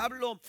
Pablo 0.00 0.40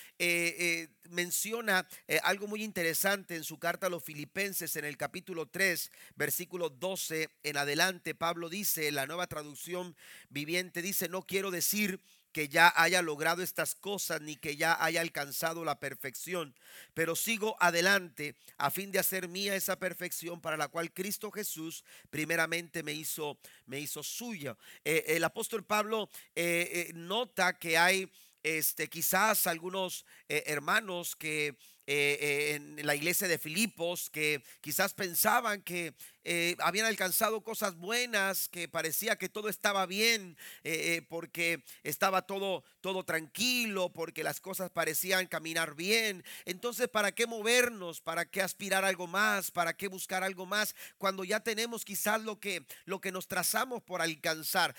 menciona 1.09 1.85
algo 2.24 2.48
muy 2.48 2.63
interesante 2.63 3.35
en 3.35 3.43
su 3.43 3.59
carta 3.59 3.88
a 3.88 3.90
los 3.90 4.01
filipenses 4.01 4.77
en 4.77 4.85
el 4.85 4.95
capítulo 4.95 5.45
3, 5.45 5.92
versículo 6.16 6.70
12 6.70 7.29
en 7.43 7.58
adelante. 7.58 8.16
Pablo 8.16 8.48
dice, 8.48 8.89
la 8.93 9.07
nueva 9.07 9.27
traducción 9.27 9.98
viviente 10.29 10.82
dice, 10.82 11.09
no 11.09 11.23
quiero 11.23 11.51
decir 11.51 12.00
que 12.32 12.47
ya 12.47 12.73
haya 12.75 13.01
logrado 13.01 13.43
estas 13.43 13.75
cosas 13.75 14.21
ni 14.21 14.36
que 14.36 14.55
ya 14.55 14.77
haya 14.83 15.01
alcanzado 15.01 15.65
la 15.65 15.79
perfección, 15.79 16.55
pero 16.93 17.15
sigo 17.15 17.55
adelante 17.59 18.36
a 18.57 18.71
fin 18.71 18.91
de 18.91 18.99
hacer 18.99 19.27
mía 19.27 19.55
esa 19.55 19.77
perfección 19.77 20.39
para 20.39 20.57
la 20.57 20.70
cual 20.70 20.93
Cristo 20.93 21.31
Jesús 21.31 21.83
primeramente 22.09 22.83
me 22.83 22.93
hizo, 22.93 23.38
me 23.65 23.79
hizo 23.79 24.04
suya. 24.04 24.57
Eh, 24.86 25.04
el 25.07 25.23
apóstol 25.23 25.63
Pablo 25.63 26.09
eh, 26.36 26.88
eh, 26.89 26.91
nota 26.93 27.57
que 27.60 27.77
hay 27.77 28.10
este, 28.43 28.89
quizás 28.89 29.47
algunos 29.47 30.05
hermanos 30.27 31.15
que 31.15 31.55
en 31.87 32.86
la 32.86 32.95
iglesia 32.95 33.27
de 33.27 33.38
Filipos 33.38 34.09
que 34.09 34.41
quizás 34.62 34.94
pensaban 34.94 35.62
que 35.62 35.94
eh, 36.24 36.56
habían 36.60 36.86
alcanzado 36.86 37.42
cosas 37.42 37.76
buenas, 37.76 38.48
que 38.48 38.68
parecía 38.68 39.18
que 39.18 39.30
todo 39.30 39.50
estaba 39.50 39.86
bien, 39.86 40.38
eh, 40.64 40.96
eh, 40.96 41.02
porque 41.08 41.64
estaba 41.84 42.22
todo, 42.22 42.64
todo 42.82 43.04
tranquilo, 43.04 43.90
porque 43.90 44.24
las 44.24 44.40
cosas 44.40 44.70
parecían 44.70 45.28
caminar 45.28 45.76
bien. 45.76 46.24
Entonces, 46.46 46.88
¿para 46.88 47.12
qué 47.12 47.26
movernos? 47.26 48.02
¿Para 48.02 48.26
qué 48.26 48.42
aspirar 48.42 48.86
algo 48.86 49.08
más? 49.08 49.52
¿Para 49.52 49.74
qué 49.76 49.88
buscar 49.88 50.24
algo 50.24 50.46
más? 50.46 50.76
Cuando 50.98 51.24
ya 51.24 51.40
tenemos 51.40 51.84
quizás 51.86 52.22
lo 52.22 52.40
que, 52.40 52.66
lo 52.86 53.02
que 53.02 53.12
nos 53.12 53.28
trazamos 53.28 53.82
por 53.82 54.02
alcanzar. 54.02 54.76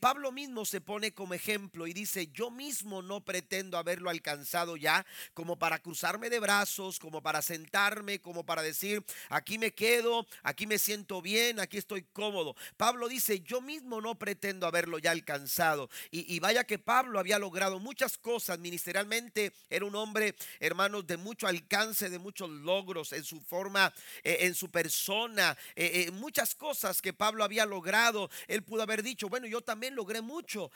Pablo 0.00 0.32
mismo 0.32 0.64
se 0.64 0.80
pone 0.80 1.12
como 1.12 1.34
ejemplo 1.34 1.86
y 1.86 1.92
dice, 1.92 2.28
yo 2.28 2.50
mismo 2.50 3.02
no 3.02 3.24
pretendo 3.24 3.76
haberlo 3.76 4.10
alcanzado 4.10 4.76
ya, 4.76 5.04
como 5.34 5.58
para 5.58 5.78
cruzarme 5.78 6.30
de 6.30 6.40
brazos, 6.40 6.98
como 6.98 7.22
para 7.22 7.42
sentarme, 7.42 8.20
como 8.20 8.44
para 8.44 8.62
decir, 8.62 9.04
aquí 9.28 9.58
me 9.58 9.72
quedo, 9.72 10.26
aquí 10.42 10.66
me 10.66 10.77
siento 10.78 11.22
bien, 11.22 11.60
aquí 11.60 11.78
estoy 11.78 12.02
cómodo. 12.12 12.54
Pablo 12.76 13.08
dice, 13.08 13.40
yo 13.40 13.60
mismo 13.60 14.00
no 14.00 14.18
pretendo 14.18 14.66
haberlo 14.66 14.98
ya 14.98 15.10
alcanzado. 15.10 15.90
Y, 16.10 16.38
vaya 16.40 16.64
que 16.64 16.78
Pablo 16.78 17.18
había 17.18 17.38
logrado 17.38 17.78
muchas 17.78 18.18
cosas 18.18 18.58
ministerialmente. 18.58 19.52
Era 19.70 19.84
un 19.84 19.94
hombre, 19.94 20.34
hermanos, 20.60 21.06
de 21.06 21.16
mucho 21.16 21.46
alcance, 21.46 22.10
de 22.10 22.18
muchos 22.18 22.50
logros 22.50 23.12
en 23.12 23.24
su 23.24 23.40
forma, 23.40 23.92
eh, 24.22 24.38
en 24.40 24.54
su 24.54 24.70
persona. 24.70 25.56
Eh, 25.74 26.06
eh, 26.06 26.10
muchas 26.12 26.54
cosas 26.54 27.02
que 27.02 27.12
Pablo 27.12 27.44
había 27.44 27.66
logrado. 27.66 28.30
Él 28.46 28.62
pudo 28.62 28.82
haber 28.82 29.02
dicho, 29.02 29.28
bueno, 29.28 29.46
yo 29.46 29.60
también 29.60 29.94
logré 29.94 30.20
mucho. 30.20 30.70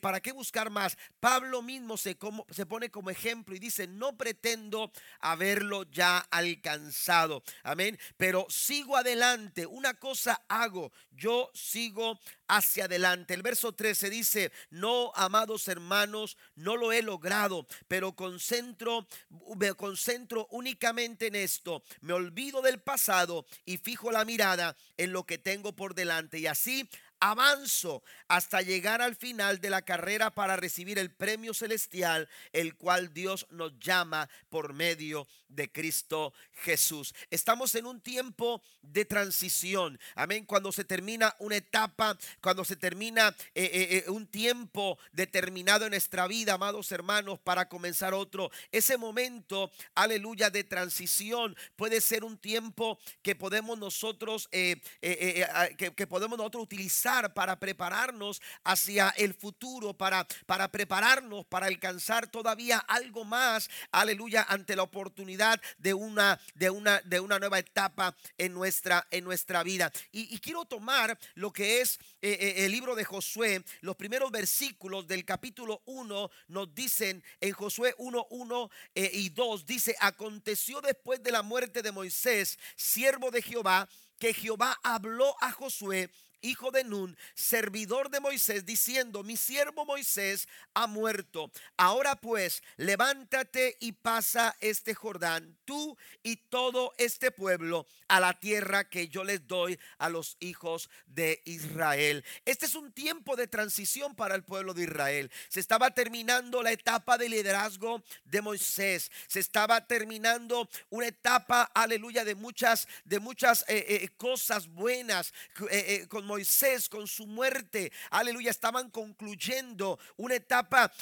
¿Para 0.00 0.20
qué 0.20 0.32
buscar 0.32 0.70
más? 0.70 0.96
Pablo 1.20 1.62
mismo 1.62 1.96
se, 1.96 2.16
como, 2.16 2.46
se 2.50 2.66
pone 2.66 2.90
como 2.90 3.10
ejemplo 3.10 3.54
y 3.54 3.58
dice, 3.58 3.86
no 3.86 4.16
pretendo 4.16 4.92
haberlo 5.20 5.84
ya 5.90 6.18
alcanzado. 6.30 7.42
Amén. 7.62 7.98
Pero 8.16 8.46
sigo 8.48 8.96
adelante 8.96 9.43
una 9.68 9.94
cosa 9.94 10.44
hago, 10.48 10.92
yo 11.10 11.50
sigo 11.54 12.18
hacia 12.48 12.84
adelante. 12.84 13.34
El 13.34 13.42
verso 13.42 13.72
13 13.72 14.10
dice, 14.10 14.52
no, 14.70 15.12
amados 15.14 15.68
hermanos, 15.68 16.36
no 16.54 16.76
lo 16.76 16.92
he 16.92 17.02
logrado, 17.02 17.66
pero 17.88 18.14
concentro, 18.14 19.06
me 19.56 19.74
concentro 19.74 20.46
únicamente 20.50 21.26
en 21.28 21.36
esto. 21.36 21.82
Me 22.00 22.12
olvido 22.12 22.62
del 22.62 22.80
pasado 22.80 23.46
y 23.64 23.78
fijo 23.78 24.10
la 24.10 24.24
mirada 24.24 24.76
en 24.96 25.12
lo 25.12 25.24
que 25.24 25.38
tengo 25.38 25.74
por 25.74 25.94
delante. 25.94 26.38
Y 26.38 26.46
así 26.46 26.88
avanzo 27.30 28.02
hasta 28.28 28.60
llegar 28.60 29.00
al 29.00 29.16
final 29.16 29.58
de 29.58 29.70
la 29.70 29.80
carrera 29.80 30.34
para 30.34 30.56
recibir 30.56 30.98
el 30.98 31.10
premio 31.10 31.54
celestial, 31.54 32.28
el 32.52 32.76
cual 32.76 33.14
Dios 33.14 33.46
nos 33.50 33.72
llama 33.78 34.28
por 34.50 34.74
medio 34.74 35.26
de 35.48 35.70
Cristo 35.72 36.34
Jesús. 36.52 37.14
Estamos 37.30 37.74
en 37.76 37.86
un 37.86 38.00
tiempo 38.00 38.60
de 38.82 39.06
transición. 39.06 39.98
Amén. 40.14 40.44
Cuando 40.44 40.70
se 40.72 40.84
termina 40.84 41.34
una 41.38 41.56
etapa, 41.56 42.18
cuando 42.42 42.64
se 42.64 42.76
termina 42.76 43.28
eh, 43.54 43.70
eh, 43.72 44.04
eh, 44.06 44.10
un 44.10 44.26
tiempo 44.26 44.98
determinado 45.12 45.86
en 45.86 45.90
nuestra 45.90 46.26
vida, 46.26 46.54
amados 46.54 46.92
hermanos, 46.92 47.38
para 47.38 47.68
comenzar 47.68 48.12
otro. 48.12 48.50
Ese 48.70 48.98
momento, 48.98 49.70
aleluya, 49.94 50.50
de 50.50 50.64
transición 50.64 51.56
puede 51.76 52.00
ser 52.00 52.24
un 52.24 52.36
tiempo 52.36 52.98
que 53.22 53.34
podemos 53.34 53.78
nosotros, 53.78 54.48
que 54.50 56.06
podemos 56.08 56.38
nosotros 56.38 56.64
utilizar 56.64 57.13
para 57.34 57.58
prepararnos 57.60 58.42
hacia 58.64 59.10
el 59.10 59.34
futuro, 59.34 59.94
para, 59.94 60.26
para 60.46 60.70
prepararnos 60.70 61.46
para 61.48 61.66
alcanzar 61.66 62.26
todavía 62.26 62.78
algo 62.78 63.24
más, 63.24 63.70
aleluya, 63.92 64.44
ante 64.48 64.74
la 64.74 64.82
oportunidad 64.82 65.60
de 65.78 65.94
una, 65.94 66.40
de 66.54 66.70
una, 66.70 67.00
de 67.02 67.20
una 67.20 67.38
nueva 67.38 67.58
etapa 67.58 68.16
en 68.38 68.52
nuestra, 68.52 69.06
en 69.10 69.24
nuestra 69.24 69.62
vida. 69.62 69.92
Y, 70.12 70.38
quiero 70.38 70.64
tomar 70.64 71.18
lo 71.34 71.52
que 71.52 71.80
es 71.80 71.98
eh, 72.20 72.36
eh, 72.40 72.64
el 72.64 72.72
libro 72.72 72.94
de 72.94 73.04
Josué, 73.04 73.64
los 73.80 73.96
primeros 73.96 74.30
versículos 74.30 75.06
del 75.06 75.24
capítulo 75.24 75.82
1 75.86 76.30
nos 76.48 76.74
dicen 76.74 77.22
en 77.40 77.52
Josué 77.52 77.94
1, 77.98 78.26
1 78.30 78.70
eh, 78.94 79.10
y 79.12 79.30
2, 79.30 79.66
dice, 79.66 79.96
aconteció 80.00 80.80
después 80.80 81.22
de 81.22 81.32
la 81.32 81.42
muerte 81.42 81.82
de 81.82 81.92
Moisés, 81.92 82.58
siervo 82.76 83.30
de 83.30 83.42
Jehová, 83.42 83.88
que 84.18 84.34
Jehová 84.34 84.78
habló 84.82 85.34
a 85.40 85.50
Josué 85.52 86.10
hijo 86.44 86.70
de 86.70 86.84
Nun, 86.84 87.16
servidor 87.34 88.10
de 88.10 88.20
Moisés, 88.20 88.64
diciendo, 88.66 89.22
mi 89.22 89.36
siervo 89.36 89.84
Moisés 89.84 90.48
ha 90.74 90.86
muerto. 90.86 91.50
Ahora 91.76 92.16
pues, 92.16 92.62
levántate 92.76 93.76
y 93.80 93.92
pasa 93.92 94.54
este 94.60 94.94
Jordán, 94.94 95.56
tú 95.64 95.96
y 96.22 96.36
todo 96.36 96.94
este 96.98 97.30
pueblo, 97.30 97.86
a 98.08 98.20
la 98.20 98.38
tierra 98.38 98.88
que 98.88 99.08
yo 99.08 99.24
les 99.24 99.46
doy 99.46 99.78
a 99.98 100.08
los 100.08 100.36
hijos 100.40 100.90
de 101.06 101.42
Israel. 101.44 102.24
Este 102.44 102.66
es 102.66 102.74
un 102.74 102.92
tiempo 102.92 103.36
de 103.36 103.46
transición 103.46 104.14
para 104.14 104.34
el 104.34 104.44
pueblo 104.44 104.74
de 104.74 104.84
Israel. 104.84 105.30
Se 105.48 105.60
estaba 105.60 105.90
terminando 105.92 106.62
la 106.62 106.72
etapa 106.72 107.18
de 107.18 107.28
liderazgo 107.28 108.02
de 108.24 108.42
Moisés. 108.42 109.10
Se 109.26 109.40
estaba 109.40 109.86
terminando 109.86 110.68
una 110.90 111.06
etapa, 111.06 111.70
aleluya, 111.74 112.24
de 112.24 112.34
muchas, 112.34 112.86
de 113.04 113.20
muchas 113.20 113.64
eh, 113.68 113.84
eh, 113.88 114.08
cosas 114.16 114.68
buenas 114.68 115.32
eh, 115.70 116.06
con 116.08 116.26
Moisés, 116.26 116.33
con 116.88 117.06
su 117.06 117.26
muerte. 117.26 117.92
Aleluya, 118.10 118.50
estaban 118.50 118.90
concluyendo 118.90 119.98
una 120.16 120.34
etapa 120.34 120.92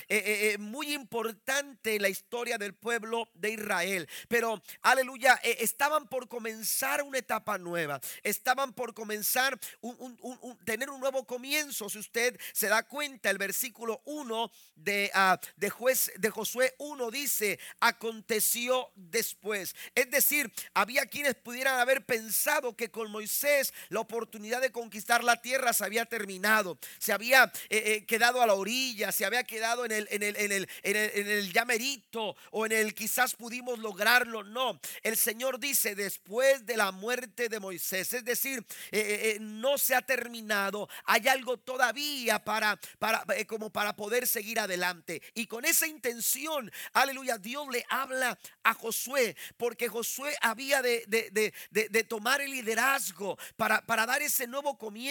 muy 0.59 0.93
importante 0.93 1.97
en 1.97 2.03
la 2.03 2.09
historia 2.09 2.59
del 2.59 2.75
pueblo 2.75 3.29
de 3.35 3.51
Israel. 3.51 4.09
Pero, 4.29 4.63
aleluya, 4.83 5.35
estaban 5.43 6.09
por 6.09 6.29
comenzar 6.29 7.03
una 7.03 7.19
etapa 7.19 7.59
nueva. 7.59 8.01
Estaban 8.23 8.73
por 8.73 8.95
comenzar 8.95 9.59
tener 10.65 10.91
un 10.91 11.01
nuevo 11.01 11.25
comienzo. 11.27 11.89
Si 11.89 11.99
usted 11.99 12.39
se 12.53 12.69
da 12.69 12.83
cuenta, 12.83 13.31
el 13.31 13.39
versículo 13.39 14.03
1 14.05 14.51
de, 14.77 15.11
uh, 15.15 15.37
de, 15.57 15.71
juez, 15.71 16.13
de 16.17 16.31
Josué 16.31 16.75
1 16.79 17.11
dice, 17.11 17.59
aconteció 17.81 18.91
después. 18.95 19.75
Es 19.95 20.11
decir, 20.11 20.53
había 20.75 21.07
quienes 21.07 21.35
pudieran 21.35 21.79
haber 21.79 22.05
pensado 22.05 22.77
que 22.77 22.91
con 22.91 23.11
Moisés 23.11 23.73
la 23.89 24.01
oportunidad 24.01 24.61
de 24.61 24.73
conquistar 24.73 25.22
la 25.25 25.41
tierra 25.41 25.73
se 25.73 25.85
había 25.85 26.05
terminado, 26.05 26.79
se 26.99 27.13
había 27.13 27.45
eh, 27.69 27.83
eh, 27.85 28.07
quedado 28.07 28.43
a 28.43 28.47
la 28.47 28.55
orilla, 28.55 29.13
se 29.13 29.25
había 29.25 29.45
quedado 29.45 29.85
en 29.85 29.93
el, 29.93 30.09
en 30.11 30.23
el, 30.23 30.37
en 30.37 30.53
el, 30.53 30.69
en 30.83 30.97
el, 30.97 31.11
en 31.15 31.29
el 31.29 31.53
llamerito 31.53 32.37
o 32.51 32.67
en 32.67 32.73
el 32.73 32.95
quizás 32.95 33.35
pudimos 33.35 33.79
lograrlo. 33.79 34.43
No, 34.45 34.81
el 35.03 35.17
Señor 35.17 35.59
dice, 35.59 35.95
después 35.95 36.65
de 36.67 36.77
la 36.77 36.93
muerte 36.93 37.49
de 37.49 37.61
Moisés. 37.61 38.13
Es 38.13 38.25
decir, 38.25 38.65
eh, 38.91 39.39
no 39.41 39.79
se 39.79 39.95
ha 39.95 40.03
terminado. 40.03 40.89
Hay 41.05 41.29
algo 41.29 41.57
todavía 41.57 42.43
para, 42.45 42.79
para 42.99 43.25
como 43.47 43.71
para 43.71 43.95
poder 43.95 44.27
seguir 44.27 44.61
adelante. 44.61 45.23
Y 45.35 45.47
con 45.47 45.65
esa 45.65 45.87
intención, 45.87 46.71
aleluya, 46.93 47.39
Dios 47.39 47.67
le 47.71 47.85
habla 47.89 48.39
a 48.63 48.75
Josué, 48.75 49.37
porque 49.57 49.89
Josué 49.89 50.37
había 50.41 50.83
de, 50.83 51.05
de, 51.07 52.05
tomar 52.05 52.41
el 52.41 52.51
liderazgo 52.51 53.39
para, 53.57 53.85
para, 53.87 54.07
dar 54.07 54.23
ese 54.23 54.47
nuevo 54.47 54.77
comienzo, 54.77 55.02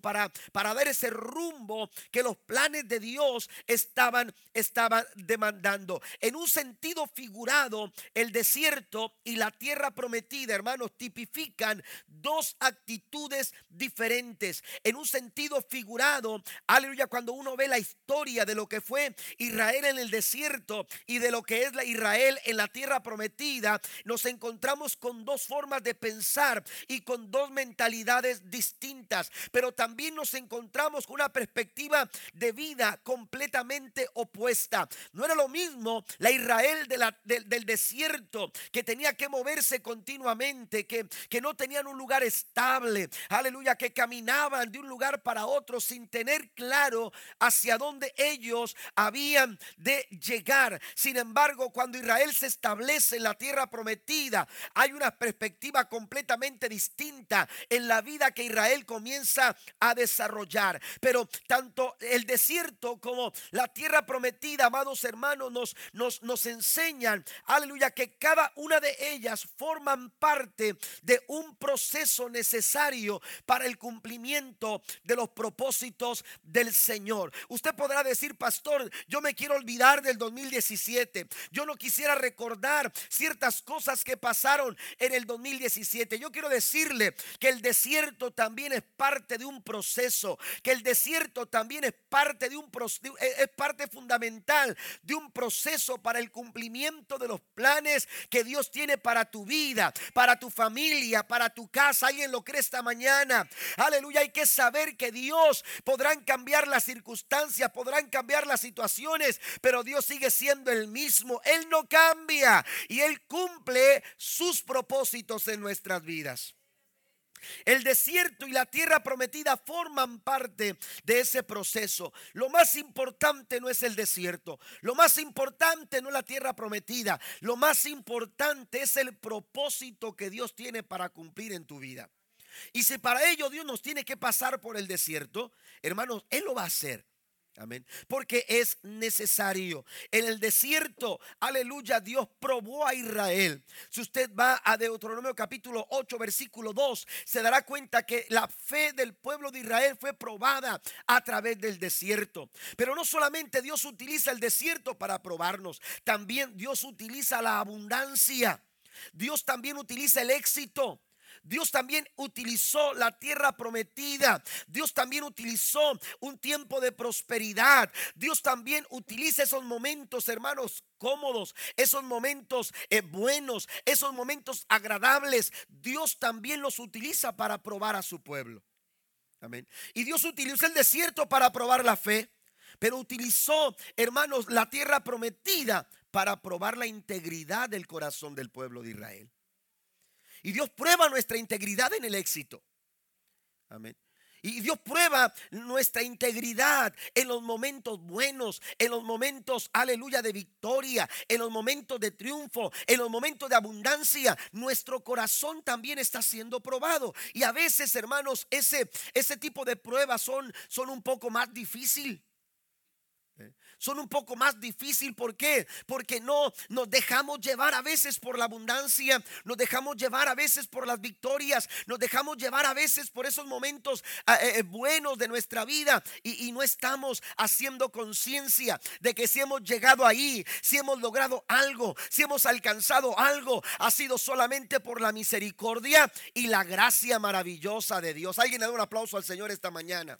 para, 0.00 0.30
para 0.52 0.74
dar 0.74 0.88
ese 0.88 1.10
rumbo 1.10 1.90
que 2.10 2.22
los 2.22 2.36
planes 2.36 2.88
de 2.88 3.00
Dios 3.00 3.48
estaban, 3.66 4.32
estaban 4.54 5.04
demandando. 5.14 6.00
En 6.20 6.36
un 6.36 6.48
sentido 6.48 7.06
figurado, 7.06 7.92
el 8.14 8.32
desierto 8.32 9.14
y 9.24 9.36
la 9.36 9.50
tierra 9.50 9.90
prometida, 9.90 10.54
hermanos, 10.54 10.92
tipifican 10.96 11.82
dos 12.06 12.56
actitudes 12.60 13.52
diferentes. 13.68 14.62
En 14.84 14.96
un 14.96 15.06
sentido 15.06 15.62
figurado, 15.68 16.42
aleluya, 16.66 17.06
cuando 17.06 17.32
uno 17.32 17.56
ve 17.56 17.68
la 17.68 17.78
historia 17.78 18.44
de 18.44 18.54
lo 18.54 18.68
que 18.68 18.80
fue 18.80 19.14
Israel 19.38 19.84
en 19.84 19.98
el 19.98 20.10
desierto 20.10 20.86
y 21.06 21.18
de 21.18 21.30
lo 21.30 21.42
que 21.42 21.64
es 21.64 21.72
Israel 21.84 22.38
en 22.44 22.56
la 22.56 22.68
tierra 22.68 23.02
prometida, 23.02 23.80
nos 24.04 24.24
encontramos 24.26 24.96
con 24.96 25.24
dos 25.24 25.42
formas 25.42 25.82
de 25.82 25.94
pensar 25.94 26.62
y 26.88 27.00
con 27.00 27.30
dos 27.30 27.50
mentalidades 27.50 28.50
distintas. 28.50 29.30
Pero 29.50 29.72
también 29.72 30.14
nos 30.14 30.34
encontramos 30.34 31.06
con 31.06 31.14
una 31.14 31.32
perspectiva 31.32 32.08
de 32.32 32.52
vida 32.52 32.98
completamente 33.02 34.08
opuesta. 34.14 34.88
No 35.12 35.24
era 35.24 35.34
lo 35.34 35.48
mismo 35.48 36.04
la 36.18 36.30
Israel 36.30 36.88
del 37.24 37.64
desierto 37.64 38.52
que 38.72 38.82
tenía 38.82 39.14
que 39.14 39.28
moverse 39.28 39.82
continuamente, 39.82 40.86
que, 40.86 41.06
que 41.28 41.40
no 41.40 41.54
tenían 41.54 41.86
un 41.86 41.98
lugar 41.98 42.22
estable, 42.22 43.08
aleluya, 43.28 43.76
que 43.76 43.92
caminaban 43.92 44.70
de 44.70 44.78
un 44.78 44.88
lugar 44.88 45.22
para 45.22 45.46
otro 45.46 45.80
sin 45.80 46.08
tener 46.08 46.50
claro 46.50 47.12
hacia 47.38 47.78
dónde 47.78 48.12
ellos 48.16 48.76
habían 48.94 49.58
de 49.76 50.06
llegar. 50.10 50.80
Sin 50.94 51.16
embargo, 51.16 51.70
cuando 51.70 51.98
Israel 51.98 52.34
se 52.34 52.46
establece 52.46 53.16
en 53.16 53.24
la 53.24 53.34
tierra 53.34 53.68
prometida, 53.68 54.46
hay 54.74 54.92
una 54.92 55.10
perspectiva 55.10 55.88
completamente 55.88 56.68
distinta 56.68 57.48
en 57.68 57.88
la 57.88 58.00
vida 58.00 58.30
que 58.32 58.44
Israel 58.44 58.86
comienza 58.86 59.29
a 59.38 59.94
desarrollar. 59.94 60.80
Pero 61.00 61.28
tanto 61.46 61.96
el 62.00 62.24
desierto 62.24 62.98
como 63.00 63.32
la 63.50 63.68
tierra 63.68 64.04
prometida, 64.06 64.66
amados 64.66 65.04
hermanos, 65.04 65.52
nos, 65.52 65.76
nos, 65.92 66.22
nos 66.22 66.46
enseñan, 66.46 67.24
aleluya, 67.44 67.90
que 67.90 68.16
cada 68.18 68.52
una 68.56 68.80
de 68.80 68.96
ellas 69.00 69.46
forman 69.56 70.10
parte 70.10 70.76
de 71.02 71.22
un 71.28 71.56
proceso 71.56 72.28
necesario 72.28 73.20
para 73.46 73.66
el 73.66 73.78
cumplimiento 73.78 74.82
de 75.04 75.16
los 75.16 75.30
propósitos 75.30 76.24
del 76.42 76.74
Señor. 76.74 77.32
Usted 77.48 77.74
podrá 77.74 78.02
decir, 78.02 78.36
pastor, 78.36 78.90
yo 79.08 79.20
me 79.20 79.34
quiero 79.34 79.54
olvidar 79.54 80.02
del 80.02 80.18
2017. 80.18 81.26
Yo 81.50 81.66
no 81.66 81.76
quisiera 81.76 82.14
recordar 82.14 82.92
ciertas 83.08 83.62
cosas 83.62 84.04
que 84.04 84.16
pasaron 84.16 84.76
en 84.98 85.12
el 85.12 85.24
2017. 85.24 86.18
Yo 86.18 86.30
quiero 86.30 86.48
decirle 86.48 87.14
que 87.38 87.48
el 87.48 87.62
desierto 87.62 88.30
también 88.30 88.72
es 88.72 88.82
parte 88.96 89.19
de 89.38 89.44
un 89.44 89.62
proceso, 89.62 90.38
que 90.62 90.72
el 90.72 90.82
desierto 90.82 91.46
también 91.46 91.84
es 91.84 91.94
parte 92.08 92.48
de 92.48 92.56
un 92.56 92.70
es 93.20 93.48
parte 93.56 93.88
fundamental 93.88 94.76
de 95.02 95.14
un 95.14 95.30
proceso 95.32 95.98
para 95.98 96.18
el 96.18 96.30
cumplimiento 96.30 97.18
de 97.18 97.28
los 97.28 97.40
planes 97.54 98.08
que 98.28 98.44
Dios 98.44 98.70
tiene 98.70 98.98
para 98.98 99.24
tu 99.24 99.44
vida, 99.44 99.92
para 100.14 100.38
tu 100.38 100.50
familia, 100.50 101.26
para 101.26 101.50
tu 101.50 101.68
casa. 101.68 102.08
Alguien 102.08 102.32
lo 102.32 102.44
cree 102.44 102.60
esta 102.60 102.82
mañana. 102.82 103.48
Aleluya, 103.76 104.20
hay 104.20 104.30
que 104.30 104.46
saber 104.46 104.96
que 104.96 105.12
Dios 105.12 105.64
podrán 105.84 106.24
cambiar 106.24 106.68
las 106.68 106.84
circunstancias, 106.84 107.70
podrán 107.70 108.08
cambiar 108.08 108.46
las 108.46 108.60
situaciones, 108.60 109.40
pero 109.60 109.82
Dios 109.82 110.04
sigue 110.04 110.30
siendo 110.30 110.70
el 110.70 110.88
mismo. 110.88 111.40
Él 111.44 111.68
no 111.68 111.88
cambia 111.88 112.64
y 112.88 113.00
Él 113.00 113.20
cumple 113.22 114.02
sus 114.16 114.62
propósitos 114.62 115.48
en 115.48 115.60
nuestras 115.60 116.02
vidas. 116.02 116.54
El 117.64 117.82
desierto 117.84 118.46
y 118.46 118.52
la 118.52 118.66
tierra 118.66 119.02
prometida 119.02 119.56
forman 119.56 120.20
parte 120.20 120.76
de 121.04 121.20
ese 121.20 121.42
proceso. 121.42 122.12
Lo 122.32 122.48
más 122.48 122.74
importante 122.76 123.60
no 123.60 123.68
es 123.68 123.82
el 123.82 123.96
desierto. 123.96 124.58
Lo 124.80 124.94
más 124.94 125.18
importante 125.18 126.02
no 126.02 126.08
es 126.08 126.14
la 126.14 126.22
tierra 126.22 126.54
prometida. 126.54 127.20
Lo 127.40 127.56
más 127.56 127.86
importante 127.86 128.82
es 128.82 128.96
el 128.96 129.16
propósito 129.16 130.16
que 130.16 130.30
Dios 130.30 130.54
tiene 130.54 130.82
para 130.82 131.08
cumplir 131.08 131.52
en 131.52 131.64
tu 131.64 131.78
vida. 131.78 132.10
Y 132.72 132.82
si 132.82 132.98
para 132.98 133.30
ello 133.30 133.48
Dios 133.50 133.64
nos 133.64 133.82
tiene 133.82 134.04
que 134.04 134.16
pasar 134.16 134.60
por 134.60 134.76
el 134.76 134.86
desierto, 134.86 135.52
hermanos, 135.82 136.24
Él 136.30 136.44
lo 136.44 136.54
va 136.54 136.62
a 136.62 136.66
hacer. 136.66 137.06
Amén. 137.56 137.84
Porque 138.08 138.46
es 138.48 138.78
necesario. 138.82 139.84
En 140.10 140.24
el 140.24 140.40
desierto, 140.40 141.20
aleluya, 141.40 142.00
Dios 142.00 142.28
probó 142.38 142.86
a 142.86 142.94
Israel. 142.94 143.62
Si 143.90 144.00
usted 144.00 144.30
va 144.34 144.60
a 144.64 144.76
Deuteronomio 144.76 145.34
capítulo 145.34 145.86
8, 145.90 146.18
versículo 146.18 146.72
2, 146.72 147.06
se 147.24 147.42
dará 147.42 147.66
cuenta 147.66 148.04
que 148.04 148.26
la 148.30 148.48
fe 148.48 148.92
del 148.92 149.14
pueblo 149.14 149.50
de 149.50 149.60
Israel 149.60 149.96
fue 150.00 150.14
probada 150.14 150.80
a 151.06 151.20
través 151.22 151.60
del 151.60 151.78
desierto. 151.78 152.48
Pero 152.76 152.94
no 152.94 153.04
solamente 153.04 153.60
Dios 153.60 153.84
utiliza 153.84 154.30
el 154.30 154.40
desierto 154.40 154.96
para 154.96 155.22
probarnos, 155.22 155.82
también 156.04 156.56
Dios 156.56 156.84
utiliza 156.84 157.42
la 157.42 157.60
abundancia. 157.60 158.62
Dios 159.12 159.44
también 159.44 159.76
utiliza 159.76 160.22
el 160.22 160.30
éxito. 160.30 161.00
Dios 161.42 161.70
también 161.70 162.06
utilizó 162.16 162.94
la 162.94 163.18
tierra 163.18 163.56
prometida. 163.56 164.42
Dios 164.66 164.92
también 164.94 165.24
utilizó 165.24 165.98
un 166.20 166.38
tiempo 166.38 166.80
de 166.80 166.92
prosperidad. 166.92 167.90
Dios 168.14 168.42
también 168.42 168.86
utiliza 168.90 169.42
esos 169.42 169.64
momentos, 169.64 170.28
hermanos, 170.28 170.84
cómodos, 170.98 171.54
esos 171.76 172.02
momentos 172.02 172.72
eh, 172.90 173.00
buenos, 173.00 173.68
esos 173.84 174.12
momentos 174.12 174.66
agradables. 174.68 175.52
Dios 175.68 176.18
también 176.18 176.60
los 176.60 176.78
utiliza 176.78 177.36
para 177.36 177.62
probar 177.62 177.96
a 177.96 178.02
su 178.02 178.22
pueblo. 178.22 178.62
Amén. 179.40 179.66
Y 179.94 180.04
Dios 180.04 180.24
utilizó 180.24 180.66
el 180.66 180.74
desierto 180.74 181.28
para 181.28 181.50
probar 181.50 181.84
la 181.84 181.96
fe, 181.96 182.30
pero 182.78 182.98
utilizó, 182.98 183.74
hermanos, 183.96 184.50
la 184.50 184.68
tierra 184.68 185.02
prometida 185.02 185.88
para 186.10 186.42
probar 186.42 186.76
la 186.76 186.86
integridad 186.86 187.68
del 187.68 187.86
corazón 187.86 188.34
del 188.34 188.50
pueblo 188.50 188.82
de 188.82 188.90
Israel. 188.90 189.30
Y 190.42 190.52
Dios 190.52 190.70
prueba 190.70 191.08
nuestra 191.08 191.36
integridad 191.36 191.92
en 191.92 192.04
el 192.04 192.14
éxito. 192.14 192.62
Amén. 193.68 193.96
Y 194.42 194.60
Dios 194.60 194.78
prueba 194.78 195.32
nuestra 195.50 196.02
integridad 196.02 196.94
en 197.14 197.28
los 197.28 197.42
momentos 197.42 198.00
buenos, 198.00 198.62
en 198.78 198.90
los 198.90 199.02
momentos, 199.02 199.68
aleluya, 199.72 200.22
de 200.22 200.32
victoria, 200.32 201.08
en 201.28 201.40
los 201.40 201.50
momentos 201.50 202.00
de 202.00 202.10
triunfo, 202.10 202.72
en 202.86 202.98
los 202.98 203.10
momentos 203.10 203.50
de 203.50 203.56
abundancia. 203.56 204.36
Nuestro 204.52 205.04
corazón 205.04 205.62
también 205.62 205.98
está 205.98 206.22
siendo 206.22 206.60
probado. 206.60 207.14
Y 207.34 207.42
a 207.42 207.52
veces, 207.52 207.94
hermanos, 207.94 208.46
ese, 208.50 208.90
ese 209.12 209.36
tipo 209.36 209.64
de 209.64 209.76
pruebas 209.76 210.22
son, 210.22 210.52
son 210.68 210.88
un 210.88 211.02
poco 211.02 211.28
más 211.28 211.52
difíciles 211.52 212.20
son 213.80 213.98
un 213.98 214.08
poco 214.08 214.36
más 214.36 214.60
difícil. 214.60 215.14
¿Por 215.14 215.34
qué? 215.34 215.66
Porque 215.86 216.20
no 216.20 216.52
nos 216.68 216.88
dejamos 216.88 217.40
llevar 217.40 217.74
a 217.74 217.82
veces 217.82 218.20
por 218.20 218.38
la 218.38 218.44
abundancia, 218.44 219.20
nos 219.44 219.56
dejamos 219.56 219.96
llevar 219.96 220.28
a 220.28 220.34
veces 220.34 220.68
por 220.68 220.86
las 220.86 221.00
victorias, 221.00 221.68
nos 221.86 221.98
dejamos 221.98 222.36
llevar 222.36 222.66
a 222.66 222.74
veces 222.74 223.10
por 223.10 223.26
esos 223.26 223.46
momentos 223.46 224.04
ah, 224.26 224.36
eh, 224.36 224.58
eh, 224.58 224.62
buenos 224.62 225.18
de 225.18 225.28
nuestra 225.28 225.64
vida 225.64 226.02
y, 226.22 226.46
y 226.46 226.52
no 226.52 226.62
estamos 226.62 227.22
haciendo 227.36 227.90
conciencia 227.90 228.80
de 229.00 229.14
que 229.14 229.26
si 229.26 229.40
hemos 229.40 229.62
llegado 229.62 230.06
ahí, 230.06 230.44
si 230.60 230.76
hemos 230.76 231.00
logrado 231.00 231.44
algo, 231.48 231.96
si 232.10 232.22
hemos 232.22 232.44
alcanzado 232.44 233.18
algo, 233.18 233.62
ha 233.78 233.90
sido 233.90 234.18
solamente 234.18 234.78
por 234.80 235.00
la 235.00 235.10
misericordia 235.10 236.12
y 236.34 236.48
la 236.48 236.64
gracia 236.64 237.18
maravillosa 237.18 238.00
de 238.02 238.12
Dios. 238.12 238.38
Alguien 238.38 238.60
le 238.60 238.66
da 238.66 238.72
un 238.72 238.80
aplauso 238.80 239.16
al 239.16 239.24
Señor 239.24 239.50
esta 239.50 239.70
mañana. 239.70 240.18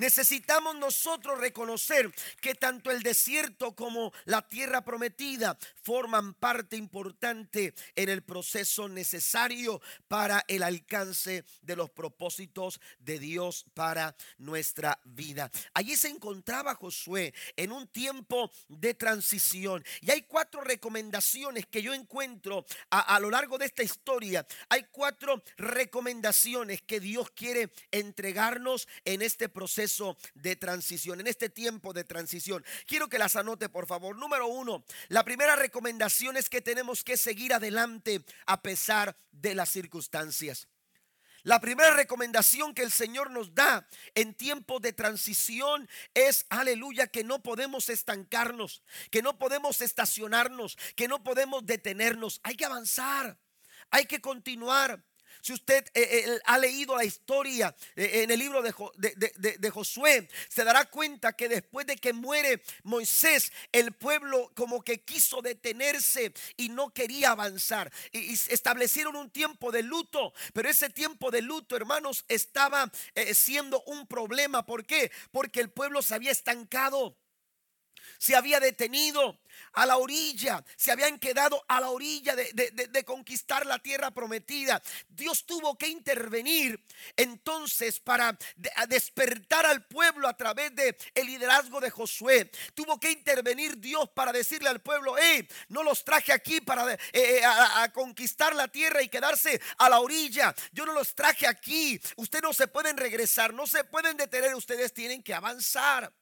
Necesitamos 0.00 0.76
nosotros 0.76 1.38
reconocer 1.38 2.10
que 2.40 2.54
tanto 2.54 2.90
el 2.90 3.02
desierto 3.02 3.76
como 3.76 4.14
la 4.24 4.40
tierra 4.40 4.82
prometida 4.82 5.58
forman 5.82 6.32
parte 6.32 6.78
importante 6.78 7.74
en 7.94 8.08
el 8.08 8.22
proceso 8.22 8.88
necesario 8.88 9.82
para 10.08 10.42
el 10.48 10.62
alcance 10.62 11.44
de 11.60 11.76
los 11.76 11.90
propósitos 11.90 12.80
de 12.98 13.18
Dios 13.18 13.66
para 13.74 14.16
nuestra 14.38 14.98
vida. 15.04 15.50
Allí 15.74 15.94
se 15.96 16.08
encontraba 16.08 16.74
Josué 16.74 17.34
en 17.56 17.70
un 17.70 17.86
tiempo 17.86 18.50
de 18.70 18.94
transición 18.94 19.84
y 20.00 20.12
hay 20.12 20.22
cuatro 20.22 20.62
recomendaciones 20.62 21.66
que 21.66 21.82
yo 21.82 21.92
encuentro 21.92 22.64
a, 22.88 23.20
lo 23.20 23.28
largo 23.28 23.58
de 23.58 23.66
esta 23.66 23.82
historia. 23.82 24.46
Hay 24.70 24.86
cuatro 24.90 25.42
recomendaciones 25.58 26.80
que 26.80 27.00
Dios 27.00 27.30
quiere 27.32 27.70
entregarnos 27.90 28.88
en 29.04 29.20
este 29.20 29.50
proceso 29.50 29.89
de 30.34 30.56
transición, 30.56 31.20
en 31.20 31.26
este 31.26 31.48
tiempo 31.48 31.92
de 31.92 32.04
transición. 32.04 32.64
Quiero 32.86 33.08
que 33.08 33.18
las 33.18 33.36
anote, 33.36 33.68
por 33.68 33.86
favor. 33.86 34.16
Número 34.16 34.46
uno, 34.46 34.84
la 35.08 35.24
primera 35.24 35.56
recomendación 35.56 36.36
es 36.36 36.48
que 36.48 36.60
tenemos 36.60 37.02
que 37.04 37.16
seguir 37.16 37.52
adelante 37.52 38.24
a 38.46 38.62
pesar 38.62 39.16
de 39.32 39.54
las 39.54 39.70
circunstancias. 39.70 40.68
La 41.42 41.60
primera 41.60 41.92
recomendación 41.92 42.74
que 42.74 42.82
el 42.82 42.92
Señor 42.92 43.30
nos 43.30 43.54
da 43.54 43.88
en 44.14 44.34
tiempo 44.34 44.78
de 44.78 44.92
transición 44.92 45.88
es, 46.12 46.44
aleluya, 46.50 47.06
que 47.06 47.24
no 47.24 47.42
podemos 47.42 47.88
estancarnos, 47.88 48.82
que 49.10 49.22
no 49.22 49.38
podemos 49.38 49.80
estacionarnos, 49.80 50.76
que 50.96 51.08
no 51.08 51.22
podemos 51.22 51.64
detenernos. 51.64 52.40
Hay 52.42 52.56
que 52.56 52.66
avanzar, 52.66 53.38
hay 53.90 54.04
que 54.04 54.20
continuar. 54.20 55.02
Si 55.40 55.52
usted 55.52 55.84
eh, 55.94 56.24
eh, 56.26 56.40
ha 56.44 56.58
leído 56.58 56.96
la 56.96 57.04
historia 57.04 57.74
eh, 57.96 58.22
en 58.22 58.30
el 58.30 58.38
libro 58.38 58.62
de, 58.62 59.70
Josué, 59.70 60.28
se 60.48 60.64
dará 60.64 60.84
cuenta 60.86 61.32
que 61.32 61.48
después 61.48 61.86
de 61.86 61.96
que 61.96 62.12
muere 62.12 62.62
Moisés, 62.82 63.52
el 63.72 63.92
pueblo 63.92 64.50
como 64.54 64.82
que 64.82 65.02
quiso 65.02 65.42
detenerse 65.42 66.32
y 66.56 66.68
no 66.68 66.90
quería 66.90 67.30
avanzar. 67.30 67.92
Y, 68.12 68.32
establecieron 68.32 69.16
un 69.16 69.30
tiempo 69.30 69.72
de 69.72 69.82
luto, 69.82 70.32
pero 70.52 70.68
ese 70.68 70.90
tiempo 70.90 71.30
de 71.30 71.42
luto, 71.42 71.76
hermanos, 71.76 72.24
estaba 72.28 72.90
siendo 73.32 73.82
un 73.86 74.06
problema. 74.06 74.64
¿Por 74.64 74.84
qué? 74.84 75.10
Porque 75.30 75.60
el 75.60 75.70
pueblo 75.70 76.02
se 76.02 76.14
había 76.14 76.32
estancado 76.32 77.16
se 78.20 78.36
había 78.36 78.60
detenido 78.60 79.40
a 79.72 79.86
la 79.86 79.96
orilla, 79.96 80.62
se 80.76 80.92
habían 80.92 81.18
quedado 81.18 81.64
a 81.68 81.80
la 81.80 81.88
orilla 81.88 82.36
de, 82.36 83.04
conquistar 83.06 83.64
la 83.64 83.78
tierra 83.78 84.10
prometida. 84.10 84.80
Dios 85.08 85.46
tuvo 85.46 85.78
que 85.78 85.88
intervenir 85.88 86.84
entonces 87.16 87.98
para 87.98 88.38
despertar 88.88 89.64
al 89.64 89.86
pueblo 89.86 90.28
a 90.28 90.36
través 90.36 90.74
de 90.76 90.94
el 91.14 91.26
liderazgo 91.28 91.80
de 91.80 91.90
Josué. 91.90 92.50
Tuvo 92.74 93.00
que 93.00 93.10
intervenir 93.10 93.78
Dios 93.78 94.10
para 94.10 94.32
decirle 94.32 94.68
al 94.68 94.82
pueblo, 94.82 95.14
hey, 95.18 95.48
no 95.68 95.82
los 95.82 96.04
traje 96.04 96.30
aquí 96.30 96.60
para 96.60 96.92
eh, 96.92 96.98
eh, 97.14 97.42
a, 97.42 97.90
conquistar 97.90 98.54
la 98.54 98.68
tierra 98.68 99.02
y 99.02 99.08
quedarse 99.08 99.58
a 99.78 99.88
la 99.88 99.98
orilla. 99.98 100.54
Yo 100.72 100.84
no 100.84 100.92
los 100.92 101.14
traje 101.14 101.46
aquí. 101.46 101.98
Ustedes 102.16 102.42
no 102.42 102.52
se 102.52 102.68
pueden 102.68 102.98
regresar, 102.98 103.54
no 103.54 103.66
se 103.66 103.82
pueden 103.84 104.18
detener, 104.18 104.54
ustedes 104.54 104.92
tienen 104.92 105.22
que 105.22 105.32
avanzar. 105.32 106.12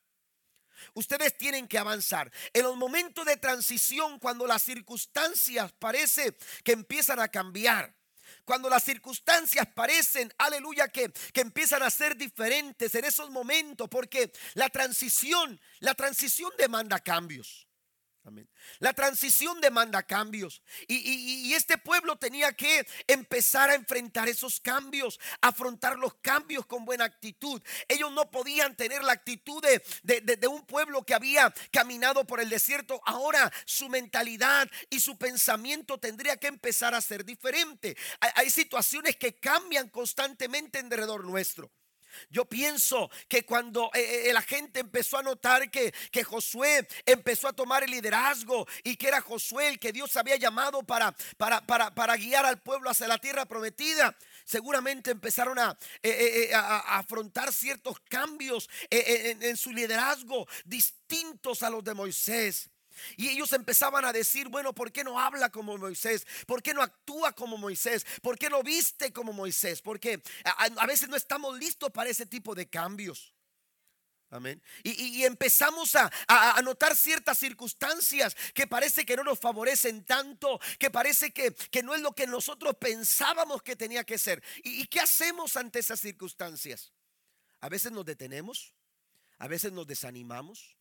Ustedes 0.94 1.36
tienen 1.36 1.68
que 1.68 1.78
avanzar. 1.78 2.30
En 2.52 2.64
los 2.64 2.76
momentos 2.76 3.24
de 3.24 3.36
transición, 3.36 4.18
cuando 4.18 4.46
las 4.46 4.62
circunstancias 4.62 5.72
parece 5.78 6.36
que 6.64 6.72
empiezan 6.72 7.20
a 7.20 7.28
cambiar, 7.28 7.94
cuando 8.44 8.68
las 8.70 8.82
circunstancias 8.82 9.66
parecen, 9.74 10.32
aleluya, 10.38 10.88
que, 10.88 11.12
que 11.32 11.40
empiezan 11.42 11.82
a 11.82 11.90
ser 11.90 12.16
diferentes 12.16 12.94
en 12.94 13.04
esos 13.04 13.30
momentos, 13.30 13.88
porque 13.88 14.32
la 14.54 14.68
transición, 14.70 15.60
la 15.80 15.94
transición 15.94 16.50
demanda 16.58 16.98
cambios. 16.98 17.67
La 18.78 18.92
transición 18.92 19.60
demanda 19.60 20.02
cambios 20.02 20.62
y, 20.86 21.52
este 21.54 21.78
pueblo 21.78 22.16
tenía 22.16 22.52
que 22.52 22.86
empezar 23.06 23.70
a 23.70 23.74
enfrentar 23.74 24.28
esos 24.28 24.60
cambios, 24.60 25.18
afrontar 25.40 25.98
los 25.98 26.14
cambios 26.14 26.66
con 26.66 26.84
buena 26.84 27.04
actitud. 27.04 27.60
Ellos 27.88 28.12
no 28.12 28.30
podían 28.30 28.76
tener 28.76 29.02
la 29.02 29.12
actitud 29.12 29.62
de, 29.62 30.48
un 30.48 30.64
pueblo 30.66 31.04
que 31.04 31.14
había 31.14 31.52
caminado 31.72 32.26
por 32.26 32.40
el 32.40 32.48
desierto. 32.48 33.00
Ahora 33.04 33.52
su 33.64 33.88
mentalidad 33.88 34.70
y 34.90 35.00
su 35.00 35.18
pensamiento 35.18 35.98
tendría 35.98 36.36
que 36.36 36.46
empezar 36.46 36.94
a 36.94 37.00
ser 37.00 37.24
diferente. 37.24 37.96
Hay, 38.20 38.50
situaciones 38.50 39.16
que 39.16 39.34
cambian 39.34 39.88
constantemente 39.88 40.78
en 40.78 40.88
derredor 40.88 41.24
nuestro. 41.24 41.70
Yo 42.30 42.44
pienso 42.44 43.10
que 43.28 43.44
cuando 43.44 43.90
eh, 43.94 44.28
eh, 44.28 44.32
la 44.32 44.42
gente 44.42 44.80
empezó 44.80 45.18
a 45.18 45.22
notar 45.22 45.70
que, 45.70 45.92
que 46.10 46.24
Josué 46.24 46.86
empezó 47.06 47.48
a 47.48 47.52
tomar 47.52 47.84
el 47.84 47.90
liderazgo 47.90 48.66
y 48.84 48.96
que 48.96 49.08
era 49.08 49.20
Josué 49.20 49.68
el 49.68 49.78
que 49.78 49.92
Dios 49.92 50.16
había 50.16 50.36
llamado 50.36 50.82
para, 50.82 51.14
para, 51.36 51.60
para, 51.64 52.16
guiar 52.16 52.46
al 52.46 52.60
pueblo 52.60 52.90
hacia 52.90 53.08
la 53.08 53.18
tierra 53.18 53.46
prometida, 53.46 54.16
seguramente 54.44 55.10
empezaron 55.10 55.58
a, 55.58 55.78
eh, 56.02 56.50
afrontar 56.52 57.52
ciertos 57.52 57.98
cambios 58.08 58.68
en 58.90 59.56
su 59.56 59.72
liderazgo 59.72 60.46
distintos 60.64 61.62
a 61.62 61.70
los 61.70 61.84
de 61.84 61.94
Moisés. 61.94 62.70
Y 63.16 63.28
ellos 63.28 63.52
empezaban 63.52 64.04
a 64.04 64.12
decir, 64.12 64.48
bueno, 64.48 64.74
¿por 64.74 64.92
qué 64.92 65.04
no 65.04 65.18
habla 65.18 65.50
como 65.50 65.76
Moisés? 65.78 66.26
¿Por 66.46 66.62
qué 66.62 66.74
no 66.74 66.82
actúa 66.82 67.32
como 67.32 67.56
Moisés? 67.56 68.06
¿Por 68.22 68.38
qué 68.38 68.50
no 68.50 68.62
viste 68.62 69.12
como 69.12 69.32
Moisés? 69.32 69.82
Porque 69.82 70.22
a, 70.44 70.86
veces 70.86 71.08
no 71.08 71.16
estamos 71.16 71.58
listos 71.58 71.90
para 71.90 72.10
ese 72.10 72.26
tipo 72.26 72.54
de 72.54 72.68
cambios. 72.68 73.34
Amén. 74.30 74.62
Y, 74.82 75.24
empezamos 75.24 75.94
a, 75.94 76.10
notar 76.62 76.94
ciertas 76.94 77.38
circunstancias 77.38 78.36
que 78.52 78.66
parece 78.66 79.06
que 79.06 79.16
no 79.16 79.24
nos 79.24 79.38
favorecen 79.38 80.04
tanto, 80.04 80.60
que 80.78 80.90
parece 80.90 81.32
que, 81.32 81.54
no 81.82 81.94
es 81.94 82.02
lo 82.02 82.12
que 82.12 82.26
nosotros 82.26 82.76
pensábamos 82.78 83.62
que 83.62 83.74
tenía 83.74 84.04
que 84.04 84.18
ser. 84.18 84.42
¿Y 84.62 84.86
qué 84.86 85.00
hacemos 85.00 85.56
ante 85.56 85.78
esas 85.78 86.00
circunstancias? 86.00 86.92
A 87.60 87.68
veces 87.68 87.90
nos 87.90 88.04
detenemos, 88.04 88.74
a 89.38 89.48
veces 89.48 89.72
nos 89.72 89.86
desanimamos, 89.86 90.77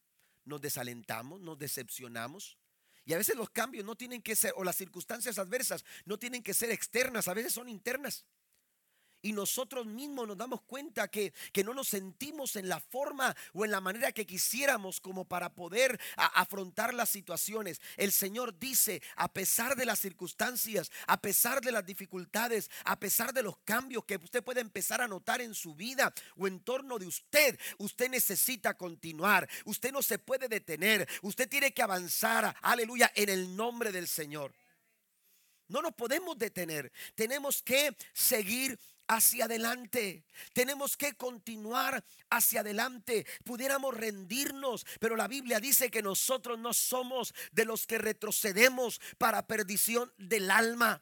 nos 0.48 0.62
desalentamos, 0.62 1.42
nos 1.42 1.60
decepcionamos. 1.60 2.58
Y 3.06 3.14
a 3.14 3.18
veces 3.18 3.36
los 3.36 3.50
cambios 3.50 3.86
no 3.86 3.96
tienen 3.96 4.22
que 4.22 4.36
ser, 4.36 4.54
o 4.56 4.64
las 4.64 4.76
circunstancias 4.76 5.38
adversas 5.38 5.86
no 6.06 6.18
tienen 6.18 6.44
que 6.44 6.54
ser 6.54 6.72
externas, 6.72 7.28
a 7.28 7.34
veces 7.34 7.54
son 7.54 7.70
internas 7.70 8.26
y 9.22 9.34
nosotros 9.34 9.86
mismos 9.86 10.28
nos 10.28 10.38
damos 10.38 10.62
cuenta 10.62 11.08
que, 11.08 11.34
que, 11.52 11.64
no 11.64 11.74
nos 11.74 11.90
sentimos 11.90 12.56
en 12.56 12.70
la 12.70 12.80
forma 12.80 13.36
o 13.54 13.66
en 13.66 13.72
la 13.72 13.82
manera 13.82 14.12
que 14.12 14.26
quisiéramos 14.26 15.00
como 15.00 15.26
para 15.26 15.54
poder 15.54 16.00
afrontar 16.16 16.94
las 16.94 17.10
situaciones. 17.10 17.82
El 17.98 18.12
Señor 18.12 18.58
dice, 18.58 19.02
a 19.16 19.32
pesar 19.32 19.76
de 19.76 19.86
las 19.86 20.00
circunstancias, 20.00 20.92
a 21.08 21.20
pesar 21.22 21.62
de 21.62 21.72
las 21.72 21.86
dificultades, 21.86 22.70
a 22.86 23.00
pesar 23.00 23.34
de 23.34 23.44
los 23.44 23.58
cambios 23.60 24.06
que 24.06 24.18
usted 24.18 24.44
puede 24.44 24.62
empezar 24.62 25.02
a 25.02 25.08
notar 25.08 25.42
en 25.42 25.54
su 25.54 25.76
vida 25.76 26.14
o 26.36 26.48
en 26.48 26.60
torno 26.60 26.98
de 27.00 27.08
usted, 27.08 27.60
usted 27.78 28.10
necesita 28.10 28.76
continuar, 28.76 29.48
usted 29.66 29.92
no 29.92 30.02
se 30.02 30.20
puede 30.20 30.48
detener, 30.48 31.08
usted 31.22 31.50
tiene 31.50 31.74
que 31.74 31.82
avanzar, 31.82 32.56
aleluya, 32.62 33.12
en 33.16 33.30
el 33.30 33.56
nombre 33.56 33.92
del 33.92 34.08
Señor. 34.08 34.54
No 35.68 35.82
nos 35.82 35.94
podemos 35.94 36.38
detener, 36.38 36.92
tenemos 37.16 37.62
que 37.62 37.96
seguir 38.14 38.80
hacia 39.08 39.46
adelante. 39.46 40.24
Tenemos 40.54 40.98
que 40.98 41.14
continuar 41.16 42.04
hacia 42.30 42.62
adelante. 42.62 43.26
Pudiéramos 43.44 43.96
rendirnos, 43.96 44.86
pero 45.00 45.16
la 45.16 45.28
Biblia 45.28 45.60
dice 45.60 45.90
que 45.90 46.02
nosotros 46.02 46.60
no 46.60 46.74
somos 46.74 47.34
de 47.52 47.66
los 47.66 47.88
que 47.88 47.98
retrocedemos 47.98 49.02
para 49.18 49.48
perdición 49.48 50.12
del 50.18 50.52
alma. 50.52 51.02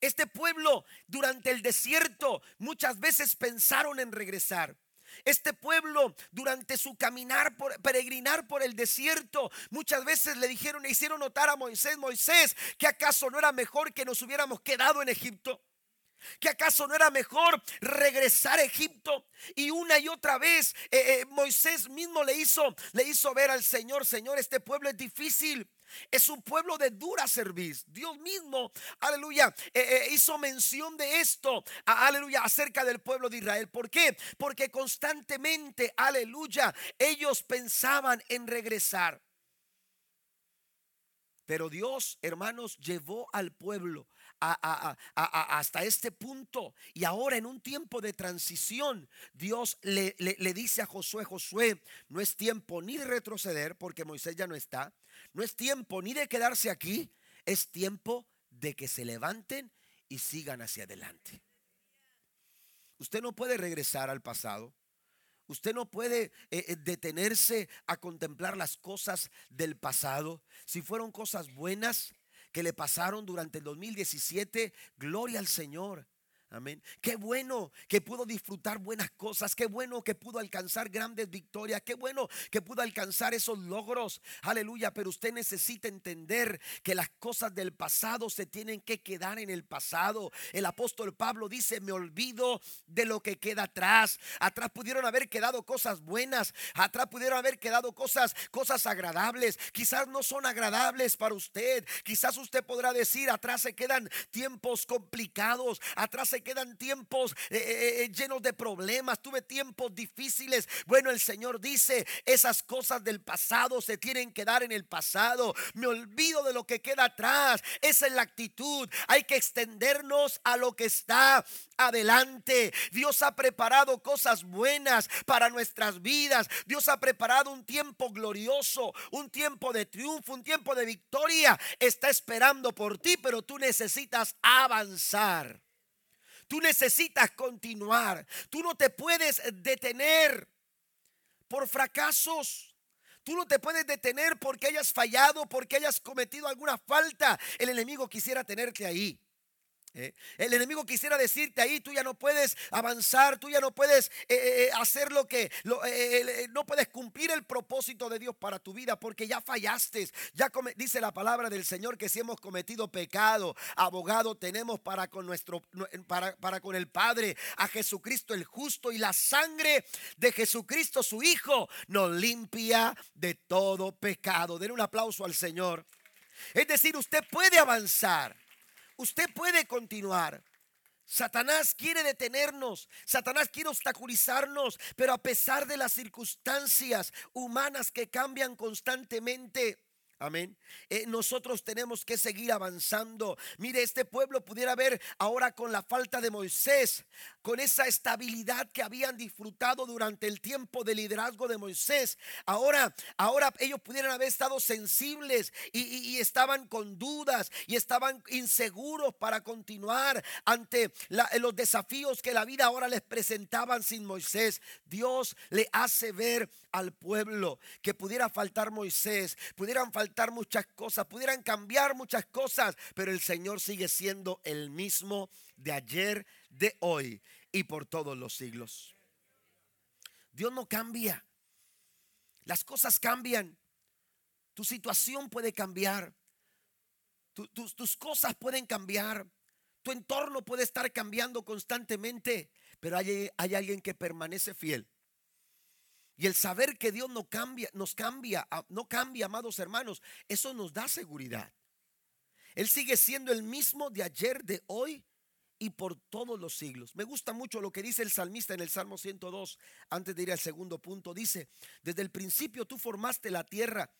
Este 0.00 0.26
pueblo 0.26 0.84
durante 1.06 1.50
el 1.50 1.62
desierto 1.62 2.42
muchas 2.58 3.00
veces 3.00 3.34
pensaron 3.34 3.98
en 3.98 4.12
regresar. 4.12 4.76
Este 5.24 5.52
pueblo 5.54 6.14
durante 6.30 6.76
su 6.76 6.96
caminar 6.96 7.56
por 7.56 7.80
peregrinar 7.80 8.46
por 8.46 8.62
el 8.62 8.76
desierto, 8.76 9.50
muchas 9.70 10.04
veces 10.04 10.36
le 10.36 10.48
dijeron 10.48 10.84
e 10.84 10.90
hicieron 10.90 11.20
notar 11.20 11.48
a 11.48 11.56
Moisés, 11.56 11.96
Moisés, 11.96 12.56
que 12.76 12.86
acaso 12.86 13.30
no 13.30 13.38
era 13.38 13.52
mejor 13.52 13.94
que 13.94 14.04
nos 14.04 14.20
hubiéramos 14.22 14.60
quedado 14.60 15.00
en 15.00 15.08
Egipto. 15.08 15.62
¿Que 16.40 16.48
acaso 16.48 16.86
no 16.86 16.94
era 16.94 17.10
mejor 17.10 17.62
regresar 17.80 18.58
a 18.58 18.64
Egipto? 18.64 19.26
Y 19.54 19.70
una 19.70 19.98
y 19.98 20.08
otra 20.08 20.38
vez 20.38 20.74
eh, 20.90 21.20
eh, 21.20 21.24
Moisés 21.26 21.88
mismo 21.88 22.22
le 22.24 22.34
hizo, 22.34 22.74
le 22.92 23.04
hizo 23.04 23.32
ver 23.34 23.50
al 23.50 23.62
Señor, 23.62 24.06
Señor, 24.06 24.38
este 24.38 24.60
pueblo 24.60 24.88
es 24.88 24.96
difícil. 24.96 25.68
Es 26.10 26.28
un 26.28 26.42
pueblo 26.42 26.76
de 26.78 26.90
dura 26.90 27.28
serviz. 27.28 27.84
Dios 27.86 28.18
mismo, 28.18 28.72
aleluya, 29.00 29.54
eh, 29.72 30.08
hizo 30.10 30.36
mención 30.36 30.96
de 30.96 31.20
esto, 31.20 31.62
aleluya, 31.84 32.42
acerca 32.42 32.84
del 32.84 32.98
pueblo 32.98 33.28
de 33.28 33.38
Israel. 33.38 33.68
¿Por 33.68 33.88
qué? 33.88 34.16
Porque 34.36 34.70
constantemente, 34.70 35.94
aleluya, 35.96 36.74
ellos 36.98 37.44
pensaban 37.44 38.22
en 38.28 38.48
regresar. 38.48 39.22
Pero 41.46 41.68
Dios, 41.70 42.18
hermanos, 42.22 42.76
llevó 42.78 43.28
al 43.32 43.52
pueblo 43.52 44.08
hasta 44.40 45.84
este 45.84 46.12
punto. 46.12 46.74
Y 46.94 47.04
ahora 47.04 47.36
en 47.36 47.46
un 47.46 47.60
tiempo 47.60 48.00
de 48.00 48.12
transición, 48.12 49.08
Dios 49.32 49.78
le, 49.82 50.14
le, 50.18 50.54
dice 50.54 50.82
a 50.82 50.86
Josué, 50.86 51.24
Josué, 51.24 51.82
no 52.08 52.20
es 52.20 52.36
tiempo 52.36 52.82
ni 52.82 52.96
de 52.96 53.04
retroceder 53.04 53.76
porque 53.76 54.04
Moisés 54.04 54.36
ya 54.36 54.46
no 54.46 54.54
está. 54.54 54.92
No 55.32 55.42
es 55.42 55.54
tiempo 55.56 56.02
ni 56.02 56.14
de 56.14 56.28
quedarse 56.28 56.70
aquí. 56.70 57.10
Es 57.44 57.68
tiempo 57.68 58.26
de 58.50 58.74
que 58.74 58.88
se 58.88 59.04
levanten 59.04 59.70
y 60.08 60.18
sigan 60.18 60.62
hacia 60.62 60.84
adelante. 60.84 61.42
Usted 62.98 63.22
no 63.22 63.32
puede 63.32 63.56
regresar 63.56 64.10
al 64.10 64.22
pasado. 64.22 64.72
Usted 65.48 65.74
no 65.74 65.88
puede 65.88 66.32
eh, 66.50 66.64
eh, 66.68 66.76
detenerse 66.76 67.68
a 67.86 67.96
contemplar 67.98 68.56
las 68.56 68.76
cosas 68.76 69.30
del 69.48 69.76
pasado. 69.76 70.42
Si 70.64 70.82
fueron 70.82 71.12
cosas 71.12 71.52
buenas, 71.54 72.14
que 72.56 72.62
le 72.62 72.72
pasaron 72.72 73.26
durante 73.26 73.58
el 73.58 73.64
2017, 73.64 74.72
gloria 74.96 75.40
al 75.40 75.46
Señor. 75.46 76.06
Amén. 76.50 76.80
Qué 77.00 77.16
bueno 77.16 77.72
que 77.88 78.00
pudo 78.00 78.24
disfrutar 78.24 78.78
buenas 78.78 79.10
cosas. 79.10 79.56
Qué 79.56 79.66
bueno 79.66 80.04
que 80.04 80.14
pudo 80.14 80.38
alcanzar 80.38 80.88
grandes 80.88 81.28
victorias. 81.28 81.82
Qué 81.84 81.94
bueno 81.94 82.28
que 82.52 82.62
pudo 82.62 82.82
alcanzar 82.82 83.34
esos 83.34 83.58
logros. 83.58 84.22
Aleluya. 84.42 84.92
Pero 84.94 85.10
usted 85.10 85.32
necesita 85.32 85.88
entender 85.88 86.60
que 86.84 86.94
las 86.94 87.08
cosas 87.18 87.52
del 87.52 87.72
pasado 87.72 88.30
se 88.30 88.46
tienen 88.46 88.80
que 88.80 89.02
quedar 89.02 89.40
en 89.40 89.50
el 89.50 89.64
pasado. 89.64 90.30
El 90.52 90.66
apóstol 90.66 91.12
Pablo 91.12 91.48
dice, 91.48 91.80
me 91.80 91.90
olvido 91.90 92.60
de 92.86 93.06
lo 93.06 93.20
que 93.20 93.38
queda 93.38 93.64
atrás. 93.64 94.20
Atrás 94.38 94.70
pudieron 94.72 95.04
haber 95.04 95.28
quedado 95.28 95.64
cosas 95.64 96.00
buenas. 96.00 96.54
Atrás 96.74 97.08
pudieron 97.08 97.38
haber 97.38 97.58
quedado 97.58 97.92
cosas, 97.92 98.36
cosas 98.52 98.86
agradables. 98.86 99.58
Quizás 99.72 100.06
no 100.06 100.22
son 100.22 100.46
agradables 100.46 101.16
para 101.16 101.34
usted. 101.34 101.84
Quizás 102.04 102.36
usted 102.36 102.64
podrá 102.64 102.92
decir, 102.92 103.30
atrás 103.30 103.62
se 103.62 103.74
quedan 103.74 104.08
tiempos 104.30 104.86
complicados. 104.86 105.80
Atrás 105.96 106.28
se 106.28 106.35
se 106.36 106.42
quedan 106.42 106.76
tiempos 106.76 107.32
eh, 107.48 107.56
eh, 107.56 108.02
eh, 108.02 108.08
llenos 108.12 108.42
de 108.42 108.52
problemas, 108.52 109.22
tuve 109.22 109.40
tiempos 109.40 109.94
difíciles. 109.94 110.68
Bueno, 110.84 111.10
el 111.10 111.18
Señor 111.18 111.58
dice, 111.58 112.06
esas 112.26 112.62
cosas 112.62 113.02
del 113.02 113.22
pasado 113.22 113.80
se 113.80 113.96
tienen 113.96 114.30
que 114.34 114.44
dar 114.44 114.62
en 114.62 114.70
el 114.70 114.84
pasado. 114.84 115.54
Me 115.72 115.86
olvido 115.86 116.42
de 116.42 116.52
lo 116.52 116.66
que 116.66 116.82
queda 116.82 117.04
atrás. 117.04 117.62
Esa 117.80 118.06
es 118.06 118.12
la 118.12 118.20
actitud. 118.20 118.86
Hay 119.08 119.24
que 119.24 119.36
extendernos 119.36 120.38
a 120.44 120.58
lo 120.58 120.76
que 120.76 120.84
está 120.84 121.42
adelante. 121.78 122.70
Dios 122.92 123.22
ha 123.22 123.34
preparado 123.34 124.02
cosas 124.02 124.44
buenas 124.44 125.08
para 125.24 125.48
nuestras 125.48 126.02
vidas. 126.02 126.48
Dios 126.66 126.86
ha 126.88 127.00
preparado 127.00 127.50
un 127.50 127.64
tiempo 127.64 128.10
glorioso, 128.10 128.92
un 129.10 129.30
tiempo 129.30 129.72
de 129.72 129.86
triunfo, 129.86 130.34
un 130.34 130.44
tiempo 130.44 130.74
de 130.74 130.84
victoria. 130.84 131.58
Está 131.78 132.10
esperando 132.10 132.74
por 132.74 132.98
ti, 132.98 133.16
pero 133.16 133.40
tú 133.40 133.58
necesitas 133.58 134.36
avanzar. 134.42 135.65
Tú 136.48 136.60
necesitas 136.60 137.30
continuar. 137.32 138.26
Tú 138.50 138.62
no 138.62 138.74
te 138.76 138.90
puedes 138.90 139.42
detener 139.62 140.48
por 141.48 141.68
fracasos. 141.68 142.74
Tú 143.24 143.34
no 143.34 143.46
te 143.46 143.58
puedes 143.58 143.86
detener 143.86 144.38
porque 144.38 144.68
hayas 144.68 144.92
fallado, 144.92 145.46
porque 145.46 145.76
hayas 145.76 146.00
cometido 146.00 146.46
alguna 146.46 146.78
falta. 146.78 147.38
El 147.58 147.70
enemigo 147.70 148.08
quisiera 148.08 148.44
tenerte 148.44 148.86
ahí. 148.86 149.18
¿Eh? 149.96 150.14
El 150.38 150.52
enemigo 150.52 150.84
quisiera 150.84 151.18
decirte 151.18 151.60
ahí, 151.62 151.80
tú 151.80 151.92
ya 151.92 152.02
no 152.02 152.14
puedes 152.14 152.56
avanzar, 152.70 153.38
tú 153.38 153.48
ya 153.50 153.60
no 153.60 153.74
puedes 153.74 154.10
eh, 154.28 154.36
eh, 154.36 154.70
hacer 154.74 155.10
lo 155.10 155.26
que, 155.26 155.50
no 156.50 156.64
puedes 156.66 156.88
cumplir 156.88 157.30
el 157.30 157.44
propósito 157.44 158.08
de 158.08 158.18
Dios 158.18 158.36
para 158.36 158.58
tu 158.58 158.72
vida 158.72 158.98
porque 158.98 159.26
ya 159.26 159.40
fallaste. 159.40 160.08
Ya 160.34 160.50
dice 160.76 161.00
la 161.00 161.12
palabra 161.12 161.48
del 161.48 161.64
Señor 161.64 161.96
que 161.96 162.08
si 162.08 162.20
hemos 162.20 162.40
cometido 162.40 162.88
pecado, 162.88 163.56
abogado 163.76 164.34
tenemos 164.34 164.78
para 164.80 165.08
con 165.08 165.26
nuestro, 165.26 165.62
para, 166.06 166.36
para 166.36 166.60
con 166.60 166.76
el 166.76 166.88
Padre, 166.88 167.36
a 167.56 167.66
Jesucristo 167.68 168.34
el 168.34 168.44
justo 168.44 168.92
y 168.92 168.98
la 168.98 169.12
sangre 169.12 169.84
de 170.16 170.32
Jesucristo 170.32 171.02
su 171.02 171.22
Hijo 171.22 171.68
nos 171.88 172.10
limpia 172.12 172.94
de 173.14 173.34
todo 173.34 173.92
pecado. 173.92 174.58
Den 174.58 174.72
un 174.72 174.80
aplauso 174.80 175.24
al 175.24 175.34
Señor. 175.34 175.86
Es 176.52 176.68
decir, 176.68 176.96
usted 176.96 177.24
puede 177.30 177.58
avanzar. 177.58 178.36
Usted 178.96 179.32
puede 179.34 179.66
continuar. 179.66 180.42
Satanás 181.04 181.74
quiere 181.74 182.02
detenernos, 182.02 182.88
Satanás 183.04 183.48
quiere 183.48 183.68
obstaculizarnos, 183.68 184.78
pero 184.96 185.12
a 185.12 185.18
pesar 185.18 185.66
de 185.66 185.76
las 185.76 185.92
circunstancias 185.92 187.12
humanas 187.32 187.92
que 187.92 188.10
cambian 188.10 188.56
constantemente, 188.56 189.85
Amén. 190.18 190.56
Eh, 190.88 191.04
nosotros 191.06 191.62
tenemos 191.62 192.02
que 192.02 192.16
seguir 192.16 192.50
avanzando. 192.50 193.36
Mire, 193.58 193.82
este 193.82 194.06
pueblo 194.06 194.42
pudiera 194.42 194.74
ver 194.74 194.98
ahora 195.18 195.54
con 195.54 195.72
la 195.72 195.82
falta 195.82 196.22
de 196.22 196.30
Moisés, 196.30 197.04
con 197.42 197.60
esa 197.60 197.86
estabilidad 197.86 198.70
que 198.72 198.82
habían 198.82 199.18
disfrutado 199.18 199.84
durante 199.84 200.26
el 200.26 200.40
tiempo 200.40 200.84
de 200.84 200.94
liderazgo 200.94 201.48
de 201.48 201.58
Moisés. 201.58 202.16
Ahora, 202.46 202.94
ahora 203.18 203.52
ellos 203.58 203.78
pudieran 203.82 204.10
haber 204.10 204.28
estado 204.28 204.58
sensibles 204.58 205.52
y, 205.72 206.16
estaban 206.16 206.66
con 206.66 206.98
dudas 206.98 207.52
y 207.66 207.76
estaban 207.76 208.22
inseguros 208.28 209.14
para 209.14 209.42
continuar 209.42 210.24
ante 210.46 210.92
los 211.38 211.54
desafíos 211.54 212.22
que 212.22 212.32
la 212.32 212.46
vida 212.46 212.64
ahora 212.64 212.88
les 212.88 213.02
presentaban 213.02 213.82
sin 213.82 214.06
Moisés. 214.06 214.62
Dios 214.86 215.36
le 215.50 215.68
hace 215.72 216.10
ver 216.12 216.48
al 216.72 216.92
pueblo 216.92 217.58
que 217.82 217.92
pudiera 217.92 218.30
faltar 218.30 218.70
Moisés, 218.70 219.36
pudieran 219.54 219.92
faltar 219.92 220.05
muchas 220.30 220.66
cosas, 220.66 221.06
pudieran 221.06 221.42
cambiar 221.42 221.94
muchas 221.94 222.26
cosas, 222.26 222.76
pero 222.94 223.10
el 223.10 223.20
Señor 223.20 223.60
sigue 223.60 223.88
siendo 223.88 224.40
el 224.44 224.70
mismo 224.70 225.30
de 225.56 225.72
ayer, 225.72 226.26
de 226.50 226.76
hoy 226.80 227.22
y 227.52 227.64
por 227.64 227.86
todos 227.86 228.16
los 228.16 228.34
siglos. 228.34 228.96
Dios 230.32 230.52
no 230.52 230.68
cambia. 230.68 231.24
Las 232.44 232.64
cosas 232.64 233.00
cambian. 233.00 233.56
Tu 234.54 234.64
situación 234.64 235.30
puede 235.30 235.52
cambiar. 235.52 236.14
tus 237.34 237.96
cosas 237.96 238.34
pueden 238.34 238.66
cambiar. 238.66 239.26
Tu 239.82 239.92
entorno 239.92 240.44
puede 240.44 240.62
estar 240.62 240.90
cambiando 240.92 241.44
constantemente. 241.44 242.50
Pero 242.80 242.98
hay, 242.98 243.30
hay 243.36 243.54
alguien 243.54 243.80
que 243.80 243.94
permanece 243.94 244.54
fiel. 244.54 244.86
Y 246.16 246.26
el 246.26 246.34
saber 246.34 246.78
que 246.78 246.92
Dios 246.92 247.10
no 247.10 247.28
cambia, 247.28 247.68
nos 247.74 247.94
cambia, 247.94 248.48
no 248.68 248.88
cambia, 248.88 249.26
amados 249.26 249.58
hermanos, 249.58 250.02
eso 250.28 250.54
nos 250.54 250.72
da 250.72 250.88
seguridad. 250.88 251.52
Él 252.54 252.68
sigue 252.68 252.96
siendo 252.96 253.32
el 253.32 253.42
mismo 253.42 253.90
de 253.90 254.02
ayer, 254.02 254.42
de 254.42 254.62
hoy 254.66 255.04
y 255.58 255.70
por 255.70 255.94
todos 256.08 256.40
los 256.40 256.56
siglos. 256.56 256.96
Me 256.96 257.04
gusta 257.04 257.34
mucho 257.34 257.60
lo 257.60 257.70
que 257.70 257.82
dice 257.82 258.02
el 258.02 258.10
salmista 258.10 258.54
en 258.54 258.60
el 258.60 258.70
Salmo 258.70 258.96
102, 258.96 259.58
antes 259.90 260.14
de 260.14 260.22
ir 260.22 260.32
al 260.32 260.38
segundo 260.38 260.78
punto. 260.78 261.12
Dice, 261.12 261.48
desde 261.82 262.00
el 262.00 262.10
principio 262.10 262.64
tú 262.64 262.78
formaste 262.78 263.30
la 263.30 263.44
tierra 263.44 263.90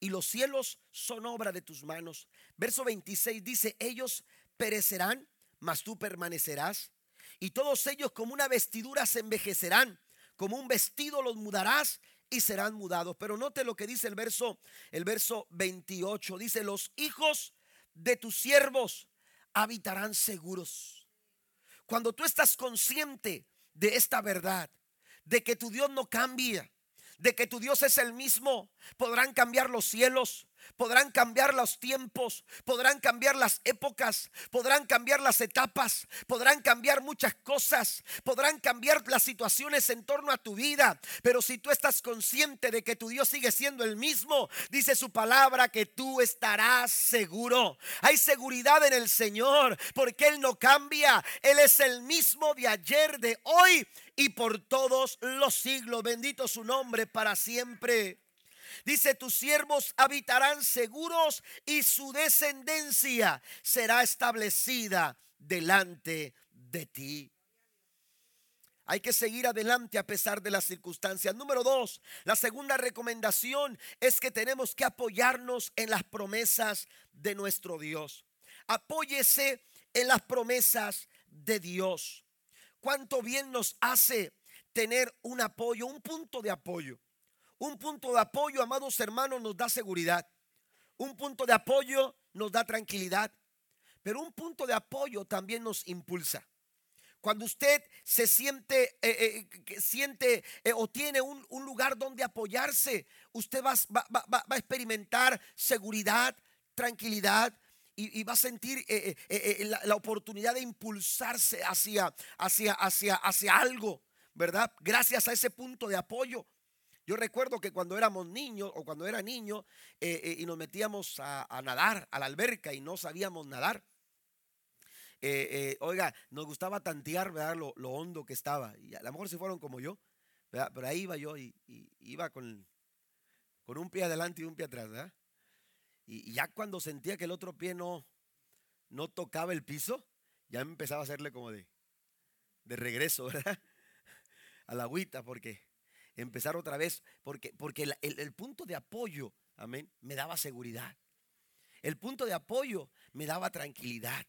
y 0.00 0.10
los 0.10 0.26
cielos 0.26 0.78
son 0.90 1.24
obra 1.24 1.50
de 1.50 1.62
tus 1.62 1.82
manos. 1.82 2.28
Verso 2.58 2.84
26 2.84 3.42
dice, 3.42 3.76
ellos 3.78 4.22
perecerán, 4.58 5.26
mas 5.60 5.82
tú 5.82 5.98
permanecerás. 5.98 6.90
Y 7.40 7.50
todos 7.50 7.86
ellos 7.86 8.12
como 8.12 8.34
una 8.34 8.48
vestidura 8.48 9.06
se 9.06 9.20
envejecerán 9.20 9.98
como 10.36 10.56
un 10.56 10.68
vestido 10.68 11.22
los 11.22 11.36
mudarás 11.36 12.00
y 12.30 12.40
serán 12.40 12.74
mudados. 12.74 13.16
Pero 13.18 13.36
note 13.36 13.64
lo 13.64 13.76
que 13.76 13.86
dice 13.86 14.08
el 14.08 14.14
verso, 14.14 14.58
el 14.90 15.04
verso 15.04 15.46
28. 15.50 16.38
Dice, 16.38 16.64
los 16.64 16.92
hijos 16.96 17.54
de 17.94 18.16
tus 18.16 18.36
siervos 18.36 19.08
habitarán 19.52 20.14
seguros. 20.14 21.08
Cuando 21.86 22.12
tú 22.12 22.24
estás 22.24 22.56
consciente 22.56 23.46
de 23.74 23.96
esta 23.96 24.20
verdad, 24.20 24.70
de 25.24 25.42
que 25.42 25.56
tu 25.56 25.70
Dios 25.70 25.90
no 25.90 26.08
cambia, 26.08 26.70
de 27.18 27.34
que 27.34 27.46
tu 27.46 27.60
Dios 27.60 27.82
es 27.82 27.98
el 27.98 28.12
mismo, 28.12 28.70
podrán 28.96 29.32
cambiar 29.32 29.70
los 29.70 29.84
cielos, 29.84 30.46
Podrán 30.76 31.10
cambiar 31.10 31.54
los 31.54 31.78
tiempos, 31.78 32.44
podrán 32.64 33.00
cambiar 33.00 33.36
las 33.36 33.60
épocas, 33.64 34.30
podrán 34.50 34.86
cambiar 34.86 35.20
las 35.20 35.40
etapas, 35.40 36.08
podrán 36.26 36.60
cambiar 36.62 37.02
muchas 37.02 37.34
cosas, 37.36 38.02
podrán 38.24 38.58
cambiar 38.58 39.06
las 39.08 39.22
situaciones 39.22 39.88
en 39.90 40.04
torno 40.04 40.32
a 40.32 40.38
tu 40.38 40.54
vida. 40.54 41.00
Pero 41.22 41.42
si 41.42 41.58
tú 41.58 41.70
estás 41.70 42.02
consciente 42.02 42.70
de 42.70 42.82
que 42.82 42.96
tu 42.96 43.08
Dios 43.08 43.28
sigue 43.28 43.52
siendo 43.52 43.84
el 43.84 43.96
mismo, 43.96 44.48
dice 44.70 44.96
su 44.96 45.10
palabra 45.10 45.68
que 45.68 45.86
tú 45.86 46.20
estarás 46.20 46.92
seguro. 46.92 47.78
Hay 48.00 48.16
seguridad 48.16 48.84
en 48.84 48.92
el 48.92 49.08
Señor 49.08 49.78
porque 49.94 50.28
Él 50.28 50.40
no 50.40 50.58
cambia. 50.58 51.24
Él 51.42 51.58
es 51.58 51.80
el 51.80 52.02
mismo 52.02 52.54
de 52.54 52.68
ayer, 52.68 53.18
de 53.18 53.38
hoy 53.44 53.86
y 54.16 54.30
por 54.30 54.58
todos 54.58 55.18
los 55.20 55.54
siglos. 55.54 56.02
Bendito 56.02 56.48
su 56.48 56.64
nombre 56.64 57.06
para 57.06 57.36
siempre. 57.36 58.23
Dice, 58.84 59.14
tus 59.14 59.34
siervos 59.34 59.94
habitarán 59.96 60.62
seguros 60.64 61.42
y 61.66 61.82
su 61.82 62.12
descendencia 62.12 63.42
será 63.62 64.02
establecida 64.02 65.18
delante 65.38 66.34
de 66.50 66.86
ti. 66.86 67.30
Hay 68.86 69.00
que 69.00 69.14
seguir 69.14 69.46
adelante 69.46 69.98
a 69.98 70.06
pesar 70.06 70.42
de 70.42 70.50
las 70.50 70.64
circunstancias. 70.64 71.34
Número 71.34 71.62
dos, 71.62 72.02
la 72.24 72.36
segunda 72.36 72.76
recomendación 72.76 73.78
es 73.98 74.20
que 74.20 74.30
tenemos 74.30 74.74
que 74.74 74.84
apoyarnos 74.84 75.72
en 75.76 75.88
las 75.88 76.04
promesas 76.04 76.86
de 77.12 77.34
nuestro 77.34 77.78
Dios. 77.78 78.26
Apóyese 78.66 79.64
en 79.94 80.08
las 80.08 80.20
promesas 80.22 81.08
de 81.28 81.60
Dios. 81.60 82.24
Cuánto 82.80 83.22
bien 83.22 83.50
nos 83.50 83.76
hace 83.80 84.34
tener 84.74 85.14
un 85.22 85.40
apoyo, 85.40 85.86
un 85.86 86.02
punto 86.02 86.42
de 86.42 86.50
apoyo. 86.50 87.00
Un 87.64 87.78
punto 87.78 88.12
de 88.12 88.20
apoyo, 88.20 88.62
amados 88.62 89.00
hermanos, 89.00 89.40
nos 89.40 89.56
da 89.56 89.70
seguridad. 89.70 90.28
Un 90.98 91.16
punto 91.16 91.46
de 91.46 91.54
apoyo 91.54 92.14
nos 92.34 92.52
da 92.52 92.62
tranquilidad. 92.62 93.32
Pero 94.02 94.20
un 94.20 94.34
punto 94.34 94.66
de 94.66 94.74
apoyo 94.74 95.24
también 95.24 95.64
nos 95.64 95.88
impulsa. 95.88 96.46
Cuando 97.22 97.46
usted 97.46 97.82
se 98.02 98.26
siente, 98.26 98.98
eh, 99.00 99.48
eh, 99.66 99.80
siente 99.80 100.44
eh, 100.62 100.74
o 100.74 100.88
tiene 100.88 101.22
un, 101.22 101.46
lugar 101.64 101.96
donde 101.96 102.22
apoyarse, 102.22 103.06
usted 103.32 103.64
va, 103.64 103.72
a 103.72 104.56
experimentar 104.58 105.40
seguridad, 105.54 106.36
tranquilidad, 106.74 107.58
y, 107.96 108.24
va 108.24 108.34
a 108.34 108.36
sentir 108.36 108.84
la, 109.84 109.96
oportunidad 109.96 110.52
de 110.52 110.60
impulsarse 110.60 111.64
hacia, 111.64 112.14
hacia, 112.36 112.74
hacia, 112.74 113.14
hacia 113.14 113.56
algo, 113.56 114.02
¿verdad? 114.34 114.70
Gracias 114.80 115.28
a 115.28 115.32
ese 115.32 115.48
punto 115.48 115.88
de 115.88 115.96
apoyo. 115.96 116.46
Yo 117.06 117.16
recuerdo 117.16 117.60
que 117.60 117.72
cuando 117.72 117.98
éramos 117.98 118.26
niños 118.26 118.70
o 118.74 118.84
cuando 118.84 119.06
era 119.06 119.20
niño 119.20 119.66
eh, 120.00 120.20
eh, 120.24 120.36
y 120.38 120.46
nos 120.46 120.56
metíamos 120.56 121.20
a, 121.20 121.60
nadar 121.62 122.08
a 122.10 122.18
la 122.18 122.26
alberca 122.26 122.72
y 122.72 122.80
no 122.80 122.96
sabíamos 122.96 123.46
nadar. 123.46 123.84
Eh, 125.20 125.76
oiga, 125.80 126.14
nos 126.30 126.44
gustaba 126.44 126.80
tantear 126.80 127.32
¿verdad? 127.32 127.56
Lo, 127.56 127.72
hondo 127.90 128.24
que 128.24 128.32
estaba. 128.32 128.74
Y 128.78 128.94
a 128.94 129.02
lo 129.02 129.12
mejor 129.12 129.28
se 129.28 129.38
fueron 129.38 129.58
como 129.58 129.80
yo, 129.80 129.98
pero 130.50 130.86
ahí 130.86 131.02
iba 131.02 131.16
yo 131.16 131.36
y, 131.36 131.54
iba 132.00 132.30
con, 132.30 132.66
con, 133.64 133.76
un 133.76 133.90
pie 133.90 134.04
adelante 134.04 134.42
y 134.42 134.44
un 134.44 134.54
pie 134.54 134.66
atrás. 134.66 134.88
¿verdad? 134.88 135.12
Y, 136.06 136.32
ya 136.32 136.48
cuando 136.48 136.80
sentía 136.80 137.18
que 137.18 137.24
el 137.24 137.32
otro 137.32 137.54
pie 137.54 137.74
no, 137.74 138.06
no 138.88 139.08
tocaba 139.08 139.52
el 139.52 139.62
piso, 139.62 140.06
ya 140.48 140.60
empezaba 140.60 141.02
a 141.02 141.04
hacerle 141.04 141.32
como 141.32 141.50
de, 141.50 141.66
de 142.64 142.76
regreso, 142.76 143.24
¿verdad? 143.32 143.58
A 144.66 144.74
la 144.74 144.84
agüita, 144.84 145.22
porque 145.22 145.73
empezar 146.16 146.56
otra 146.56 146.76
vez, 146.76 147.02
porque, 147.22 147.52
porque 147.56 147.84
el, 147.84 147.94
el 148.02 148.32
punto 148.32 148.66
de 148.66 148.74
apoyo, 148.74 149.34
amén, 149.56 149.90
me 150.00 150.14
daba 150.14 150.36
seguridad. 150.36 150.96
El 151.82 151.98
punto 151.98 152.24
de 152.24 152.32
apoyo 152.32 152.90
me 153.12 153.26
daba 153.26 153.50
tranquilidad. 153.50 154.26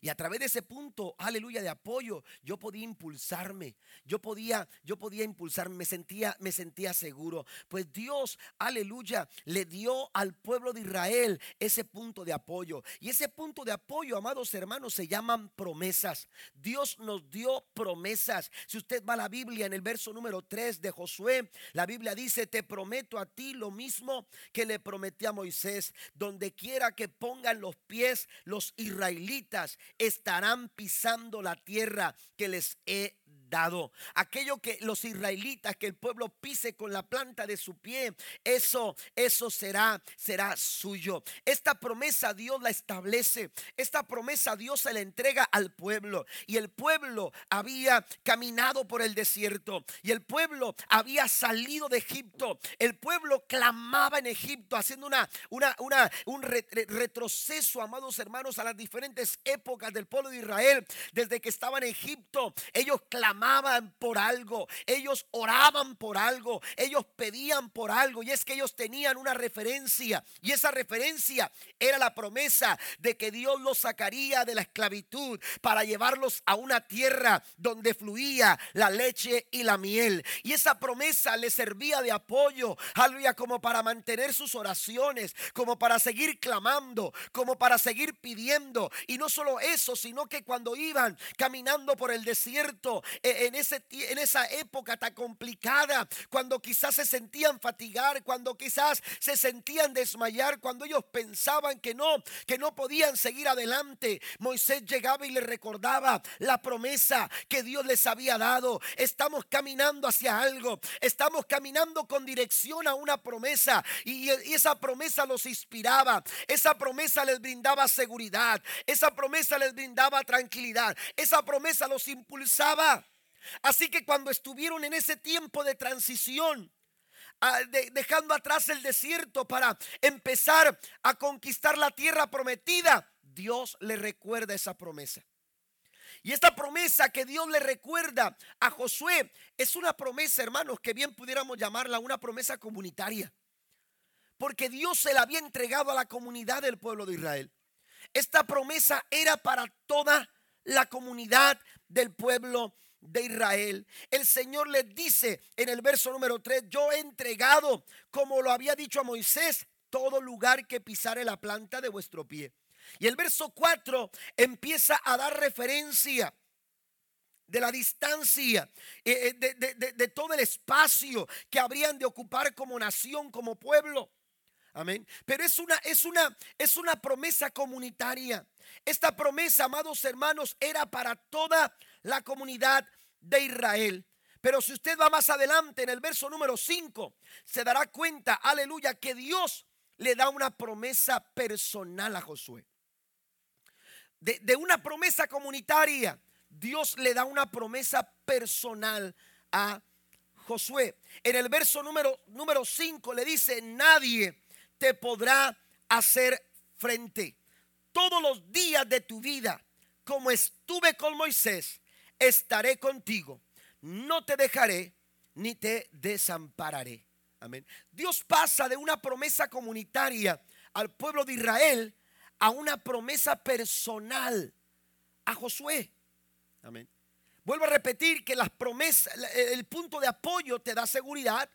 Y 0.00 0.08
a 0.08 0.14
través 0.14 0.40
de 0.40 0.46
ese 0.46 0.62
punto, 0.62 1.14
aleluya, 1.18 1.62
de 1.62 1.68
apoyo, 1.68 2.24
yo 2.42 2.58
podía 2.58 2.84
impulsarme. 2.84 3.76
Yo 4.04 4.20
podía, 4.20 4.68
yo 4.82 4.96
podía 4.96 5.24
impulsarme, 5.24 5.76
me 5.76 5.84
sentía, 5.84 6.36
me 6.40 6.52
sentía 6.52 6.92
seguro. 6.92 7.46
Pues 7.68 7.92
Dios, 7.92 8.38
aleluya, 8.58 9.28
le 9.44 9.64
dio 9.64 10.10
al 10.14 10.34
pueblo 10.34 10.72
de 10.72 10.80
Israel 10.80 11.40
ese 11.58 11.84
punto 11.84 12.24
de 12.24 12.32
apoyo. 12.32 12.82
Y 13.00 13.10
ese 13.10 13.28
punto 13.28 13.64
de 13.64 13.72
apoyo, 13.72 14.16
amados 14.16 14.52
hermanos, 14.54 14.94
se 14.94 15.06
llaman 15.08 15.48
promesas. 15.50 16.28
Dios 16.54 16.98
nos 16.98 17.30
dio 17.30 17.64
promesas. 17.74 18.50
Si 18.66 18.78
usted 18.78 19.04
va 19.04 19.14
a 19.14 19.18
la 19.18 19.28
Biblia 19.28 19.66
en 19.66 19.72
el 19.72 19.82
verso 19.82 20.12
número 20.12 20.42
3 20.42 20.80
de 20.80 20.90
Josué, 20.90 21.50
la 21.72 21.86
Biblia 21.86 22.14
dice, 22.14 22.46
te 22.46 22.62
prometo 22.62 23.18
a 23.18 23.26
ti 23.26 23.54
lo 23.54 23.70
mismo 23.70 24.26
que 24.52 24.66
le 24.66 24.78
prometí 24.78 25.26
a 25.26 25.32
Moisés, 25.32 25.94
donde 26.14 26.52
quiera 26.52 26.92
que 26.92 27.08
pongan 27.08 27.60
los 27.60 27.76
pies 27.76 28.28
los 28.44 28.74
israelitas 28.76 29.43
estarán 29.98 30.68
pisando 30.70 31.42
la 31.42 31.56
tierra 31.56 32.14
que 32.36 32.48
les 32.48 32.78
he 32.86 33.16
dado. 33.48 33.92
Aquello 34.14 34.58
que 34.58 34.78
los 34.80 35.04
israelitas, 35.04 35.76
que 35.76 35.86
el 35.86 35.94
pueblo 35.94 36.28
pise 36.28 36.74
con 36.74 36.92
la 36.92 37.02
planta 37.02 37.46
de 37.46 37.56
su 37.56 37.76
pie, 37.78 38.12
eso, 38.42 38.96
eso 39.14 39.50
será, 39.50 40.02
será 40.16 40.56
suyo. 40.56 41.22
Esta 41.44 41.74
promesa 41.74 42.34
Dios 42.34 42.60
la 42.62 42.70
establece. 42.70 43.50
Esta 43.76 44.02
promesa 44.02 44.56
Dios 44.56 44.80
se 44.80 44.92
la 44.92 45.00
entrega 45.00 45.44
al 45.44 45.72
pueblo. 45.72 46.26
Y 46.46 46.56
el 46.56 46.68
pueblo 46.68 47.32
había 47.50 48.04
caminado 48.22 48.86
por 48.86 49.02
el 49.02 49.14
desierto. 49.14 49.84
Y 50.02 50.10
el 50.10 50.22
pueblo 50.22 50.74
había 50.88 51.28
salido 51.28 51.88
de 51.88 51.98
Egipto. 51.98 52.58
El 52.78 52.96
pueblo 52.96 53.44
clamaba 53.46 54.18
en 54.18 54.26
Egipto, 54.26 54.76
haciendo 54.76 55.06
una, 55.06 55.28
una, 55.50 55.74
una, 55.78 56.10
un 56.26 56.42
retroceso, 56.42 57.80
amados 57.82 58.18
hermanos, 58.18 58.58
a 58.58 58.64
las 58.64 58.76
diferentes 58.76 59.38
épocas 59.44 59.92
del 59.92 60.06
pueblo 60.06 60.30
de 60.30 60.38
Israel. 60.38 60.86
Desde 61.12 61.40
que 61.40 61.48
estaban 61.48 61.82
en 61.82 61.90
Egipto, 61.90 62.54
ellos 62.72 63.00
clamaban 63.08 63.23
por 63.98 64.18
algo, 64.18 64.68
ellos 64.86 65.26
oraban 65.30 65.96
por 65.96 66.18
algo, 66.18 66.60
ellos 66.76 67.04
pedían 67.16 67.70
por 67.70 67.90
algo 67.90 68.22
y 68.22 68.30
es 68.30 68.44
que 68.44 68.54
ellos 68.54 68.74
tenían 68.74 69.16
una 69.16 69.34
referencia 69.34 70.24
y 70.40 70.52
esa 70.52 70.70
referencia 70.70 71.50
era 71.78 71.98
la 71.98 72.14
promesa 72.14 72.78
de 72.98 73.16
que 73.16 73.30
Dios 73.30 73.60
los 73.60 73.78
sacaría 73.78 74.44
de 74.44 74.54
la 74.54 74.62
esclavitud 74.62 75.40
para 75.60 75.84
llevarlos 75.84 76.42
a 76.46 76.54
una 76.54 76.80
tierra 76.80 77.42
donde 77.56 77.94
fluía 77.94 78.58
la 78.72 78.90
leche 78.90 79.46
y 79.50 79.62
la 79.62 79.78
miel. 79.78 80.24
Y 80.42 80.52
esa 80.52 80.78
promesa 80.78 81.36
les 81.36 81.54
servía 81.54 82.02
de 82.02 82.12
apoyo, 82.12 82.76
aleluya, 82.94 83.34
como 83.34 83.60
para 83.60 83.82
mantener 83.82 84.34
sus 84.34 84.54
oraciones, 84.54 85.34
como 85.52 85.78
para 85.78 85.98
seguir 85.98 86.38
clamando, 86.40 87.12
como 87.32 87.56
para 87.56 87.78
seguir 87.78 88.14
pidiendo. 88.20 88.90
Y 89.06 89.18
no 89.18 89.28
solo 89.28 89.60
eso, 89.60 89.96
sino 89.96 90.26
que 90.26 90.44
cuando 90.44 90.76
iban 90.76 91.16
caminando 91.36 91.96
por 91.96 92.10
el 92.10 92.24
desierto, 92.24 93.02
en, 93.22 93.54
ese, 93.54 93.82
en 93.90 94.18
esa 94.18 94.46
época 94.46 94.96
tan 94.96 95.14
complicada, 95.14 96.08
cuando 96.30 96.60
quizás 96.60 96.94
se 96.96 97.06
sentían 97.06 97.60
fatigar, 97.60 98.22
cuando 98.22 98.56
quizás 98.56 99.02
se 99.18 99.36
sentían 99.36 99.94
desmayar, 99.94 100.60
cuando 100.60 100.84
ellos 100.84 101.04
pensaban 101.12 101.80
que 101.80 101.94
no, 101.94 102.22
que 102.46 102.58
no 102.58 102.74
podían 102.74 103.16
seguir 103.16 103.48
adelante, 103.48 104.20
Moisés 104.38 104.84
llegaba 104.84 105.26
y 105.26 105.30
les 105.30 105.44
recordaba 105.44 106.22
la 106.38 106.60
promesa 106.60 107.30
que 107.48 107.62
Dios 107.62 107.84
les 107.86 108.06
había 108.06 108.38
dado. 108.38 108.80
Estamos 108.96 109.44
caminando 109.46 110.08
hacia 110.08 110.40
algo, 110.40 110.80
estamos 111.00 111.46
caminando 111.46 112.06
con 112.06 112.24
dirección 112.24 112.86
a 112.86 112.94
una 112.94 113.16
promesa 113.16 113.84
y 114.04 114.30
esa 114.30 114.78
promesa 114.78 115.26
los 115.26 115.46
inspiraba, 115.46 116.22
esa 116.48 116.76
promesa 116.76 117.24
les 117.24 117.40
brindaba 117.40 117.88
seguridad, 117.88 118.62
esa 118.86 119.14
promesa 119.14 119.58
les 119.58 119.74
brindaba 119.74 120.22
tranquilidad, 120.22 120.96
esa 121.16 121.44
promesa 121.44 121.86
los 121.88 122.08
impulsaba. 122.08 123.03
Así 123.62 123.88
que 123.88 124.04
cuando 124.04 124.30
estuvieron 124.30 124.84
en 124.84 124.94
ese 124.94 125.16
tiempo 125.16 125.64
de 125.64 125.74
transición, 125.74 126.72
ah, 127.40 127.60
dejando 127.92 128.34
atrás 128.34 128.68
el 128.68 128.82
desierto 128.82 129.46
para 129.46 129.78
empezar 130.00 130.78
a 131.02 131.14
conquistar 131.14 131.78
la 131.78 131.90
tierra 131.90 132.30
prometida, 132.30 133.10
Dios 133.22 133.76
le 133.80 133.96
recuerda 133.96 134.54
esa 134.54 134.76
promesa. 134.76 135.24
Y 136.22 136.32
esta 136.32 136.54
promesa 136.54 137.10
que 137.10 137.26
Dios 137.26 137.46
le 137.48 137.60
recuerda 137.60 138.36
a 138.60 138.70
Josué 138.70 139.30
es 139.58 139.76
una 139.76 139.92
promesa, 139.92 140.42
hermanos, 140.42 140.80
que 140.80 140.94
bien 140.94 141.14
pudiéramos 141.14 141.58
llamarla 141.58 141.98
una 141.98 142.18
promesa 142.18 142.56
comunitaria. 142.56 143.32
Porque 144.38 144.70
Dios 144.70 144.98
se 144.98 145.12
la 145.12 145.22
había 145.22 145.38
entregado 145.38 145.90
a 145.90 145.94
la 145.94 146.06
comunidad 146.06 146.62
del 146.62 146.78
pueblo 146.78 147.04
de 147.04 147.14
Israel. 147.14 147.52
Esta 148.14 148.44
promesa 148.44 149.04
era 149.10 149.36
para 149.36 149.66
toda 149.86 150.30
la 150.64 150.86
comunidad 150.86 151.60
del 151.88 152.14
pueblo 152.14 152.74
de 153.04 153.22
Israel. 153.22 153.86
El 154.10 154.26
Señor 154.26 154.68
les 154.68 154.94
dice 154.94 155.40
en 155.56 155.68
el 155.68 155.80
verso 155.82 156.10
número 156.10 156.40
3, 156.40 156.64
yo 156.68 156.90
he 156.92 157.00
entregado, 157.00 157.84
como 158.10 158.42
lo 158.42 158.50
había 158.50 158.74
dicho 158.74 159.00
a 159.00 159.04
Moisés, 159.04 159.66
todo 159.90 160.20
lugar 160.20 160.66
que 160.66 160.80
pisare 160.80 161.24
la 161.24 161.40
planta 161.40 161.80
de 161.80 161.88
vuestro 161.88 162.26
pie. 162.26 162.52
Y 162.98 163.06
el 163.06 163.16
verso 163.16 163.50
4 163.50 164.10
empieza 164.36 165.00
a 165.04 165.16
dar 165.16 165.38
referencia 165.38 166.34
de 167.46 167.60
la 167.60 167.70
distancia, 167.70 168.70
eh, 169.04 169.36
eh, 169.40 169.54
de, 169.54 169.92
de, 169.92 170.08
todo 170.08 170.32
el 170.32 170.40
espacio 170.40 171.28
que 171.50 171.60
habrían 171.60 171.98
de 171.98 172.06
ocupar 172.06 172.54
como 172.54 172.78
nación, 172.78 173.30
como 173.30 173.56
pueblo. 173.56 174.10
Amén. 174.72 175.06
Pero 175.24 175.44
es 175.44 175.58
una, 175.60 175.76
es 175.76 176.04
una, 176.04 176.36
es 176.58 176.76
una 176.76 177.00
promesa 177.00 177.50
comunitaria. 177.50 178.44
Esta 178.84 179.14
promesa, 179.14 179.66
amados 179.66 180.04
hermanos, 180.04 180.56
era 180.58 180.84
para 180.86 181.14
toda 181.14 181.72
la 182.04 182.22
comunidad 182.22 182.88
de 183.20 183.40
Israel. 183.40 184.06
Pero 184.40 184.60
si 184.60 184.74
usted 184.74 184.98
va 184.98 185.10
más 185.10 185.28
adelante 185.30 185.82
en 185.82 185.88
el 185.88 186.00
verso 186.00 186.28
número 186.30 186.56
5, 186.56 187.16
se 187.44 187.64
dará 187.64 187.86
cuenta, 187.86 188.34
aleluya, 188.34 188.94
que 188.94 189.14
Dios 189.14 189.66
le 189.96 190.14
da 190.14 190.28
una 190.28 190.50
promesa 190.50 191.20
personal 191.34 192.14
a 192.14 192.20
Josué. 192.20 192.64
De, 194.20 194.56
una 194.56 194.82
promesa 194.82 195.26
comunitaria, 195.28 196.18
Dios 196.48 196.96
le 196.98 197.14
da 197.14 197.24
una 197.24 197.50
promesa 197.50 198.02
personal 198.24 199.14
a 199.52 199.80
Josué. 200.46 200.96
En 201.22 201.36
el 201.36 201.48
verso 201.48 201.82
número, 201.82 202.20
número 202.28 202.64
5 202.64 203.14
le 203.14 203.24
dice, 203.24 203.60
nadie 203.62 204.42
te 204.78 204.94
podrá 204.94 205.56
hacer 205.88 206.50
frente. 206.76 207.36
Todos 207.92 208.20
los 208.22 208.52
días 208.52 208.88
de 208.88 209.00
tu 209.00 209.20
vida, 209.20 209.62
como 210.04 210.30
estuve 210.30 210.94
con 210.94 211.16
Moisés, 211.16 211.80
estaré 212.18 212.78
contigo, 212.78 213.40
no 213.80 214.24
te 214.24 214.36
dejaré 214.36 214.94
ni 215.34 215.54
te 215.54 215.88
desampararé. 215.92 217.04
Amén. 217.40 217.66
Dios 217.90 218.24
pasa 218.24 218.68
de 218.68 218.76
una 218.76 219.00
promesa 219.00 219.48
comunitaria 219.48 220.40
al 220.72 220.90
pueblo 220.90 221.24
de 221.24 221.34
Israel 221.34 221.94
a 222.38 222.50
una 222.50 222.76
promesa 222.76 223.36
personal 223.36 224.54
a 225.24 225.34
Josué. 225.34 225.92
Amén. 226.62 226.88
Vuelvo 227.44 227.66
a 227.66 227.68
repetir 227.68 228.24
que 228.24 228.34
las 228.34 228.48
promesas, 228.48 229.14
el 229.34 229.64
punto 229.66 230.00
de 230.00 230.06
apoyo 230.06 230.58
te 230.60 230.74
da 230.74 230.86
seguridad, 230.86 231.48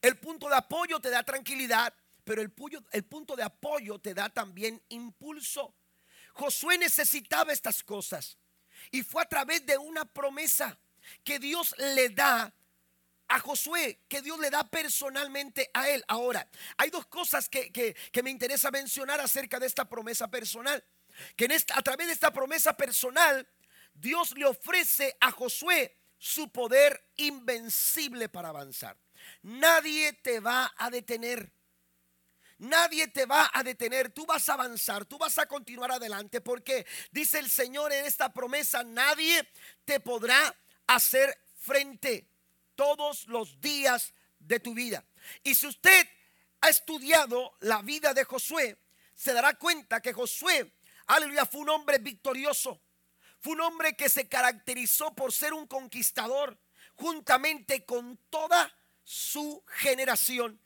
el 0.00 0.16
punto 0.16 0.48
de 0.48 0.54
apoyo 0.54 1.00
te 1.00 1.10
da 1.10 1.24
tranquilidad, 1.24 1.92
pero 2.24 2.40
el, 2.40 2.52
el 2.92 3.04
punto 3.04 3.34
de 3.34 3.42
apoyo 3.42 3.98
te 3.98 4.14
da 4.14 4.28
también 4.28 4.80
impulso. 4.88 5.74
Josué 6.34 6.78
necesitaba 6.78 7.52
estas 7.52 7.82
cosas. 7.82 8.38
Y 8.90 9.02
fue 9.02 9.22
a 9.22 9.28
través 9.28 9.64
de 9.66 9.78
una 9.78 10.04
promesa 10.04 10.78
que 11.24 11.38
Dios 11.38 11.74
le 11.78 12.10
da 12.10 12.52
a 13.28 13.38
Josué, 13.38 14.00
que 14.08 14.20
Dios 14.20 14.38
le 14.38 14.50
da 14.50 14.64
personalmente 14.64 15.70
a 15.72 15.88
él. 15.88 16.04
Ahora, 16.08 16.46
hay 16.76 16.90
dos 16.90 17.06
cosas 17.06 17.48
que, 17.48 17.96
me 18.22 18.30
interesa 18.30 18.70
mencionar 18.70 19.20
acerca 19.20 19.58
de 19.58 19.66
esta 19.66 19.88
promesa 19.88 20.28
personal. 20.28 20.84
Que 21.36 21.46
en 21.46 21.52
esta, 21.52 21.78
a 21.78 21.82
través 21.82 22.06
de 22.06 22.12
esta 22.12 22.32
promesa 22.32 22.76
personal, 22.76 23.48
Dios 23.94 24.36
le 24.36 24.44
ofrece 24.44 25.16
a 25.20 25.30
Josué 25.30 25.96
su 26.18 26.50
poder 26.50 27.04
invencible 27.16 28.28
para 28.28 28.50
avanzar. 28.50 28.96
Nadie 29.42 30.12
te 30.12 30.40
va 30.40 30.72
a 30.76 30.90
detener. 30.90 31.52
Nadie 32.62 33.08
te 33.08 33.26
va 33.26 33.50
a 33.52 33.64
detener, 33.64 34.12
tú 34.12 34.24
vas 34.24 34.48
a 34.48 34.52
avanzar, 34.52 35.04
tú 35.04 35.18
vas 35.18 35.36
a 35.38 35.46
continuar 35.46 35.90
adelante 35.90 36.40
porque 36.40 36.86
dice 37.10 37.40
el 37.40 37.50
Señor 37.50 37.92
en 37.92 38.04
esta 38.04 38.32
promesa, 38.32 38.84
nadie 38.84 39.48
te 39.84 39.98
podrá 39.98 40.54
hacer 40.86 41.36
frente 41.56 42.24
todos 42.76 43.26
los 43.26 43.60
días 43.60 44.14
de 44.38 44.60
tu 44.60 44.74
vida. 44.74 45.04
Y 45.42 45.56
si 45.56 45.66
usted 45.66 46.06
ha 46.60 46.68
estudiado 46.68 47.52
la 47.58 47.82
vida 47.82 48.14
de 48.14 48.22
Josué, 48.22 48.78
se 49.12 49.32
dará 49.32 49.54
cuenta 49.54 50.00
que 50.00 50.12
Josué, 50.12 50.72
aleluya, 51.08 51.44
fue 51.46 51.62
un 51.62 51.70
hombre 51.70 51.98
victorioso. 51.98 52.80
Fue 53.40 53.54
un 53.54 53.62
hombre 53.62 53.96
que 53.96 54.08
se 54.08 54.28
caracterizó 54.28 55.12
por 55.16 55.32
ser 55.32 55.52
un 55.52 55.66
conquistador 55.66 56.56
juntamente 56.94 57.84
con 57.84 58.16
toda 58.30 58.72
su 59.02 59.64
generación. 59.66 60.61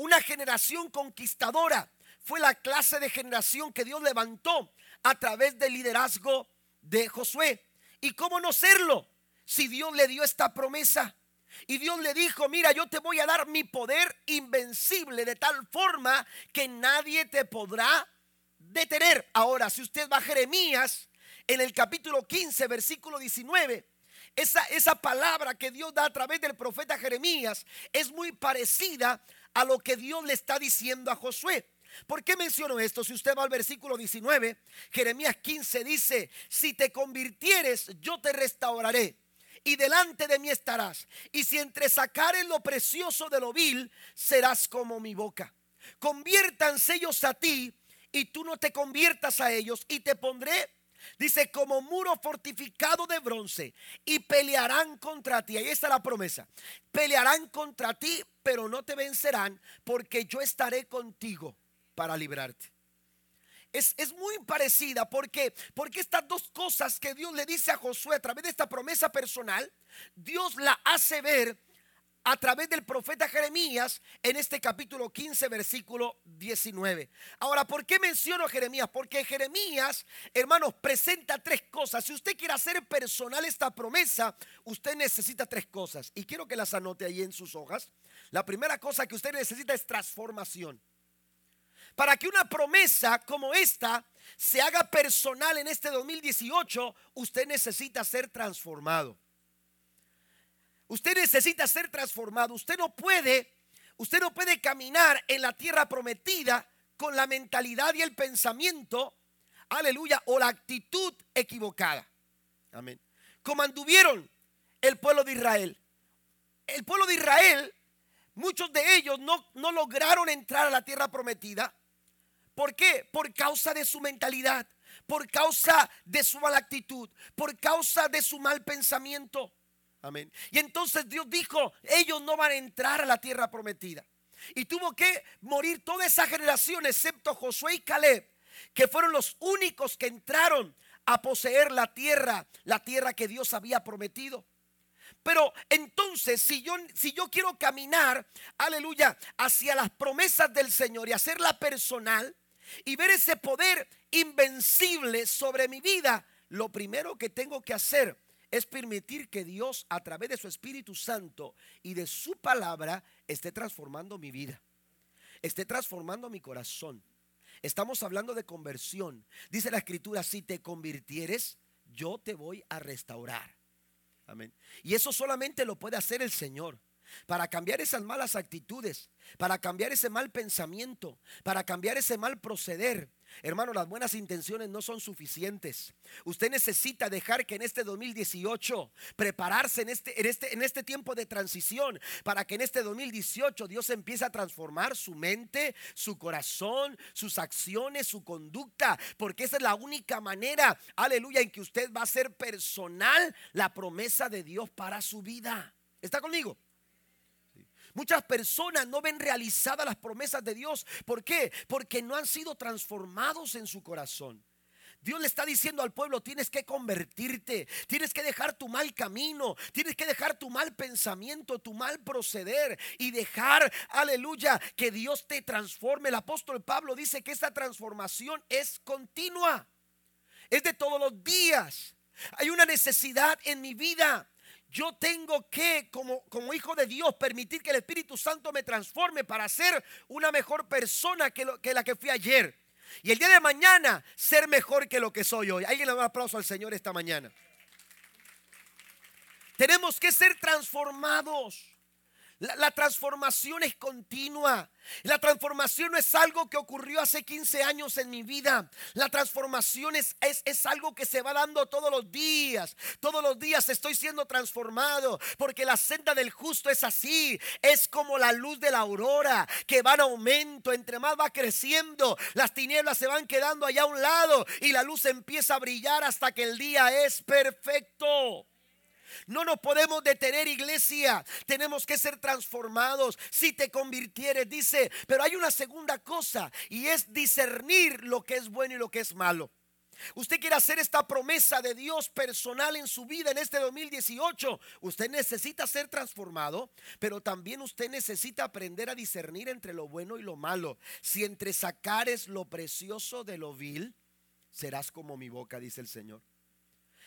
Una 0.00 0.22
generación 0.22 0.88
conquistadora. 0.88 1.86
Fue 2.22 2.40
la 2.40 2.54
clase 2.54 2.98
de 3.00 3.10
generación 3.10 3.70
que 3.70 3.84
Dios 3.84 4.00
levantó 4.00 4.72
a 5.02 5.14
través 5.18 5.58
del 5.58 5.74
liderazgo 5.74 6.48
de 6.80 7.06
Josué. 7.06 7.66
¿Y 8.00 8.12
cómo 8.12 8.40
no 8.40 8.50
serlo? 8.50 9.06
Si 9.44 9.68
Dios 9.68 9.94
le 9.94 10.08
dio 10.08 10.24
esta 10.24 10.54
promesa. 10.54 11.14
Y 11.66 11.76
Dios 11.76 12.00
le 12.00 12.14
dijo, 12.14 12.48
mira, 12.48 12.72
yo 12.72 12.86
te 12.86 12.98
voy 12.98 13.20
a 13.20 13.26
dar 13.26 13.46
mi 13.46 13.62
poder 13.64 14.22
invencible 14.24 15.26
de 15.26 15.36
tal 15.36 15.66
forma 15.66 16.26
que 16.50 16.66
nadie 16.66 17.26
te 17.26 17.44
podrá 17.44 18.08
detener. 18.56 19.28
Ahora, 19.34 19.68
si 19.68 19.82
usted 19.82 20.08
va 20.08 20.16
a 20.16 20.22
Jeremías, 20.22 21.10
en 21.46 21.60
el 21.60 21.74
capítulo 21.74 22.26
15, 22.26 22.68
versículo 22.68 23.18
19, 23.18 23.86
esa, 24.34 24.64
esa 24.68 24.94
palabra 24.94 25.54
que 25.56 25.70
Dios 25.70 25.92
da 25.92 26.06
a 26.06 26.12
través 26.12 26.40
del 26.40 26.56
profeta 26.56 26.96
Jeremías 26.96 27.66
es 27.92 28.10
muy 28.10 28.32
parecida 28.32 29.22
a 29.54 29.64
lo 29.64 29.78
que 29.78 29.96
Dios 29.96 30.24
le 30.24 30.32
está 30.32 30.58
diciendo 30.58 31.10
a 31.10 31.16
Josué. 31.16 31.68
¿Por 32.06 32.22
qué 32.22 32.36
menciono 32.36 32.78
esto? 32.78 33.02
Si 33.02 33.12
usted 33.12 33.34
va 33.36 33.42
al 33.42 33.48
versículo 33.48 33.96
19, 33.96 34.56
Jeremías 34.90 35.36
15 35.36 35.84
dice, 35.84 36.30
si 36.48 36.74
te 36.74 36.92
convirtieres, 36.92 37.90
yo 38.00 38.20
te 38.20 38.32
restauraré 38.32 39.16
y 39.64 39.76
delante 39.76 40.26
de 40.26 40.38
mí 40.38 40.50
estarás. 40.50 41.06
Y 41.32 41.44
si 41.44 41.58
entre 41.58 41.88
sacares 41.88 42.46
lo 42.46 42.60
precioso 42.60 43.28
de 43.28 43.40
lo 43.40 43.52
vil, 43.52 43.90
serás 44.14 44.68
como 44.68 45.00
mi 45.00 45.14
boca. 45.14 45.52
Conviértanse 45.98 46.94
ellos 46.94 47.24
a 47.24 47.34
ti 47.34 47.72
y 48.12 48.26
tú 48.26 48.44
no 48.44 48.56
te 48.56 48.72
conviertas 48.72 49.40
a 49.40 49.52
ellos 49.52 49.84
y 49.88 50.00
te 50.00 50.14
pondré 50.14 50.70
Dice, 51.18 51.50
como 51.50 51.80
muro 51.82 52.18
fortificado 52.22 53.06
de 53.06 53.18
bronce 53.18 53.74
y 54.04 54.18
pelearán 54.20 54.98
contra 54.98 55.44
ti. 55.44 55.56
Ahí 55.56 55.68
está 55.68 55.88
la 55.88 56.02
promesa. 56.02 56.46
Pelearán 56.90 57.48
contra 57.48 57.94
ti, 57.94 58.22
pero 58.42 58.68
no 58.68 58.82
te 58.82 58.94
vencerán 58.94 59.60
porque 59.84 60.24
yo 60.24 60.40
estaré 60.40 60.86
contigo 60.86 61.56
para 61.94 62.16
librarte. 62.16 62.72
Es, 63.72 63.94
es, 63.96 64.12
muy 64.12 64.36
parecida 64.40 65.08
porque, 65.08 65.54
porque 65.74 66.00
estas 66.00 66.26
dos 66.26 66.50
cosas 66.50 66.98
que 66.98 67.14
Dios 67.14 67.32
le 67.34 67.46
dice 67.46 67.70
a 67.70 67.76
Josué 67.76 68.16
a 68.16 68.20
través 68.20 68.42
de 68.42 68.50
esta 68.50 68.68
promesa 68.68 69.12
personal, 69.12 69.72
Dios 70.16 70.56
la 70.56 70.72
hace 70.84 71.22
ver 71.22 71.56
a 72.24 72.36
través 72.36 72.68
del 72.68 72.84
profeta 72.84 73.28
Jeremías 73.28 74.02
en 74.22 74.36
este 74.36 74.60
capítulo 74.60 75.10
15, 75.10 75.48
versículo 75.48 76.20
19. 76.24 77.08
Ahora, 77.38 77.66
¿por 77.66 77.86
qué 77.86 77.98
menciono 77.98 78.48
Jeremías? 78.48 78.88
Porque 78.92 79.24
Jeremías, 79.24 80.04
hermanos, 80.34 80.74
presenta 80.74 81.38
tres 81.38 81.62
cosas. 81.70 82.04
Si 82.04 82.12
usted 82.12 82.36
quiere 82.36 82.54
hacer 82.54 82.86
personal 82.86 83.44
esta 83.44 83.70
promesa, 83.70 84.36
usted 84.64 84.94
necesita 84.96 85.46
tres 85.46 85.66
cosas. 85.66 86.12
Y 86.14 86.24
quiero 86.24 86.46
que 86.46 86.56
las 86.56 86.74
anote 86.74 87.04
ahí 87.04 87.22
en 87.22 87.32
sus 87.32 87.54
hojas. 87.54 87.90
La 88.30 88.44
primera 88.44 88.78
cosa 88.78 89.06
que 89.06 89.14
usted 89.14 89.32
necesita 89.32 89.72
es 89.72 89.86
transformación. 89.86 90.80
Para 91.94 92.16
que 92.16 92.28
una 92.28 92.44
promesa 92.44 93.18
como 93.18 93.52
esta 93.54 94.04
se 94.36 94.60
haga 94.60 94.90
personal 94.90 95.58
en 95.58 95.66
este 95.66 95.90
2018, 95.90 96.94
usted 97.14 97.46
necesita 97.46 98.04
ser 98.04 98.28
transformado. 98.28 99.18
Usted 100.90 101.14
necesita 101.14 101.68
ser 101.68 101.88
transformado. 101.88 102.52
Usted 102.52 102.76
no 102.76 102.92
puede, 102.96 103.54
usted 103.96 104.18
no 104.18 104.34
puede 104.34 104.60
caminar 104.60 105.22
en 105.28 105.40
la 105.40 105.52
tierra 105.52 105.88
prometida 105.88 106.68
con 106.96 107.14
la 107.14 107.28
mentalidad 107.28 107.94
y 107.94 108.02
el 108.02 108.12
pensamiento, 108.16 109.16
aleluya, 109.68 110.20
o 110.26 110.40
la 110.40 110.48
actitud 110.48 111.14
equivocada. 111.32 112.04
Amén. 112.72 113.00
Como 113.40 113.62
anduvieron 113.62 114.28
el 114.80 114.98
pueblo 114.98 115.22
de 115.22 115.32
Israel. 115.34 115.78
El 116.66 116.82
pueblo 116.82 117.06
de 117.06 117.14
Israel, 117.14 117.72
muchos 118.34 118.72
de 118.72 118.96
ellos 118.96 119.20
no, 119.20 119.48
no 119.54 119.70
lograron 119.70 120.28
entrar 120.28 120.66
a 120.66 120.70
la 120.70 120.82
tierra 120.82 121.06
prometida. 121.06 121.72
¿Por 122.52 122.74
qué? 122.74 123.08
Por 123.12 123.32
causa 123.32 123.72
de 123.74 123.84
su 123.84 124.00
mentalidad, 124.00 124.66
por 125.06 125.30
causa 125.30 125.88
de 126.04 126.24
su 126.24 126.40
mala 126.40 126.56
actitud, 126.56 127.08
por 127.36 127.56
causa 127.60 128.08
de 128.08 128.22
su 128.22 128.40
mal 128.40 128.64
pensamiento. 128.64 129.52
Amén. 130.02 130.32
Y 130.50 130.58
entonces 130.58 131.08
Dios 131.08 131.28
dijo, 131.28 131.72
ellos 131.82 132.22
no 132.22 132.36
van 132.36 132.52
a 132.52 132.56
entrar 132.56 133.02
a 133.02 133.06
la 133.06 133.18
tierra 133.18 133.50
prometida. 133.50 134.04
Y 134.54 134.64
tuvo 134.64 134.94
que 134.96 135.22
morir 135.42 135.84
toda 135.84 136.06
esa 136.06 136.26
generación, 136.26 136.86
excepto 136.86 137.34
Josué 137.34 137.74
y 137.74 137.80
Caleb, 137.80 138.26
que 138.72 138.88
fueron 138.88 139.12
los 139.12 139.36
únicos 139.40 139.96
que 139.96 140.06
entraron 140.06 140.74
a 141.04 141.20
poseer 141.20 141.70
la 141.72 141.92
tierra, 141.92 142.46
la 142.64 142.78
tierra 142.82 143.12
que 143.12 143.28
Dios 143.28 143.52
había 143.52 143.84
prometido. 143.84 144.46
Pero 145.22 145.52
entonces, 145.68 146.40
si 146.40 146.62
yo, 146.62 146.74
si 146.94 147.12
yo 147.12 147.28
quiero 147.28 147.58
caminar, 147.58 148.26
aleluya, 148.56 149.18
hacia 149.36 149.74
las 149.74 149.90
promesas 149.90 150.52
del 150.52 150.72
Señor 150.72 151.08
y 151.08 151.12
hacerla 151.12 151.58
personal 151.58 152.34
y 152.84 152.96
ver 152.96 153.10
ese 153.10 153.36
poder 153.36 153.86
invencible 154.10 155.26
sobre 155.26 155.68
mi 155.68 155.80
vida, 155.80 156.24
lo 156.48 156.70
primero 156.70 157.18
que 157.18 157.28
tengo 157.28 157.60
que 157.60 157.74
hacer 157.74 158.16
es 158.50 158.66
permitir 158.66 159.28
que 159.28 159.44
Dios 159.44 159.86
a 159.88 160.00
través 160.00 160.28
de 160.28 160.36
su 160.36 160.48
Espíritu 160.48 160.94
Santo 160.94 161.54
y 161.82 161.94
de 161.94 162.06
su 162.06 162.36
palabra 162.36 163.04
esté 163.26 163.52
transformando 163.52 164.18
mi 164.18 164.30
vida, 164.30 164.60
esté 165.42 165.64
transformando 165.64 166.28
mi 166.28 166.40
corazón. 166.40 167.02
Estamos 167.62 168.02
hablando 168.02 168.34
de 168.34 168.44
conversión. 168.44 169.26
Dice 169.50 169.70
la 169.70 169.78
escritura, 169.78 170.22
si 170.22 170.42
te 170.42 170.62
convirtieres, 170.62 171.58
yo 171.84 172.18
te 172.18 172.34
voy 172.34 172.64
a 172.68 172.78
restaurar. 172.78 173.56
Amén. 174.26 174.54
Y 174.82 174.94
eso 174.94 175.12
solamente 175.12 175.64
lo 175.64 175.76
puede 175.76 175.96
hacer 175.96 176.22
el 176.22 176.30
Señor. 176.30 176.78
Para 177.26 177.48
cambiar 177.48 177.80
esas 177.80 178.02
malas 178.02 178.36
actitudes, 178.36 179.10
para 179.36 179.58
cambiar 179.58 179.92
ese 179.92 180.08
mal 180.10 180.30
pensamiento, 180.30 181.18
para 181.42 181.64
cambiar 181.64 181.98
ese 181.98 182.16
mal 182.16 182.38
proceder, 182.38 183.10
Hermano, 183.42 183.72
las 183.72 183.88
buenas 183.88 184.14
intenciones 184.14 184.68
no 184.68 184.82
son 184.82 185.00
suficientes. 185.00 185.94
Usted 186.24 186.50
necesita 186.50 187.08
dejar 187.08 187.46
que 187.46 187.54
en 187.54 187.62
este 187.62 187.84
2018 187.84 188.90
prepararse 189.16 189.82
en 189.82 189.88
este, 189.88 190.20
en 190.20 190.26
este, 190.26 190.52
en 190.52 190.62
este 190.62 190.82
tiempo 190.82 191.14
de 191.14 191.26
transición 191.26 191.98
para 192.24 192.44
que 192.44 192.56
en 192.56 192.60
este 192.60 192.82
2018 192.82 193.68
Dios 193.68 193.90
empiece 193.90 194.24
a 194.24 194.30
transformar 194.30 194.96
su 194.96 195.14
mente, 195.14 195.74
su 195.94 196.18
corazón, 196.18 196.98
sus 197.12 197.38
acciones, 197.38 198.06
su 198.06 198.24
conducta, 198.24 198.98
porque 199.16 199.44
esa 199.44 199.56
es 199.56 199.62
la 199.62 199.74
única 199.74 200.20
manera, 200.20 200.78
aleluya, 200.96 201.40
en 201.40 201.50
que 201.50 201.60
usted 201.60 201.92
va 201.92 202.02
a 202.02 202.06
ser 202.06 202.34
personal 202.34 203.34
la 203.52 203.72
promesa 203.72 204.28
de 204.28 204.42
Dios 204.42 204.70
para 204.70 205.00
su 205.00 205.22
vida. 205.22 205.74
¿Está 206.00 206.20
conmigo? 206.20 206.56
Muchas 207.94 208.22
personas 208.24 208.86
no 208.86 209.00
ven 209.00 209.18
realizadas 209.18 209.86
las 209.86 209.96
promesas 209.96 210.42
de 210.44 210.54
Dios. 210.54 210.86
¿Por 211.04 211.24
qué? 211.24 211.52
Porque 211.66 212.02
no 212.02 212.16
han 212.16 212.26
sido 212.26 212.54
transformados 212.54 213.54
en 213.54 213.66
su 213.66 213.82
corazón. 213.82 214.44
Dios 215.02 215.18
le 215.18 215.26
está 215.26 215.46
diciendo 215.46 215.82
al 215.82 215.92
pueblo, 215.92 216.22
tienes 216.22 216.50
que 216.50 216.64
convertirte, 216.64 217.66
tienes 217.86 218.12
que 218.12 218.22
dejar 218.22 218.52
tu 218.52 218.68
mal 218.68 218.92
camino, 218.92 219.56
tienes 219.72 219.96
que 219.96 220.04
dejar 220.04 220.38
tu 220.38 220.50
mal 220.50 220.74
pensamiento, 220.74 221.58
tu 221.58 221.72
mal 221.72 222.00
proceder 222.00 222.78
y 222.98 223.10
dejar, 223.10 223.72
aleluya, 223.88 224.60
que 224.76 224.90
Dios 224.90 225.26
te 225.26 225.40
transforme. 225.40 226.10
El 226.10 226.16
apóstol 226.16 226.62
Pablo 226.62 226.94
dice 226.94 227.22
que 227.22 227.32
esta 227.32 227.50
transformación 227.52 228.44
es 228.50 228.78
continua, 228.80 229.66
es 230.50 230.62
de 230.62 230.74
todos 230.74 231.00
los 231.00 231.24
días. 231.24 231.94
Hay 232.32 232.50
una 232.50 232.66
necesidad 232.66 233.38
en 233.44 233.62
mi 233.62 233.72
vida 233.72 234.28
yo 234.70 234.94
tengo 234.94 235.48
que, 235.50 235.88
como, 235.90 236.22
como 236.28 236.54
hijo 236.54 236.74
de 236.74 236.86
Dios, 236.86 237.14
permitir 237.16 237.62
que 237.62 237.70
el 237.70 237.76
Espíritu 237.76 238.16
Santo 238.16 238.52
me 238.52 238.62
transforme 238.62 239.24
para 239.24 239.48
ser 239.48 239.84
una 240.08 240.30
mejor 240.30 240.68
persona 240.68 241.30
que, 241.30 241.46
que 241.60 241.74
la 241.74 241.82
que 241.82 241.96
fui 241.96 242.10
ayer. 242.10 242.56
Y 243.02 243.10
el 243.10 243.18
día 243.18 243.28
de 243.28 243.40
mañana 243.40 244.04
ser 244.14 244.48
mejor 244.48 244.88
que 244.88 245.00
lo 245.00 245.12
que 245.12 245.24
soy 245.24 245.50
hoy. 245.50 245.64
Alguien 245.64 245.86
le 245.86 245.94
da 245.94 245.98
un 245.98 246.04
aplauso 246.04 246.36
al 246.36 246.44
Señor 246.44 246.72
esta 246.74 246.92
mañana. 246.92 247.32
Tenemos 249.56 249.98
que 250.00 250.12
ser 250.12 250.38
transformados. 250.40 251.69
La, 252.40 252.70
transformación 252.70 253.62
es 253.62 253.76
continua. 253.76 254.70
La 255.02 255.18
transformación 255.18 255.92
no 255.92 255.98
es 255.98 256.14
algo 256.14 256.48
que 256.48 256.56
ocurrió 256.56 256.98
hace 257.02 257.22
15 257.22 257.62
años 257.62 257.98
en 257.98 258.08
mi 258.08 258.22
vida. 258.22 258.70
La 258.94 259.10
transformación 259.10 259.94
es, 259.94 260.16
es, 260.22 260.40
es, 260.46 260.64
algo 260.64 260.94
que 260.94 261.04
se 261.04 261.20
va 261.20 261.34
dando 261.34 261.66
todos 261.66 261.90
los 261.90 262.10
días. 262.10 262.78
Todos 262.98 263.22
los 263.22 263.38
días 263.38 263.68
estoy 263.68 263.94
siendo 263.94 264.24
transformado. 264.24 265.20
Porque 265.36 265.66
la 265.66 265.76
senda 265.76 266.14
del 266.14 266.30
justo 266.30 266.70
es 266.70 266.82
así. 266.82 267.38
Es 267.60 267.88
como 267.88 268.16
la 268.16 268.32
luz 268.32 268.58
de 268.58 268.70
la 268.70 268.78
aurora 268.78 269.46
que 269.66 269.82
va 269.82 269.92
en 269.94 270.00
aumento. 270.00 270.72
Entre 270.72 270.98
más 270.98 271.16
va 271.20 271.28
creciendo, 271.28 272.16
las 272.32 272.54
tinieblas 272.54 272.96
se 272.96 273.06
van 273.06 273.26
quedando 273.26 273.66
allá 273.66 273.82
a 273.82 273.86
un 273.86 274.00
lado. 274.00 274.46
Y 274.62 274.72
la 274.72 274.82
luz 274.82 275.04
empieza 275.04 275.56
a 275.56 275.58
brillar 275.58 276.04
hasta 276.04 276.32
que 276.32 276.44
el 276.44 276.56
día 276.56 277.04
es 277.04 277.20
perfecto. 277.22 278.46
No 279.26 279.44
nos 279.44 279.58
podemos 279.58 280.02
detener, 280.02 280.48
iglesia. 280.48 281.24
Tenemos 281.46 281.86
que 281.86 281.98
ser 281.98 282.18
transformados. 282.18 283.18
Si 283.30 283.52
te 283.52 283.70
convirtieres, 283.70 284.48
dice, 284.48 284.90
pero 285.06 285.22
hay 285.22 285.36
una 285.36 285.50
segunda 285.50 285.98
cosa 285.98 286.50
y 286.68 286.86
es 286.86 287.12
discernir 287.12 288.04
lo 288.04 288.22
que 288.22 288.36
es 288.36 288.48
bueno 288.48 288.74
y 288.74 288.78
lo 288.78 288.90
que 288.90 289.00
es 289.00 289.14
malo. 289.14 289.50
usted 290.14 290.40
quiere 290.40 290.56
hacer 290.56 290.78
esta 290.78 291.06
promesa 291.06 291.60
de 291.60 291.74
Dios 291.74 292.08
personal 292.08 292.76
en 292.76 292.88
su 292.88 293.04
vida 293.04 293.30
en 293.30 293.38
este 293.38 293.58
2018, 293.58 294.58
usted 294.80 295.10
necesita 295.10 295.66
ser 295.66 295.88
transformado, 295.88 296.70
pero 296.98 297.20
también 297.20 297.60
usted 297.60 297.90
necesita 297.90 298.44
aprender 298.44 298.88
a 298.88 298.94
discernir 298.94 299.48
entre 299.48 299.74
lo 299.74 299.88
bueno 299.88 300.16
y 300.16 300.22
lo 300.22 300.36
malo. 300.36 300.78
Si 301.02 301.24
entre 301.24 301.52
sacares 301.52 302.28
lo 302.28 302.46
precioso 302.46 303.24
de 303.24 303.36
lo 303.36 303.54
vil, 303.54 303.94
serás 304.50 304.90
como 304.90 305.16
mi 305.16 305.28
boca, 305.28 305.60
dice 305.60 305.80
el 305.80 305.88
Señor. 305.88 306.22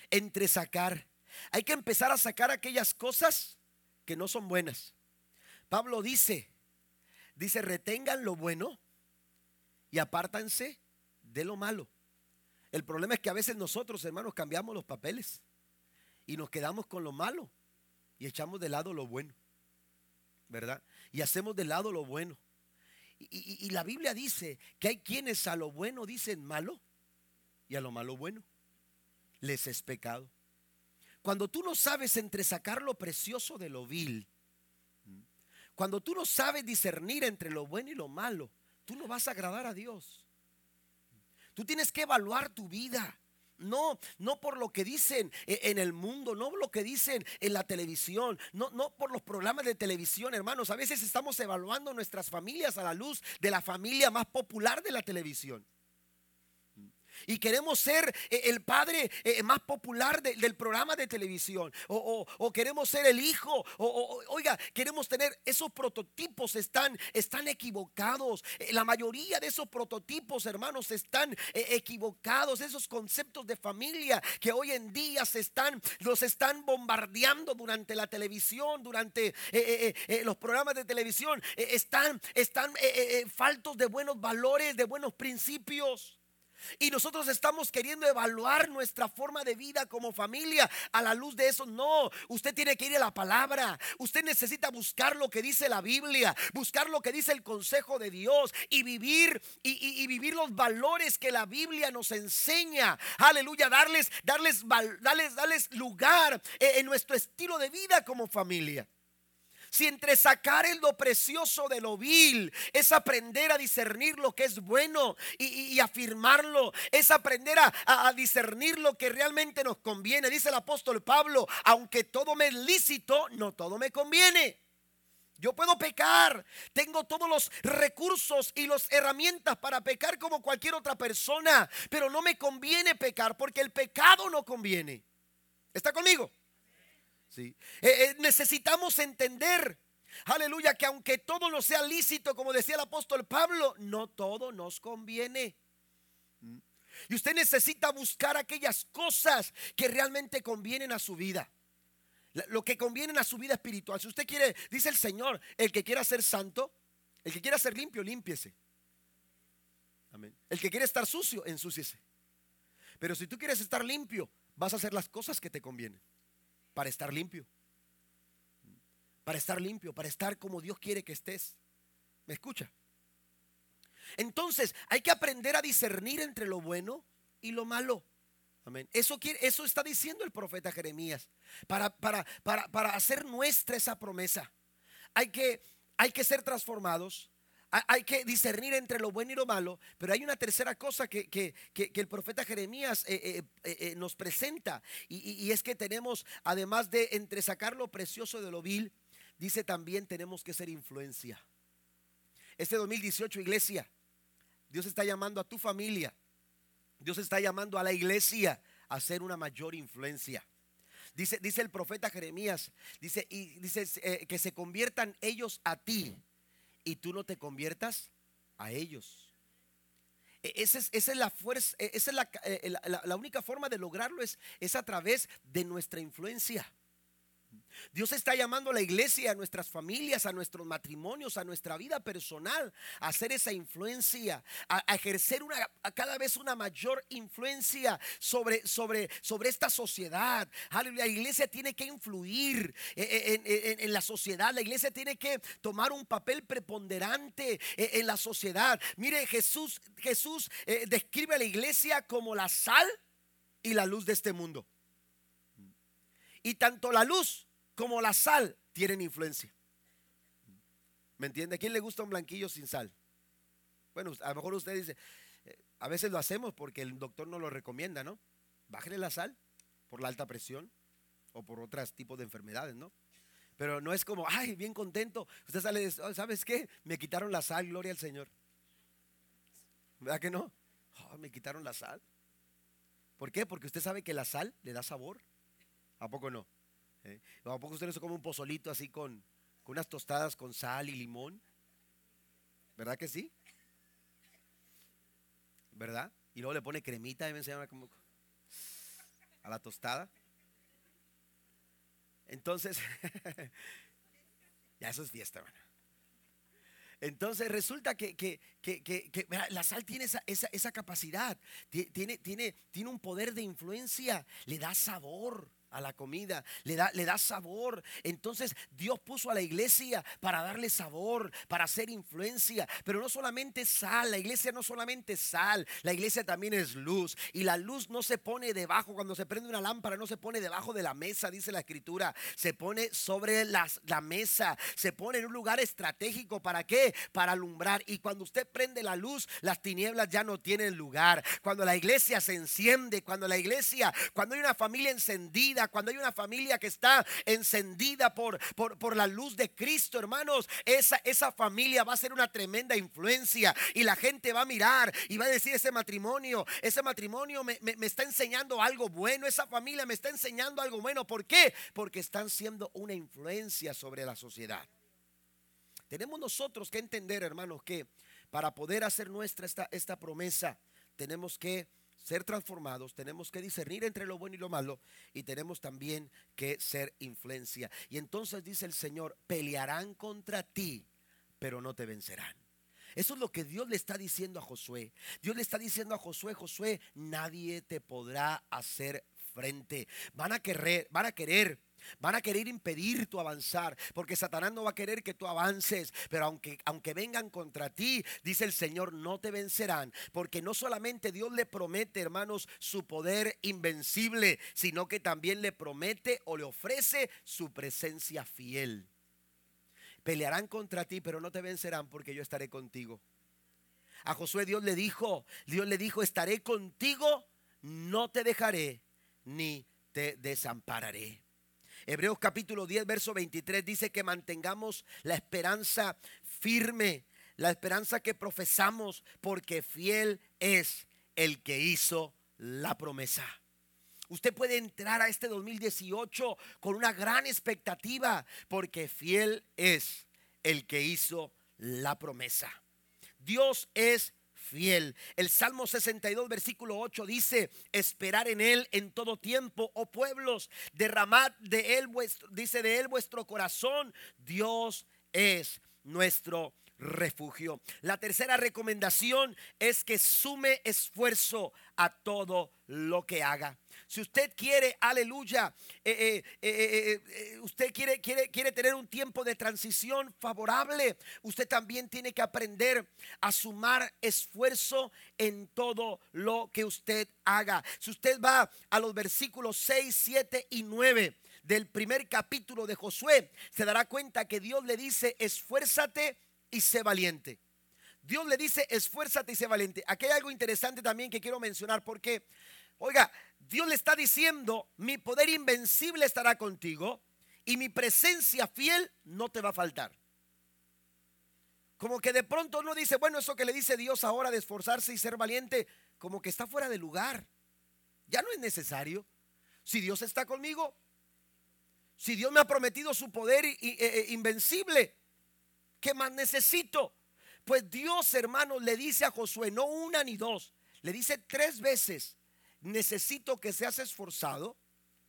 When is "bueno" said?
8.35-8.79, 19.05-19.35, 22.05-22.37, 25.71-26.05, 28.17-28.43, 37.65-37.89, 114.59-115.15, 176.61-177.05, 189.11-189.31, 263.93-264.11, 358.89-359.27, 360.81-361.05, 374.17-374.35, 502.97-503.19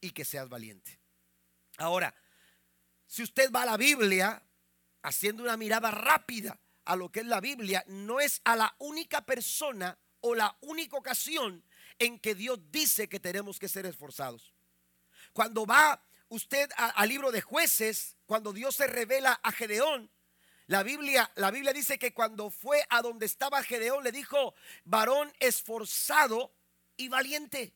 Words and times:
y 0.01 0.11
que 0.11 0.25
seas 0.25 0.49
valiente. 0.49 0.99
Ahora, 1.77 2.13
si 3.07 3.23
usted 3.23 3.53
va 3.53 3.63
a 3.63 3.67
la 3.67 3.77
Biblia, 3.77 4.43
haciendo 5.03 5.45
una 5.45 5.57
mirada 5.57 5.93
rápida 5.93 6.59
a 6.87 6.97
lo 6.97 7.13
que 7.13 7.21
es 7.21 7.27
la 7.27 7.41
Biblia, 7.41 7.85
no 7.87 8.19
es 8.19 8.41
a 8.43 8.57
la 8.57 8.75
única 8.81 9.25
persona 9.25 9.97
o 10.23 10.35
la 10.35 10.59
única 10.63 10.97
ocasión 10.97 11.63
en 12.01 12.19
que 12.19 12.35
Dios 12.35 12.59
dice 12.73 13.09
que 13.09 13.21
tenemos 13.21 13.61
que 13.61 13.69
ser 13.69 13.87
esforzados. 13.87 14.53
Cuando 15.33 15.67
va 15.67 16.05
usted 16.31 16.69
al 16.77 17.09
libro 17.09 17.31
de 17.31 17.43
jueces, 17.43 18.17
cuando 18.27 18.53
Dios 18.53 18.75
se 18.75 18.89
revela 18.89 19.35
a 19.41 19.53
Gedeón, 19.53 20.11
la 20.67 20.83
Biblia, 20.83 21.31
la 21.37 21.51
Biblia 21.51 21.73
dice 21.73 21.99
que 21.99 22.15
cuando 22.15 22.49
fue 22.51 22.85
a 22.89 23.03
donde 23.03 23.27
estaba 23.27 23.63
Gedeón 23.63 24.03
le 24.03 24.13
dijo, 24.13 24.55
varón 24.85 25.31
esforzado 25.39 26.55
y 26.97 27.09
valiente. 27.09 27.75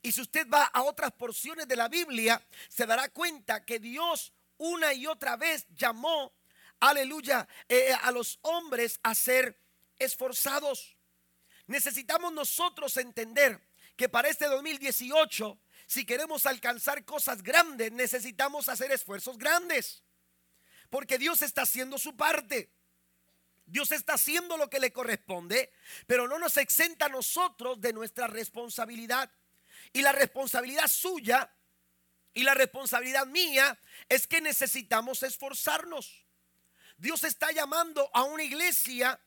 Y 0.00 0.12
si 0.12 0.20
usted 0.20 0.46
va 0.48 0.64
a 0.64 0.82
otras 0.82 1.12
porciones 1.12 1.66
de 1.66 1.74
la 1.74 1.88
Biblia, 1.88 2.40
se 2.68 2.86
dará 2.86 3.08
cuenta 3.08 3.64
que 3.64 3.80
Dios 3.80 4.32
una 4.58 4.92
y 4.92 5.08
otra 5.08 5.36
vez 5.36 5.66
llamó, 5.74 6.32
aleluya, 6.78 7.48
eh, 7.68 7.92
a 8.00 8.12
los 8.12 8.38
hombres 8.42 9.00
a 9.02 9.14
ser 9.16 9.58
esforzados. 9.98 10.96
Necesitamos 11.66 12.32
nosotros 12.32 12.96
entender 12.96 13.60
que 13.96 14.08
para 14.08 14.28
este 14.28 14.46
2018, 14.46 15.58
si 15.86 16.06
queremos 16.06 16.46
alcanzar 16.46 17.04
cosas 17.04 17.42
grandes, 17.42 17.90
necesitamos 17.90 18.68
hacer 18.68 18.92
esfuerzos 18.92 19.36
grandes 19.36 20.04
porque 20.92 21.16
Dios 21.16 21.40
está 21.40 21.62
haciendo 21.62 21.96
su 21.96 22.14
parte. 22.18 22.70
Dios 23.64 23.92
está 23.92 24.12
haciendo 24.12 24.58
lo 24.58 24.68
que 24.68 24.78
le 24.78 24.92
corresponde, 24.92 25.72
pero 26.06 26.28
no 26.28 26.38
nos 26.38 26.58
exenta 26.58 27.06
a 27.06 27.08
nosotros 27.08 27.80
de 27.80 27.94
nuestra 27.94 28.26
responsabilidad. 28.26 29.32
Y 29.94 30.02
la 30.02 30.12
responsabilidad 30.12 30.88
suya 30.88 31.50
y 32.34 32.42
la 32.42 32.52
responsabilidad 32.52 33.24
mía 33.24 33.80
es 34.06 34.26
que 34.26 34.42
necesitamos 34.42 35.22
esforzarnos. 35.22 36.26
Dios 36.98 37.24
está 37.24 37.50
llamando 37.52 38.10
a 38.12 38.24
una 38.24 38.42
iglesia 38.42 39.18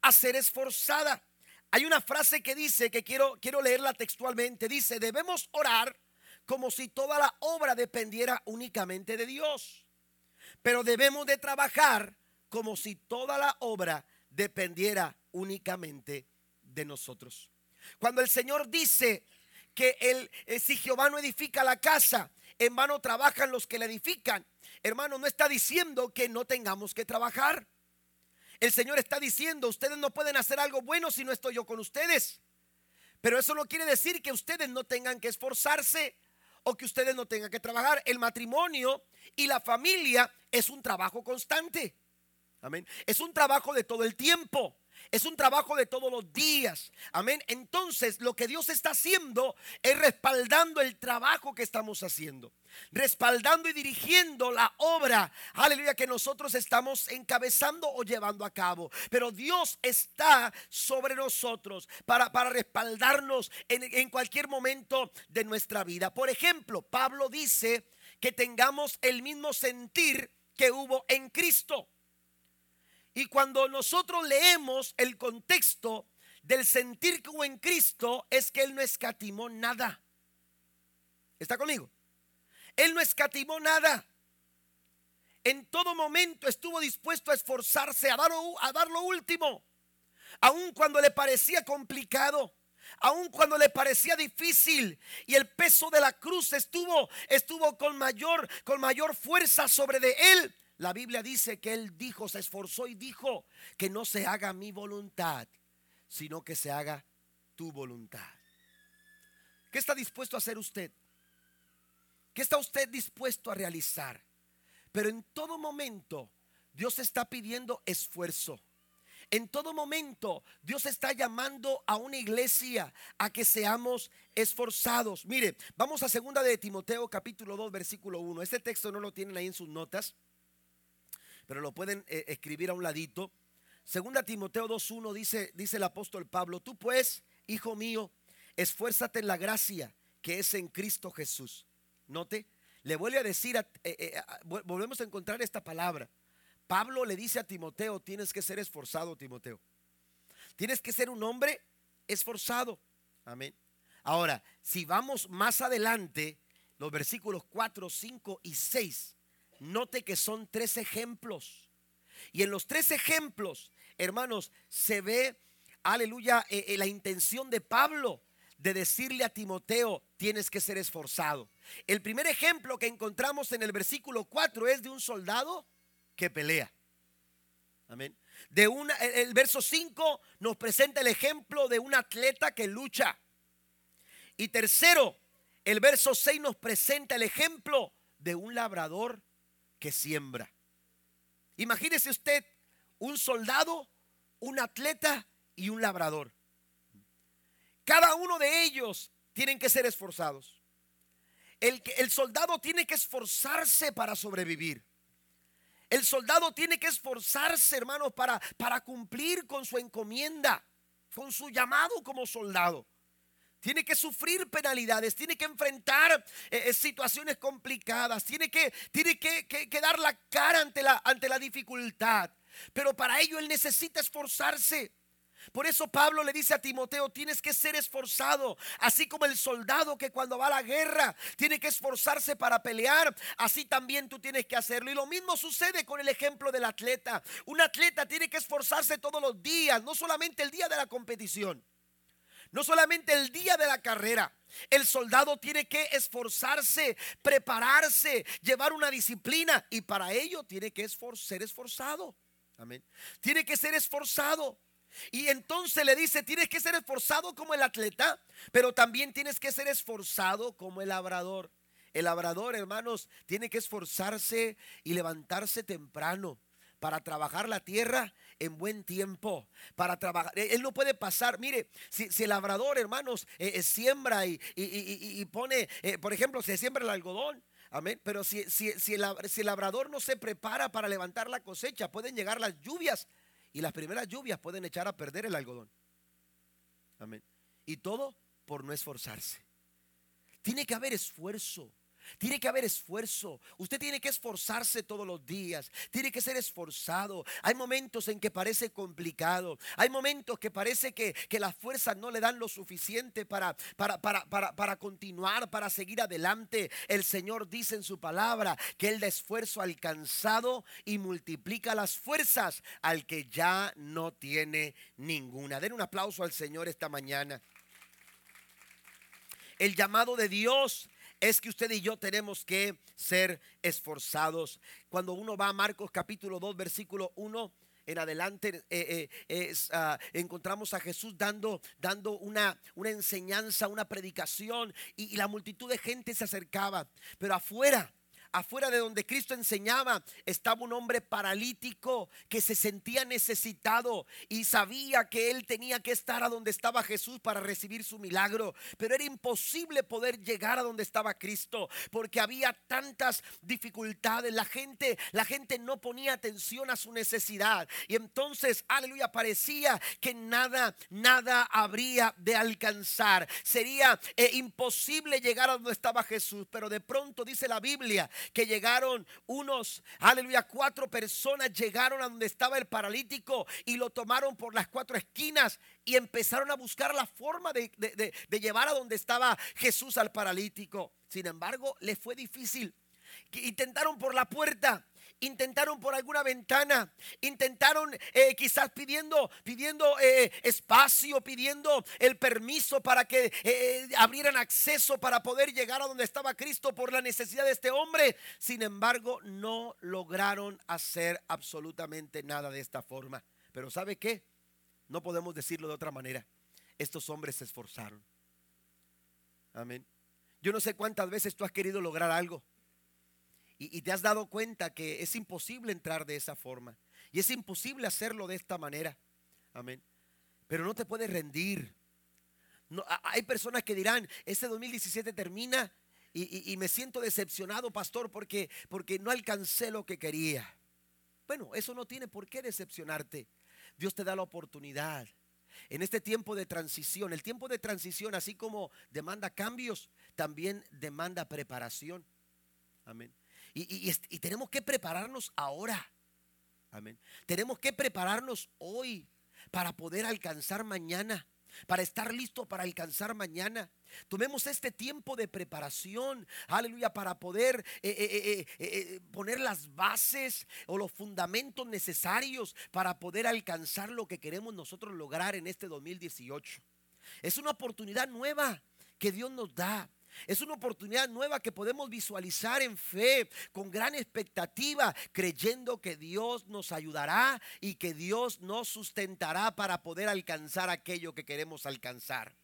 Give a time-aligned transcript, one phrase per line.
[0.00, 1.22] a ser esforzada.
[1.70, 5.94] Hay una frase que dice, que quiero, quiero leerla textualmente, dice, debemos orar
[6.46, 9.83] como si toda la obra dependiera únicamente de Dios.
[10.62, 12.14] Pero debemos de trabajar
[12.48, 16.26] como si toda la obra dependiera únicamente
[16.62, 17.50] de nosotros.
[17.98, 19.24] Cuando el Señor dice
[19.74, 23.86] que el, eh, si Jehová no edifica la casa, en vano trabajan los que la
[23.86, 24.44] edifican.
[24.82, 27.66] Hermano, no está diciendo que no tengamos que trabajar.
[28.60, 31.80] El Señor está diciendo, ustedes no pueden hacer algo bueno si no estoy yo con
[31.80, 32.40] ustedes.
[33.20, 36.14] Pero eso no quiere decir que ustedes no tengan que esforzarse
[36.64, 38.02] o que ustedes no tengan que trabajar.
[38.04, 39.04] El matrimonio
[39.36, 41.96] y la familia es un trabajo constante.
[42.60, 42.86] Amén.
[43.06, 44.76] Es un trabajo de todo el tiempo.
[45.10, 46.92] Es un trabajo de todos los días.
[47.12, 47.42] Amén.
[47.46, 52.52] Entonces, lo que Dios está haciendo es respaldando el trabajo que estamos haciendo.
[52.90, 58.90] Respaldando y dirigiendo la obra, aleluya, que nosotros estamos encabezando o llevando a cabo.
[59.10, 66.12] Pero Dios está sobre nosotros para, para respaldarnos en, en cualquier momento de nuestra vida.
[66.12, 67.86] Por ejemplo, Pablo dice
[68.20, 71.88] que tengamos el mismo sentir que hubo en Cristo.
[73.14, 76.08] Y cuando nosotros leemos el contexto
[76.42, 80.02] del sentir que hubo en Cristo, es que Él no escatimó nada.
[81.38, 81.90] ¿Está conmigo?
[82.76, 84.04] Él no escatimó nada.
[85.44, 89.64] En todo momento estuvo dispuesto a esforzarse, a dar, a lo último.
[90.40, 92.54] Aun cuando le parecía complicado
[93.00, 98.46] aun cuando le parecía difícil y el peso de la cruz estuvo estuvo con mayor
[98.62, 102.94] con mayor fuerza sobre de él la Biblia dice que él dijo, se esforzó y
[102.94, 103.46] dijo
[103.76, 105.46] que no se haga mi voluntad,
[106.08, 107.04] sino que se haga
[107.54, 108.26] tu voluntad.
[109.70, 110.90] ¿Qué está dispuesto a hacer usted?
[112.32, 114.20] ¿Qué está usted dispuesto a realizar?
[114.90, 116.30] Pero en todo momento
[116.72, 118.60] Dios está pidiendo esfuerzo.
[119.30, 125.24] En todo momento Dios está llamando a una iglesia a que seamos esforzados.
[125.26, 128.42] Mire, vamos a segunda de Timoteo capítulo 2 versículo 1.
[128.42, 130.14] Este texto no lo tienen ahí en sus notas
[131.46, 133.32] pero lo pueden eh, escribir a un ladito.
[133.84, 138.10] Segunda Timoteo 2.1 dice, dice el apóstol Pablo, tú pues, hijo mío,
[138.56, 141.66] esfuérzate en la gracia que es en Cristo Jesús.
[142.06, 142.46] Note,
[142.82, 146.08] le vuelve a decir, eh, eh, volvemos a encontrar esta palabra.
[146.66, 149.60] Pablo le dice a Timoteo, tienes que ser esforzado, Timoteo.
[150.56, 151.60] Tienes que ser un hombre
[152.06, 152.80] esforzado.
[153.24, 153.54] Amén.
[154.02, 156.38] Ahora, si vamos más adelante,
[156.78, 159.16] los versículos 4, 5 y 6,
[159.60, 161.70] note que son tres ejemplos.
[162.32, 165.36] Y en los tres ejemplos, hermanos, se ve,
[165.82, 168.22] aleluya, eh, eh, la intención de Pablo
[168.58, 171.50] de decirle a Timoteo, tienes que ser esforzado.
[171.86, 175.66] El primer ejemplo que encontramos en el versículo 4 es de un soldado
[176.16, 176.72] que pelea.
[177.88, 178.16] Amén.
[178.48, 183.18] De una, el verso 5 nos presenta el ejemplo de un atleta que lucha.
[184.36, 185.18] Y tercero,
[185.64, 189.20] el verso 6 nos presenta el ejemplo de un labrador
[189.84, 190.50] que siembra.
[191.56, 192.42] Imagínese usted
[193.00, 193.86] un soldado,
[194.38, 196.32] un atleta y un labrador.
[197.84, 200.62] Cada uno de ellos tienen que ser esforzados.
[201.60, 204.82] El, el soldado tiene que esforzarse para sobrevivir.
[205.90, 210.66] El soldado tiene que esforzarse, hermanos, para, para cumplir con su encomienda,
[211.14, 212.88] con su llamado como soldado
[213.64, 219.80] tiene que sufrir penalidades, tiene que enfrentar eh, eh, situaciones complicadas, tiene, que, tiene que,
[219.80, 222.30] dar la cara ante la, ante la dificultad.
[222.74, 224.92] Pero para ello él necesita esforzarse.
[225.50, 229.96] Por eso Pablo le dice a Timoteo, tienes que ser esforzado, así como el soldado
[229.96, 234.44] que cuando va a la guerra tiene que esforzarse para pelear, así también tú tienes
[234.44, 234.90] que hacerlo.
[234.90, 237.22] Y lo mismo sucede con el ejemplo del atleta.
[237.46, 241.64] Un atleta tiene que esforzarse todos los días, no solamente el día de la competición.
[242.54, 244.32] No solamente el día de la carrera.
[244.70, 251.42] El soldado tiene que esforzarse, prepararse, llevar una disciplina y para ello tiene que ser
[251.42, 252.14] esforzado.
[252.56, 252.84] Amén.
[253.18, 254.56] Tiene que ser esforzado.
[255.10, 259.50] Y entonces le dice, tienes que ser esforzado como el atleta, pero también tienes que
[259.50, 261.50] ser esforzado como el labrador.
[261.92, 266.38] El labrador, hermanos, tiene que esforzarse y levantarse temprano
[266.78, 270.32] para trabajar la tierra en buen tiempo, para trabajar.
[270.36, 274.38] Él no puede pasar, mire, si, el labrador, hermanos, eh, eh, siembra y,
[275.26, 277.42] pone, eh, por ejemplo, se siembra el algodón.
[277.70, 278.00] Amén.
[278.04, 282.14] Pero si, si, el, si el labrador no se prepara para levantar la cosecha, pueden
[282.14, 283.08] llegar las lluvias
[283.52, 285.70] Y las primeras lluvias pueden echar a perder el algodón.
[286.98, 287.22] Amén.
[287.66, 288.14] Y todo
[288.44, 289.44] por no esforzarse.
[290.42, 291.72] Tiene que haber esfuerzo.
[292.18, 293.40] Tiene que haber esfuerzo.
[293.58, 295.70] Usted tiene que esforzarse todos los días.
[295.90, 297.24] Tiene que ser esforzado.
[297.42, 299.58] Hay momentos en que parece complicado.
[299.76, 304.24] Hay momentos que parece que, las fuerzas no le dan lo suficiente para, para, para,
[304.54, 306.70] para, continuar, para seguir adelante.
[306.88, 312.62] El Señor dice en su palabra que Él da esfuerzo alcanzado y multiplica las fuerzas
[312.82, 315.60] al que ya no tiene ninguna.
[315.60, 317.42] Den un aplauso al Señor esta mañana.
[319.58, 320.88] El llamado de Dios
[321.20, 324.60] es que usted y yo tenemos que ser esforzados.
[324.88, 327.52] Cuando uno va a Marcos capítulo 2, versículo 1,
[327.86, 334.72] en adelante eh, eh, ah, encontramos a Jesús dando, dando una, una enseñanza, una predicación
[334.96, 336.88] y la multitud de gente se acercaba.
[337.18, 337.92] Pero afuera
[338.34, 345.08] afuera de donde Cristo enseñaba, estaba un hombre paralítico que se sentía necesitado y sabía
[345.08, 348.54] que él tenía que estar a donde estaba Jesús para recibir su milagro.
[348.76, 354.34] Pero era imposible poder llegar a donde estaba Cristo porque había tantas dificultades.
[354.34, 357.68] La gente, la gente no ponía atención a su necesidad.
[357.86, 363.28] Y entonces, aleluya, parecía que nada, nada habría de alcanzar.
[363.44, 366.48] Sería eh, imposible llegar a donde estaba Jesús.
[366.50, 372.26] Pero de pronto dice la Biblia que llegaron unos, aleluya, cuatro personas llegaron a donde
[372.26, 377.06] estaba el paralítico y lo tomaron por las cuatro esquinas y empezaron a buscar la
[377.06, 377.70] forma de,
[378.28, 380.92] de llevar a donde estaba Jesús al paralítico.
[381.08, 382.74] Sin embargo, le fue difícil.
[383.32, 384.84] Intentaron por la puerta
[385.20, 393.04] intentaron por alguna ventana, intentaron eh, quizás pidiendo, pidiendo eh, espacio, pidiendo el permiso para
[393.04, 397.52] que eh, abrieran acceso para poder llegar a donde estaba Cristo por la necesidad de
[397.52, 398.16] este hombre.
[398.38, 403.24] Sin embargo, no lograron hacer absolutamente nada de esta forma.
[403.52, 404.24] Pero ¿sabe qué?
[404.88, 406.26] No podemos decirlo de otra manera.
[406.78, 408.04] Estos hombres se esforzaron.
[409.52, 409.86] Amén.
[410.40, 412.42] Yo no sé cuántas veces tú has querido lograr algo
[413.58, 416.76] y, te has dado cuenta que es imposible entrar de esa forma.
[417.12, 418.98] Y es imposible hacerlo de esta manera.
[419.52, 419.80] Amén.
[420.46, 421.72] Pero no te puedes rendir.
[422.68, 425.72] No, hay personas que dirán, este 2017 termina
[426.12, 430.56] y, me siento decepcionado, pastor, porque, porque no alcancé lo que quería.
[431.26, 433.26] Bueno, eso no tiene por qué decepcionarte.
[433.76, 435.08] Dios te da la oportunidad.
[435.68, 441.28] En este tiempo de transición, el tiempo de transición, así como demanda cambios, también demanda
[441.28, 442.04] preparación.
[442.84, 443.12] Amén.
[443.54, 445.92] Y, tenemos que prepararnos ahora.
[446.70, 446.98] Amén.
[447.24, 449.08] Tenemos que prepararnos hoy
[449.52, 451.24] para poder alcanzar mañana,
[451.68, 453.70] para estar listo para alcanzar mañana.
[454.08, 460.76] Tomemos este tiempo de preparación, aleluya, para poder eh, eh, eh, poner las bases o
[460.76, 466.60] los fundamentos necesarios para poder alcanzar lo que queremos nosotros lograr en este 2018.
[467.22, 468.60] Es una oportunidad nueva
[468.98, 469.88] que Dios nos da.
[470.26, 476.46] Es una oportunidad nueva que podemos visualizar en fe, con gran expectativa, creyendo que Dios
[476.46, 482.34] nos ayudará y que Dios nos sustentará para poder alcanzar aquello que queremos alcanzar.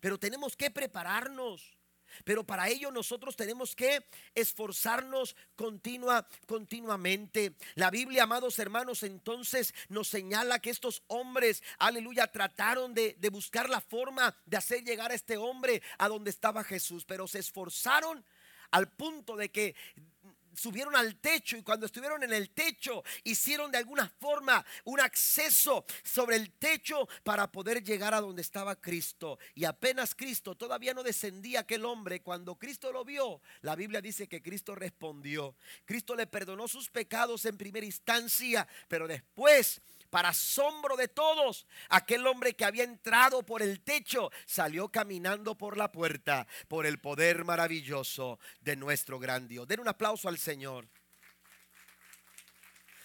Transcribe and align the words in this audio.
Pero 0.00 0.18
tenemos 0.18 0.56
que 0.56 0.70
prepararnos. 0.70 1.79
Pero 2.24 2.44
para 2.44 2.68
ello 2.68 2.90
nosotros 2.90 3.36
tenemos 3.36 3.74
que 3.74 4.04
esforzarnos 4.34 5.36
continua, 5.56 6.26
continuamente. 6.46 7.54
La 7.74 7.90
Biblia, 7.90 8.24
amados 8.24 8.58
hermanos, 8.58 9.02
entonces 9.02 9.74
nos 9.88 10.08
señala 10.08 10.58
que 10.58 10.70
estos 10.70 11.02
hombres, 11.06 11.62
aleluya, 11.78 12.26
trataron 12.26 12.94
de, 12.94 13.16
de 13.18 13.28
buscar 13.28 13.68
la 13.68 13.80
forma 13.80 14.36
de 14.46 14.56
hacer 14.56 14.84
llegar 14.84 15.10
a 15.10 15.14
este 15.14 15.36
hombre 15.36 15.82
a 15.98 16.08
donde 16.08 16.30
estaba 16.30 16.64
Jesús, 16.64 17.04
pero 17.04 17.26
se 17.26 17.38
esforzaron 17.38 18.24
al 18.70 18.88
punto 18.88 19.36
de 19.36 19.50
que 19.50 19.74
subieron 20.60 20.94
al 20.94 21.16
techo 21.16 21.56
y 21.56 21.62
cuando 21.62 21.86
estuvieron 21.86 22.22
en 22.22 22.32
el 22.32 22.50
techo 22.50 23.02
hicieron 23.24 23.70
de 23.70 23.78
alguna 23.78 24.12
forma 24.20 24.64
un 24.84 25.00
acceso 25.00 25.86
sobre 26.02 26.36
el 26.36 26.50
techo 26.52 27.08
para 27.24 27.50
poder 27.50 27.82
llegar 27.82 28.12
a 28.12 28.20
donde 28.20 28.42
estaba 28.42 28.76
Cristo. 28.76 29.38
Y 29.54 29.64
apenas 29.64 30.14
Cristo 30.14 30.54
todavía 30.54 30.92
no 30.92 31.02
descendía 31.02 31.60
aquel 31.60 31.84
hombre, 31.86 32.20
cuando 32.20 32.56
Cristo 32.56 32.92
lo 32.92 33.04
vio, 33.04 33.40
la 33.62 33.74
Biblia 33.74 34.02
dice 34.02 34.28
que 34.28 34.42
Cristo 34.42 34.74
respondió. 34.74 35.56
Cristo 35.86 36.14
le 36.14 36.26
perdonó 36.26 36.68
sus 36.68 36.90
pecados 36.90 37.46
en 37.46 37.56
primera 37.56 37.86
instancia, 37.86 38.68
pero 38.88 39.08
después 39.08 39.80
para 40.10 40.30
asombro 40.30 40.96
de 40.96 41.08
todos, 41.08 41.66
aquel 41.88 42.26
hombre 42.26 42.54
que 42.54 42.64
había 42.64 42.84
entrado 42.84 43.44
por 43.44 43.62
el 43.62 43.80
techo 43.80 44.30
salió 44.44 44.88
caminando 44.88 45.56
por 45.56 45.76
la 45.76 45.90
puerta 45.90 46.46
por 46.68 46.86
el 46.86 46.98
poder 46.98 47.44
maravilloso 47.44 48.38
de 48.60 48.76
nuestro 48.76 49.18
gran 49.18 49.48
Dios. 49.48 49.66
Den 49.66 49.80
un 49.80 49.88
aplauso 49.88 50.28
al 50.28 50.38
Señor. 50.38 50.88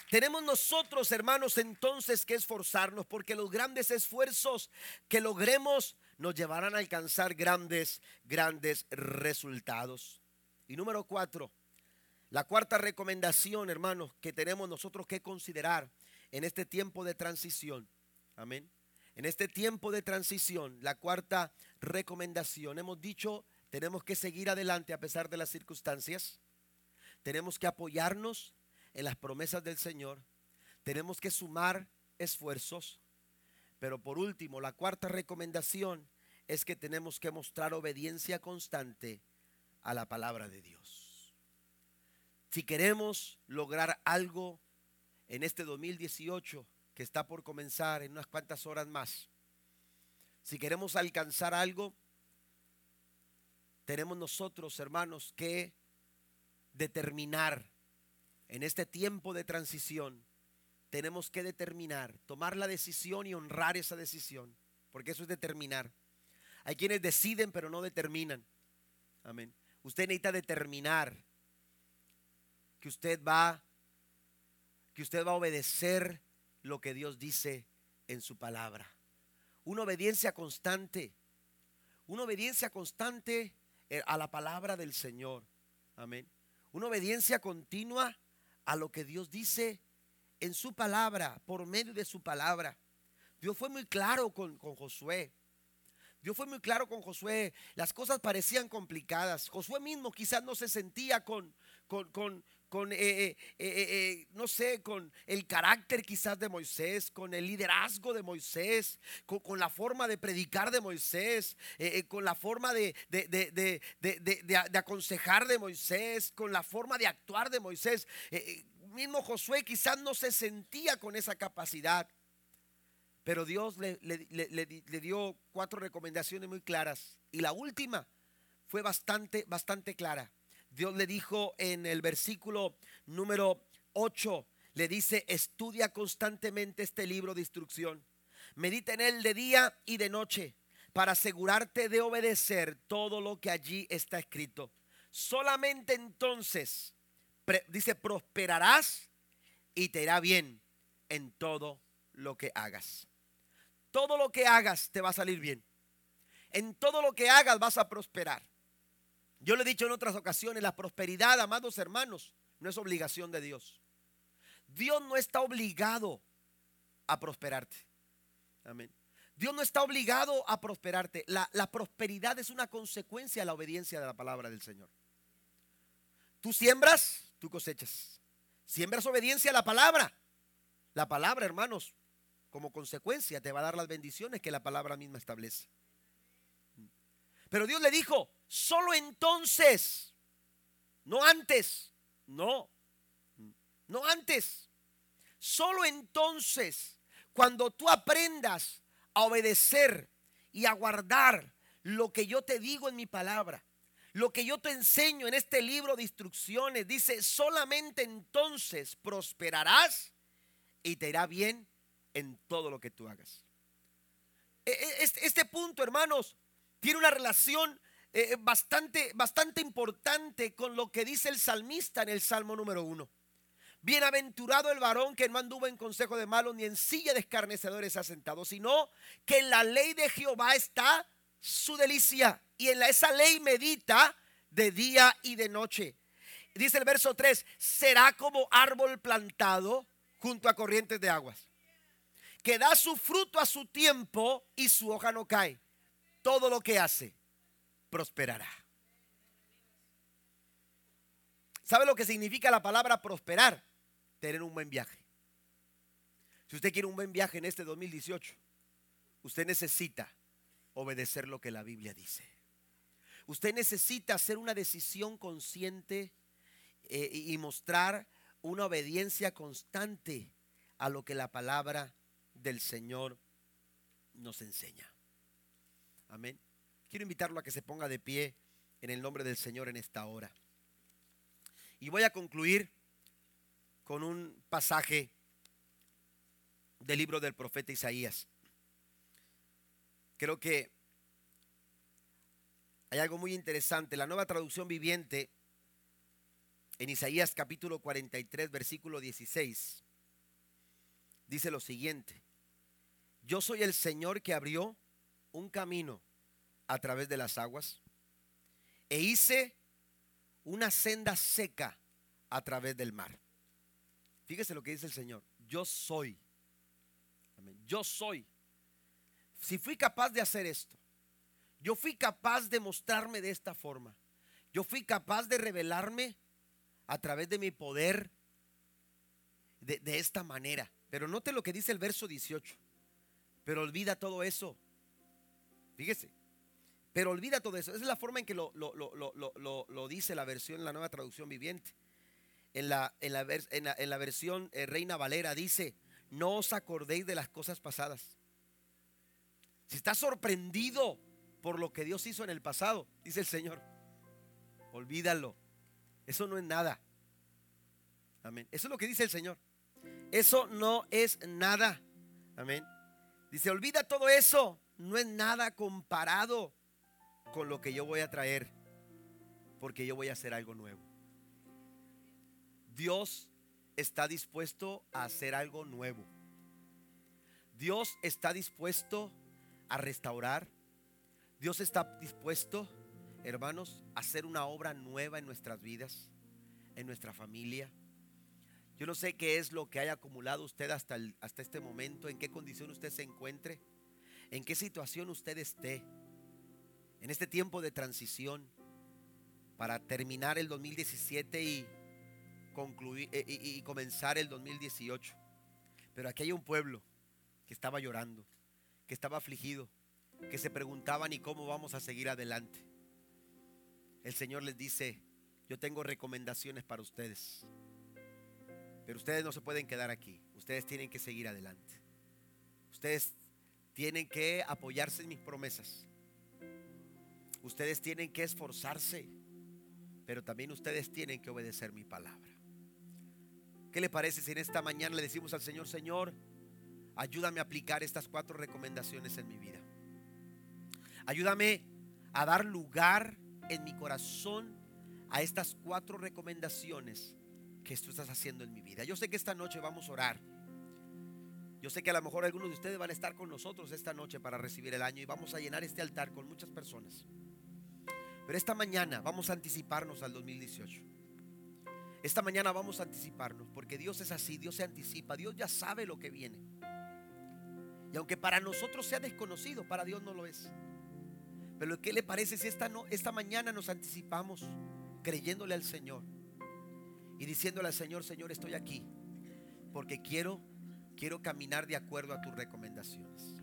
Tenemos 0.09 0.43
nosotros, 0.43 1.11
hermanos, 1.11 1.57
entonces 1.57 2.25
que 2.25 2.35
esforzarnos 2.35 3.05
porque 3.05 3.35
los 3.35 3.49
grandes 3.49 3.91
esfuerzos 3.91 4.69
que 5.07 5.19
logremos 5.19 5.95
nos 6.17 6.35
llevarán 6.35 6.75
a 6.75 6.79
alcanzar 6.79 7.33
grandes, 7.33 8.01
grandes 8.23 8.85
resultados. 8.91 10.21
Y 10.67 10.75
número 10.75 11.03
cuatro, 11.03 11.51
la 12.29 12.43
cuarta 12.43 12.77
recomendación, 12.77 13.69
hermanos, 13.69 14.13
que 14.21 14.33
tenemos 14.33 14.69
nosotros 14.69 15.07
que 15.07 15.21
considerar 15.21 15.89
en 16.36 16.43
este 16.43 16.65
tiempo 16.65 17.05
de 17.05 17.15
transición. 17.15 17.88
Amén. 18.36 18.69
En 19.15 19.23
este 19.23 19.47
tiempo 19.47 19.89
de 19.93 20.01
transición, 20.01 20.77
la 20.81 20.95
cuarta 20.95 21.53
recomendación, 21.79 22.77
hemos 22.77 22.99
dicho, 22.99 23.45
tenemos 23.69 24.03
que 24.03 24.17
seguir 24.17 24.49
adelante 24.49 24.91
a 24.91 24.99
pesar 24.99 25.29
de 25.29 25.38
las 25.38 25.49
circunstancias. 25.49 26.41
Tenemos 27.23 27.57
que 27.57 27.67
apoyarnos 27.67 28.53
en 28.93 29.05
las 29.05 29.15
promesas 29.15 29.63
del 29.63 29.77
Señor. 29.77 30.21
Tenemos 30.83 31.21
que 31.21 31.31
sumar 31.31 31.88
esfuerzos. 32.17 32.99
Pero 33.79 33.99
por 33.99 34.19
último, 34.19 34.59
la 34.59 34.73
cuarta 34.73 35.07
recomendación 35.07 36.05
es 36.49 36.65
que 36.65 36.75
tenemos 36.75 37.21
que 37.21 37.31
mostrar 37.31 37.73
obediencia 37.73 38.39
constante 38.39 39.21
a 39.83 39.93
la 39.93 40.05
palabra 40.05 40.49
de 40.49 40.61
Dios. 40.61 41.33
Si 42.51 42.63
queremos 42.63 43.39
lograr 43.47 44.01
algo 44.03 44.59
en 45.28 45.43
este 45.43 45.63
2018 45.63 46.67
que 46.93 47.03
está 47.03 47.28
por 47.28 47.43
comenzar 47.43 48.03
en 48.03 48.13
unas 48.13 48.28
cuantas 48.28 48.65
horas 48.65 48.88
más. 48.88 49.30
Si 50.43 50.57
queremos 50.57 50.95
alcanzar 50.95 51.53
algo, 51.53 51.95
tenemos 53.84 54.17
nosotros, 54.17 54.80
hermanos, 54.80 55.34
que 55.36 55.73
determinar 56.73 57.69
en 58.47 58.63
este 58.63 58.86
tiempo 58.86 59.34
de 59.34 59.43
transición, 59.43 60.26
tenemos 60.89 61.30
que 61.30 61.43
determinar, 61.43 62.17
tomar 62.26 62.55
la 62.55 62.67
decisión 62.67 63.28
y 63.28 63.34
honrar 63.34 63.76
esa 63.76 63.95
decisión, 63.95 64.55
porque 64.91 65.11
eso 65.11 65.23
es 65.23 65.30
determinar. 65.30 65.91
Hay 66.63 66.76
quienes 66.76 67.01
deciden 67.01 67.51
pero 67.51 67.69
no 67.69 67.82
determinan. 67.82 68.45
Amén. 69.23 69.53
Usted 69.84 70.07
necesita 70.07 70.32
determinar 70.32 71.26
que 72.80 72.88
usted 72.88 73.21
va 73.23 73.61
que 74.95 75.03
usted 75.03 75.25
va 75.25 75.31
a 75.31 75.35
obedecer 75.35 76.21
lo 76.63 76.81
que 76.81 76.95
Dios 76.95 77.19
dice 77.19 77.67
en 78.07 78.21
su 78.21 78.37
palabra. 78.37 78.89
Una 79.65 79.83
obediencia 79.83 80.33
constante. 80.33 81.13
Una 82.07 82.23
obediencia 82.23 82.69
constante 82.69 83.53
eh, 83.89 84.01
a 84.07 84.17
la 84.17 84.31
palabra 84.31 84.77
del 84.77 84.93
Señor. 84.93 85.43
Amén. 85.95 86.27
Una 86.71 86.87
obediencia 86.87 87.39
continua 87.39 88.17
a 88.65 88.75
lo 88.75 88.91
que 88.91 89.03
Dios 89.03 89.29
dice 89.29 89.79
en 90.39 90.53
su 90.53 90.73
palabra, 90.73 91.41
por 91.45 91.65
medio 91.65 91.93
de 91.93 92.05
su 92.05 92.21
palabra. 92.21 92.77
Dios 93.41 93.57
fue 93.57 93.69
muy 93.69 93.85
claro 93.85 94.29
con, 94.29 94.57
con 94.57 94.75
Josué. 94.75 95.33
Dios 96.21 96.35
fue 96.35 96.47
muy 96.47 96.59
claro 96.59 96.87
con 96.87 97.01
Josué. 97.01 97.53
Las 97.75 97.93
cosas 97.93 98.19
parecían 98.19 98.67
complicadas. 98.67 99.49
Josué 99.49 99.79
mismo 99.79 100.11
quizás 100.11 100.43
no 100.43 100.55
se 100.55 100.67
sentía 100.67 101.23
con, 101.23 101.53
con, 101.87 102.09
con, 102.11 102.43
con 102.76 102.91
eh, 102.91 102.97
eh, 102.97 103.38
eh, 103.57 104.28
no 104.34 104.49
sé, 104.49 104.82
con 104.82 105.09
el 105.28 105.47
carácter 105.47 106.03
quizás 106.03 106.38
de 106.38 106.49
Moisés, 106.49 107.09
con 107.09 107.34
el 107.34 107.47
liderazgo 107.47 108.11
de 108.11 108.21
Moisés, 108.21 108.99
con, 109.26 109.57
la 109.57 109.69
forma 109.69 110.09
de 110.09 110.17
predicar 110.17 110.71
de 110.71 110.82
Moisés, 110.82 111.55
con 112.09 112.26
la 112.26 112.36
forma 112.36 112.73
de, 112.73 112.93
aconsejar 114.73 115.47
de 115.47 115.57
Moisés, 115.57 116.34
con 116.36 116.51
la 116.51 116.63
forma 116.63 116.97
de 116.97 117.07
actuar 117.07 117.49
de 117.49 117.61
Moisés. 117.61 118.09
mismo 118.91 119.21
Josué 119.21 119.63
quizás 119.63 119.97
no 119.99 120.13
se 120.13 120.34
sentía 120.34 120.97
con 120.97 121.15
esa 121.15 121.36
capacidad. 121.36 122.09
Pero 123.23 123.45
Dios 123.45 123.78
le, 123.78 123.97
le, 124.01 124.99
dio 124.99 125.38
cuatro 125.53 125.80
recomendaciones 125.80 126.49
muy 126.49 126.59
claras. 126.59 127.17
Y 127.32 127.39
la 127.39 127.53
última 127.53 128.05
fue 128.67 128.82
bastante, 128.82 129.45
bastante 129.47 129.95
clara. 129.95 130.30
Dios 130.76 130.93
le 130.95 131.07
dijo 131.07 131.55
en 131.57 131.86
el 131.86 132.01
versículo 132.01 132.78
número 133.05 133.65
8, 133.93 134.45
le 134.73 134.89
dice, 134.89 135.23
estudia 135.28 135.93
constantemente 135.93 136.84
este 136.84 137.07
libro 137.07 137.34
de 137.34 137.39
instrucción. 137.39 138.05
Medita 138.55 138.93
en 138.93 139.01
él 139.01 139.23
de 139.23 139.34
día 139.34 139.78
y 139.86 139.95
de 139.95 140.09
noche 140.09 140.55
para 140.91 141.13
asegurarte 141.13 141.88
de 141.88 142.01
obedecer 142.01 142.76
todo 142.88 143.21
lo 143.21 143.39
que 143.39 143.51
allí 143.51 143.88
está 143.89 144.19
escrito. 144.19 144.73
Solamente 145.11 145.93
entonces, 145.93 146.93
dice, 147.69 147.95
prosperarás 147.95 149.09
y 149.73 149.89
te 149.89 150.03
irá 150.03 150.19
bien 150.19 150.61
en 151.07 151.32
todo 151.32 151.80
lo 152.11 152.38
que 152.38 152.51
hagas. 152.53 153.07
Todo 153.91 154.17
lo 154.17 154.30
que 154.30 154.45
hagas 154.45 154.89
te 154.91 154.99
va 154.99 155.09
a 155.09 155.13
salir 155.13 155.39
bien. 155.39 155.63
En 156.51 156.76
todo 156.76 157.01
lo 157.01 157.13
que 157.13 157.30
hagas 157.30 157.59
vas 157.59 157.78
a 157.78 157.88
prosperar. 157.88 158.45
Yo 159.45 159.55
le 159.55 159.61
he 159.61 159.65
dicho 159.65 159.85
en 159.85 159.91
otras 159.91 160.15
ocasiones, 160.15 160.63
la 160.63 160.75
prosperidad, 160.75 161.39
amados 161.39 161.77
hermanos, 161.77 162.33
no 162.57 162.67
es 162.67 162.79
obligación 162.79 163.29
de 163.29 163.41
Dios. 163.41 163.79
Dios 164.65 165.03
no 165.03 165.15
está 165.17 165.41
obligado 165.41 166.19
a 167.05 167.19
prosperarte. 167.19 167.77
Amén. 168.63 168.91
Dios 169.35 169.53
no 169.53 169.61
está 169.61 169.83
obligado 169.83 170.43
a 170.49 170.59
prosperarte. 170.59 171.23
La, 171.27 171.47
la, 171.53 171.69
prosperidad 171.69 172.39
es 172.39 172.49
una 172.49 172.65
consecuencia 172.65 173.43
de 173.43 173.45
la 173.45 173.53
obediencia 173.53 173.99
de 173.99 174.07
la 174.07 174.15
palabra 174.15 174.49
del 174.49 174.63
Señor. 174.63 174.89
Tú 176.41 176.51
siembras, 176.51 177.31
tú 177.37 177.47
cosechas. 177.51 178.19
Siembras 178.65 179.05
obediencia 179.05 179.51
a 179.51 179.53
la 179.53 179.63
palabra. 179.63 180.11
La 180.95 181.07
palabra, 181.07 181.45
hermanos, 181.45 181.93
como 182.49 182.71
consecuencia 182.71 183.41
te 183.41 183.51
va 183.51 183.59
a 183.59 183.63
dar 183.63 183.77
las 183.77 183.87
bendiciones 183.87 184.41
que 184.41 184.49
la 184.49 184.63
palabra 184.63 184.97
misma 184.97 185.19
establece. 185.19 185.67
Pero 187.49 187.67
Dios 187.67 187.79
le 187.79 187.91
dijo, 187.91 188.34
solo 188.47 188.93
entonces, 188.93 190.13
no 191.03 191.23
antes, 191.23 191.91
no, 192.27 192.69
no 193.87 194.05
antes, 194.05 194.69
solo 195.39 195.85
entonces, 195.85 196.97
cuando 197.33 197.71
tú 197.71 197.89
aprendas 197.89 198.81
a 199.13 199.23
obedecer 199.23 200.09
y 200.51 200.65
a 200.65 200.73
guardar 200.73 201.53
lo 201.83 202.11
que 202.11 202.27
yo 202.27 202.41
te 202.41 202.59
digo 202.59 202.89
en 202.89 202.95
mi 202.95 203.05
palabra, 203.05 203.63
lo 204.13 204.31
que 204.31 204.45
yo 204.45 204.57
te 204.57 204.71
enseño 204.71 205.27
en 205.27 205.33
este 205.33 205.61
libro 205.61 205.95
de 205.95 206.03
instrucciones, 206.03 206.87
dice, 206.87 207.21
solamente 207.21 208.03
entonces 208.03 208.95
prosperarás 208.95 210.13
y 210.81 210.95
te 210.95 211.09
irá 211.09 211.27
bien 211.27 211.67
en 212.13 212.39
todo 212.47 212.69
lo 212.69 212.79
que 212.79 212.91
tú 212.91 213.09
hagas. 213.09 213.45
E, 214.65 214.71
e, 214.71 215.03
este 215.03 215.43
punto, 215.43 215.83
hermanos, 215.83 216.37
tiene 216.79 216.99
una 216.99 217.11
relación 217.11 217.79
eh, 218.16 218.30
eh, 218.32 218.38
bastante, 218.39 219.11
bastante 219.13 219.59
importante 219.59 220.55
con 220.55 220.78
lo 220.78 220.89
que 220.89 221.03
dice 221.03 221.28
el 221.28 221.38
salmista 221.38 222.01
en 222.01 222.07
el 222.07 222.22
Salmo 222.22 222.55
número 222.55 222.82
uno. 222.82 223.09
Bienaventurado 223.82 224.72
el 224.72 224.80
varón 224.80 225.18
que 225.18 225.28
no 225.28 225.38
anduvo 225.38 225.68
en 225.68 225.76
consejo 225.76 226.16
de 226.16 226.26
malos 226.26 226.55
ni 226.55 226.63
en 226.63 226.78
silla 226.78 227.13
de 227.13 227.20
escarnecedores 227.20 227.97
asentado, 227.97 228.45
sino 228.45 228.89
que 229.26 229.39
en 229.39 229.49
la 229.49 229.66
ley 229.66 229.93
de 229.93 230.09
Jehová 230.09 230.55
está 230.55 231.05
su 231.41 231.76
delicia 231.76 232.41
y 232.57 232.70
en 232.70 232.80
la, 232.80 232.88
esa 232.88 233.11
ley 233.11 233.41
medita 233.41 234.16
de 234.49 234.72
día 234.72 235.13
y 235.22 235.36
de 235.36 235.49
noche. 235.49 235.97
Dice 236.53 236.78
el 236.78 236.86
verso 236.86 237.16
3, 237.16 237.45
será 237.57 238.13
como 238.13 238.47
árbol 238.49 238.97
plantado 238.97 239.86
junto 240.20 240.47
a 240.47 240.55
corrientes 240.55 241.01
de 241.01 241.09
aguas, 241.09 241.49
que 242.41 242.57
da 242.57 242.78
su 242.78 242.95
fruto 242.95 243.41
a 243.41 243.45
su 243.45 243.66
tiempo 243.66 244.45
y 244.55 244.70
su 244.70 244.89
hoja 244.89 245.11
no 245.11 245.28
cae 245.28 245.59
todo 246.22 246.49
lo 246.49 246.61
que 246.61 246.80
hace 246.80 247.13
prosperará. 247.95 248.51
¿Sabe 251.63 251.85
lo 251.85 251.95
que 251.95 252.03
significa 252.03 252.51
la 252.51 252.61
palabra 252.61 253.01
prosperar? 253.01 253.63
Tener 254.19 254.43
un 254.43 254.53
buen 254.53 254.69
viaje. 254.69 254.99
Si 256.49 256.57
usted 256.57 256.73
quiere 256.73 256.89
un 256.89 256.97
buen 256.97 257.13
viaje 257.13 257.37
en 257.37 257.45
este 257.45 257.63
2018, 257.63 258.35
usted 259.21 259.47
necesita 259.47 260.13
obedecer 260.73 261.29
lo 261.29 261.39
que 261.39 261.51
la 261.51 261.63
Biblia 261.63 261.93
dice. 261.93 262.29
Usted 263.27 263.53
necesita 263.53 264.15
hacer 264.15 264.37
una 264.37 264.53
decisión 264.53 265.17
consciente 265.17 266.11
eh, 266.89 267.09
y 267.13 267.37
mostrar 267.37 268.09
una 268.41 268.65
obediencia 268.65 269.33
constante 269.33 270.33
a 270.79 270.89
lo 270.89 271.05
que 271.05 271.15
la 271.15 271.31
palabra 271.31 271.95
del 272.33 272.59
Señor 272.59 273.17
nos 274.11 274.41
enseña. 274.41 274.93
Amén. 276.09 276.44
Quiero 276.95 277.03
invitarlo 277.03 277.41
a 277.41 277.43
que 277.43 277.51
se 277.51 277.61
ponga 277.61 277.89
de 277.89 277.99
pie 277.99 278.37
en 278.79 278.89
el 278.89 279.01
nombre 279.01 279.25
del 279.25 279.35
Señor 279.35 279.67
en 279.67 279.75
esta 279.75 280.05
hora. 280.05 280.31
Y 281.77 281.89
voy 281.89 282.03
a 282.03 282.09
concluir 282.09 282.71
con 283.83 284.01
un 284.01 284.41
pasaje 284.47 285.09
del 286.79 286.97
libro 286.97 287.19
del 287.19 287.35
profeta 287.35 287.73
Isaías. 287.73 288.29
Creo 290.15 290.39
que 290.39 290.71
hay 292.91 292.99
algo 292.99 293.17
muy 293.17 293.33
interesante. 293.33 293.97
La 293.97 294.07
nueva 294.07 294.25
traducción 294.25 294.69
viviente 294.69 295.29
en 296.77 296.89
Isaías 296.89 297.35
capítulo 297.35 297.79
43, 297.79 298.49
versículo 298.51 299.01
16, 299.01 299.83
dice 301.27 301.51
lo 301.51 301.59
siguiente. 301.59 302.23
Yo 303.21 303.41
soy 303.41 303.63
el 303.63 303.73
Señor 303.73 304.21
que 304.21 304.33
abrió 304.33 304.77
un 305.33 305.49
camino 305.49 306.04
a 306.68 306.80
través 306.80 307.07
de 307.09 307.18
las 307.18 307.38
aguas 307.38 307.82
e 308.89 308.99
hice 308.99 309.55
una 310.43 310.72
senda 310.72 311.16
seca 311.16 311.78
a 312.30 312.41
través 312.41 312.78
del 312.78 312.93
mar. 312.93 313.18
Fíjese 314.26 314.53
lo 314.53 314.63
que 314.63 314.72
dice 314.72 314.86
el 314.86 314.93
Señor. 314.93 315.24
Yo 315.47 315.66
soy. 315.66 316.18
Yo 317.66 317.84
soy. 317.84 318.26
Si 319.39 319.57
fui 319.57 319.78
capaz 319.78 320.09
de 320.09 320.22
hacer 320.22 320.45
esto, 320.45 320.78
yo 321.59 321.76
fui 321.76 321.95
capaz 321.95 322.49
de 322.49 322.59
mostrarme 322.59 323.22
de 323.22 323.30
esta 323.30 323.53
forma. 323.53 323.95
Yo 324.53 324.63
fui 324.63 324.84
capaz 324.84 325.24
de 325.28 325.38
revelarme 325.38 326.18
a 326.88 326.97
través 326.97 327.28
de 327.30 327.39
mi 327.39 327.51
poder 327.51 328.09
de, 329.59 329.99
esta 329.99 330.24
manera. 330.24 330.72
Pero 330.89 331.07
note 331.07 331.32
lo 331.32 331.43
que 331.43 331.53
dice 331.53 331.72
el 331.72 331.80
verso 331.80 332.07
18. 332.07 332.55
Pero 333.43 333.61
olvida 333.61 333.95
todo 333.95 334.24
eso 334.24 334.57
Fíjese. 335.76 336.09
Pero 336.95 337.11
olvida 337.11 337.41
todo 337.41 337.57
eso. 337.57 337.71
Esa 337.71 337.81
es 337.81 337.87
la 337.87 337.97
forma 337.97 338.19
en 338.19 338.25
que 338.25 338.33
lo, 338.33 338.53
lo, 338.55 339.87
dice 339.89 340.15
la 340.15 340.23
versión, 340.23 340.63
la 340.63 340.71
nueva 340.71 340.87
traducción 340.87 341.27
viviente. 341.27 341.75
En 342.53 342.69
la, 342.69 342.95
en 343.01 343.11
la, 343.11 343.27
en 343.49 343.89
la, 343.89 343.97
versión 343.97 344.49
eh, 344.53 344.65
Reina 344.65 344.95
Valera 344.95 345.35
dice, 345.35 345.75
no 346.09 346.37
os 346.37 346.53
acordéis 346.53 347.05
de 347.05 347.13
las 347.13 347.27
cosas 347.27 347.59
pasadas. 347.59 348.17
Si 349.67 349.75
estás 349.75 349.97
sorprendido 349.97 350.97
por 351.41 351.59
lo 351.59 351.73
que 351.73 351.83
Dios 351.83 352.07
hizo 352.07 352.23
en 352.23 352.29
el 352.29 352.41
pasado, 352.41 352.87
dice 353.03 353.19
el 353.19 353.25
Señor, 353.25 353.61
olvídalo. 354.71 355.35
Eso 356.07 356.27
no 356.27 356.37
es 356.37 356.45
nada. 356.45 356.79
Amén. 358.23 358.47
Eso 358.51 358.67
es 358.67 358.71
lo 358.71 358.77
que 358.77 358.87
dice 358.87 359.03
el 359.03 359.09
Señor. 359.09 359.37
Eso 360.13 360.47
no 360.47 360.87
es 360.91 361.19
nada. 361.27 361.81
Amén. 362.37 362.63
Dice, 363.31 363.49
olvida 363.49 363.83
todo 363.83 364.07
eso. 364.07 364.61
No 364.77 364.95
es 364.95 365.05
nada 365.05 365.51
comparado 365.51 366.53
con 367.36 367.49
lo 367.49 367.59
que 367.59 367.73
yo 367.73 367.83
voy 367.83 367.99
a 367.99 368.09
traer. 368.09 368.47
Porque 369.59 369.86
yo 369.86 369.93
voy 369.93 370.07
a 370.07 370.13
hacer 370.13 370.33
algo 370.33 370.55
nuevo. 370.55 370.79
Dios 372.73 373.29
está 373.75 374.07
dispuesto 374.07 374.86
a 374.93 375.03
hacer 375.03 375.36
algo 375.36 375.65
nuevo. 375.65 376.07
Dios 377.57 377.97
está 378.01 378.31
dispuesto 378.31 379.11
a 379.67 379.77
restaurar. 379.77 380.47
Dios 381.38 381.59
está 381.59 381.99
dispuesto, 381.99 382.69
hermanos, 383.25 383.83
a 383.95 383.99
hacer 383.99 384.25
una 384.25 384.45
obra 384.45 384.73
nueva 384.73 385.19
en 385.19 385.25
nuestras 385.25 385.61
vidas, 385.61 386.09
en 386.75 386.88
nuestra 386.88 387.11
familia. 387.11 387.69
Yo 388.77 388.88
no 388.88 388.95
sé 388.95 389.17
qué 389.17 389.39
es 389.39 389.51
lo 389.51 389.69
que 389.69 389.81
haya 389.81 389.93
acumulado 389.93 390.45
usted 390.45 390.71
hasta, 390.71 390.97
hasta 391.19 391.41
este 391.41 391.59
momento, 391.59 392.07
en 392.07 392.17
qué 392.17 392.31
condición 392.31 392.69
usted 392.69 392.91
se 392.91 393.03
encuentre, 393.03 393.59
en 394.31 394.45
qué 394.45 394.55
situación 394.55 395.09
usted 395.09 395.38
esté, 395.38 395.83
en 397.05 397.11
este 397.11 397.27
tiempo 397.27 397.61
de 397.61 397.69
transición 397.69 398.49
para 399.57 399.77
terminar 399.77 400.39
el 400.39 400.47
2017 400.47 401.43
y 401.43 401.67
concluir 402.55 403.09
eh, 403.11 403.23
y, 403.27 403.61
comenzar 403.61 404.17
el 404.17 404.27
2018. 404.27 405.15
Pero 405.93 406.09
aquí 406.09 406.23
hay 406.23 406.31
un 406.31 406.43
pueblo 406.43 406.81
que 407.45 407.53
estaba 407.53 407.79
llorando, 407.79 408.25
que 408.87 408.95
estaba 408.95 409.17
afligido, 409.17 409.69
que 410.31 410.39
se 410.39 410.49
preguntaban 410.49 411.13
y 411.13 411.19
cómo 411.19 411.45
vamos 411.45 411.75
a 411.75 411.79
seguir 411.79 412.09
adelante. 412.09 412.65
El 414.03 414.15
Señor 414.15 414.41
les 414.41 414.57
dice, 414.57 414.99
yo 415.47 415.59
tengo 415.59 415.83
recomendaciones 415.83 416.63
para 416.63 416.81
ustedes. 416.81 417.45
Pero 418.87 418.97
ustedes 418.97 419.23
no 419.23 419.31
se 419.31 419.41
pueden 419.41 419.67
quedar 419.67 419.91
aquí. 419.91 420.23
Ustedes 420.33 420.65
tienen 420.65 420.89
que 420.89 420.97
seguir 420.97 421.27
adelante. 421.27 421.79
Ustedes 422.71 423.13
tienen 423.75 424.09
que 424.09 424.43
apoyarse 424.47 425.03
en 425.03 425.09
mis 425.09 425.19
promesas. 425.19 425.85
Ustedes 427.45 427.79
tienen 427.79 428.11
que 428.11 428.23
esforzarse. 428.23 429.07
Pero 430.05 430.23
también 430.23 430.51
ustedes 430.51 430.91
tienen 430.91 431.21
que 431.21 431.29
obedecer 431.29 431.71
mi 431.71 431.83
palabra. 431.83 432.29
¿Qué 433.71 433.81
le 433.81 433.89
parece 433.89 434.21
si 434.21 434.31
en 434.31 434.39
esta 434.39 434.61
mañana 434.61 434.95
le 434.95 435.01
decimos 435.01 435.33
al 435.33 435.41
Señor, 435.41 435.67
Señor, 435.67 436.13
ayúdame 436.95 437.39
a 437.39 437.43
aplicar 437.43 437.83
estas 437.83 438.07
cuatro 438.07 438.37
recomendaciones 438.37 439.17
en 439.17 439.27
mi 439.27 439.37
vida? 439.37 439.59
Ayúdame 441.05 441.63
a 442.13 442.25
dar 442.25 442.45
lugar 442.45 443.17
en 443.49 443.63
mi 443.63 443.73
corazón 443.75 444.55
a 445.09 445.21
estas 445.21 445.55
cuatro 445.63 445.97
recomendaciones 445.97 447.15
que 447.63 447.75
tú 447.77 447.89
estás 447.89 448.09
haciendo 448.09 448.43
en 448.43 448.53
mi 448.53 448.61
vida. 448.61 448.83
Yo 448.83 448.95
sé 448.95 449.09
que 449.09 449.15
esta 449.15 449.35
noche 449.35 449.59
vamos 449.59 449.89
a 449.89 449.91
orar. 449.91 450.19
Yo 451.61 451.69
sé 451.69 451.83
que 451.83 451.89
a 451.89 451.93
lo 451.93 452.01
mejor 452.01 452.25
algunos 452.25 452.47
de 452.47 452.53
ustedes 452.53 452.77
van 452.77 452.89
a 452.91 452.93
estar 452.93 453.15
con 453.15 453.29
nosotros 453.29 453.71
esta 453.71 453.93
noche 453.93 454.19
para 454.19 454.37
recibir 454.37 454.73
el 454.73 454.81
año 454.81 455.01
y 455.01 455.05
vamos 455.05 455.33
a 455.33 455.39
llenar 455.39 455.63
este 455.63 455.81
altar 455.81 456.11
con 456.11 456.27
muchas 456.27 456.49
personas. 456.49 457.05
Pero 458.26 458.38
esta 458.38 458.55
mañana 458.55 459.01
vamos 459.01 459.30
a 459.30 459.34
anticiparnos 459.34 460.01
al 460.03 460.13
2018. 460.13 460.82
Esta 462.03 462.21
mañana 462.21 462.51
vamos 462.51 462.80
a 462.80 462.84
anticiparnos, 462.84 463.49
porque 463.53 463.78
Dios 463.78 463.99
es 464.01 464.11
así, 464.11 464.38
Dios 464.38 464.55
se 464.55 464.63
anticipa, 464.63 465.15
Dios 465.15 465.36
ya 465.36 465.47
sabe 465.47 465.86
lo 465.86 465.97
que 465.97 466.11
viene. 466.11 466.39
Y 467.91 467.97
aunque 467.97 468.17
para 468.17 468.39
nosotros 468.39 468.86
sea 468.86 468.99
desconocido, 468.99 469.67
para 469.67 469.86
Dios 469.86 470.03
no 470.03 470.13
lo 470.13 470.26
es. 470.26 470.51
Pero 471.57 471.82
¿qué 471.82 471.93
le 471.93 472.03
parece 472.03 472.38
si 472.38 472.47
esta, 472.47 472.69
no, 472.69 472.86
esta 472.88 473.11
mañana 473.11 473.51
nos 473.51 473.69
anticipamos 473.69 474.47
creyéndole 475.01 475.55
al 475.55 475.63
Señor 475.63 476.03
y 477.17 477.26
diciéndole 477.26 477.69
al 477.69 477.73
Señor, 477.73 478.03
Señor, 478.03 478.32
estoy 478.32 478.53
aquí 478.53 478.84
porque 479.71 480.01
quiero, 480.01 480.39
quiero 480.95 481.21
caminar 481.21 481.67
de 481.67 481.76
acuerdo 481.76 482.13
a 482.13 482.21
tus 482.21 482.34
recomendaciones. 482.36 483.36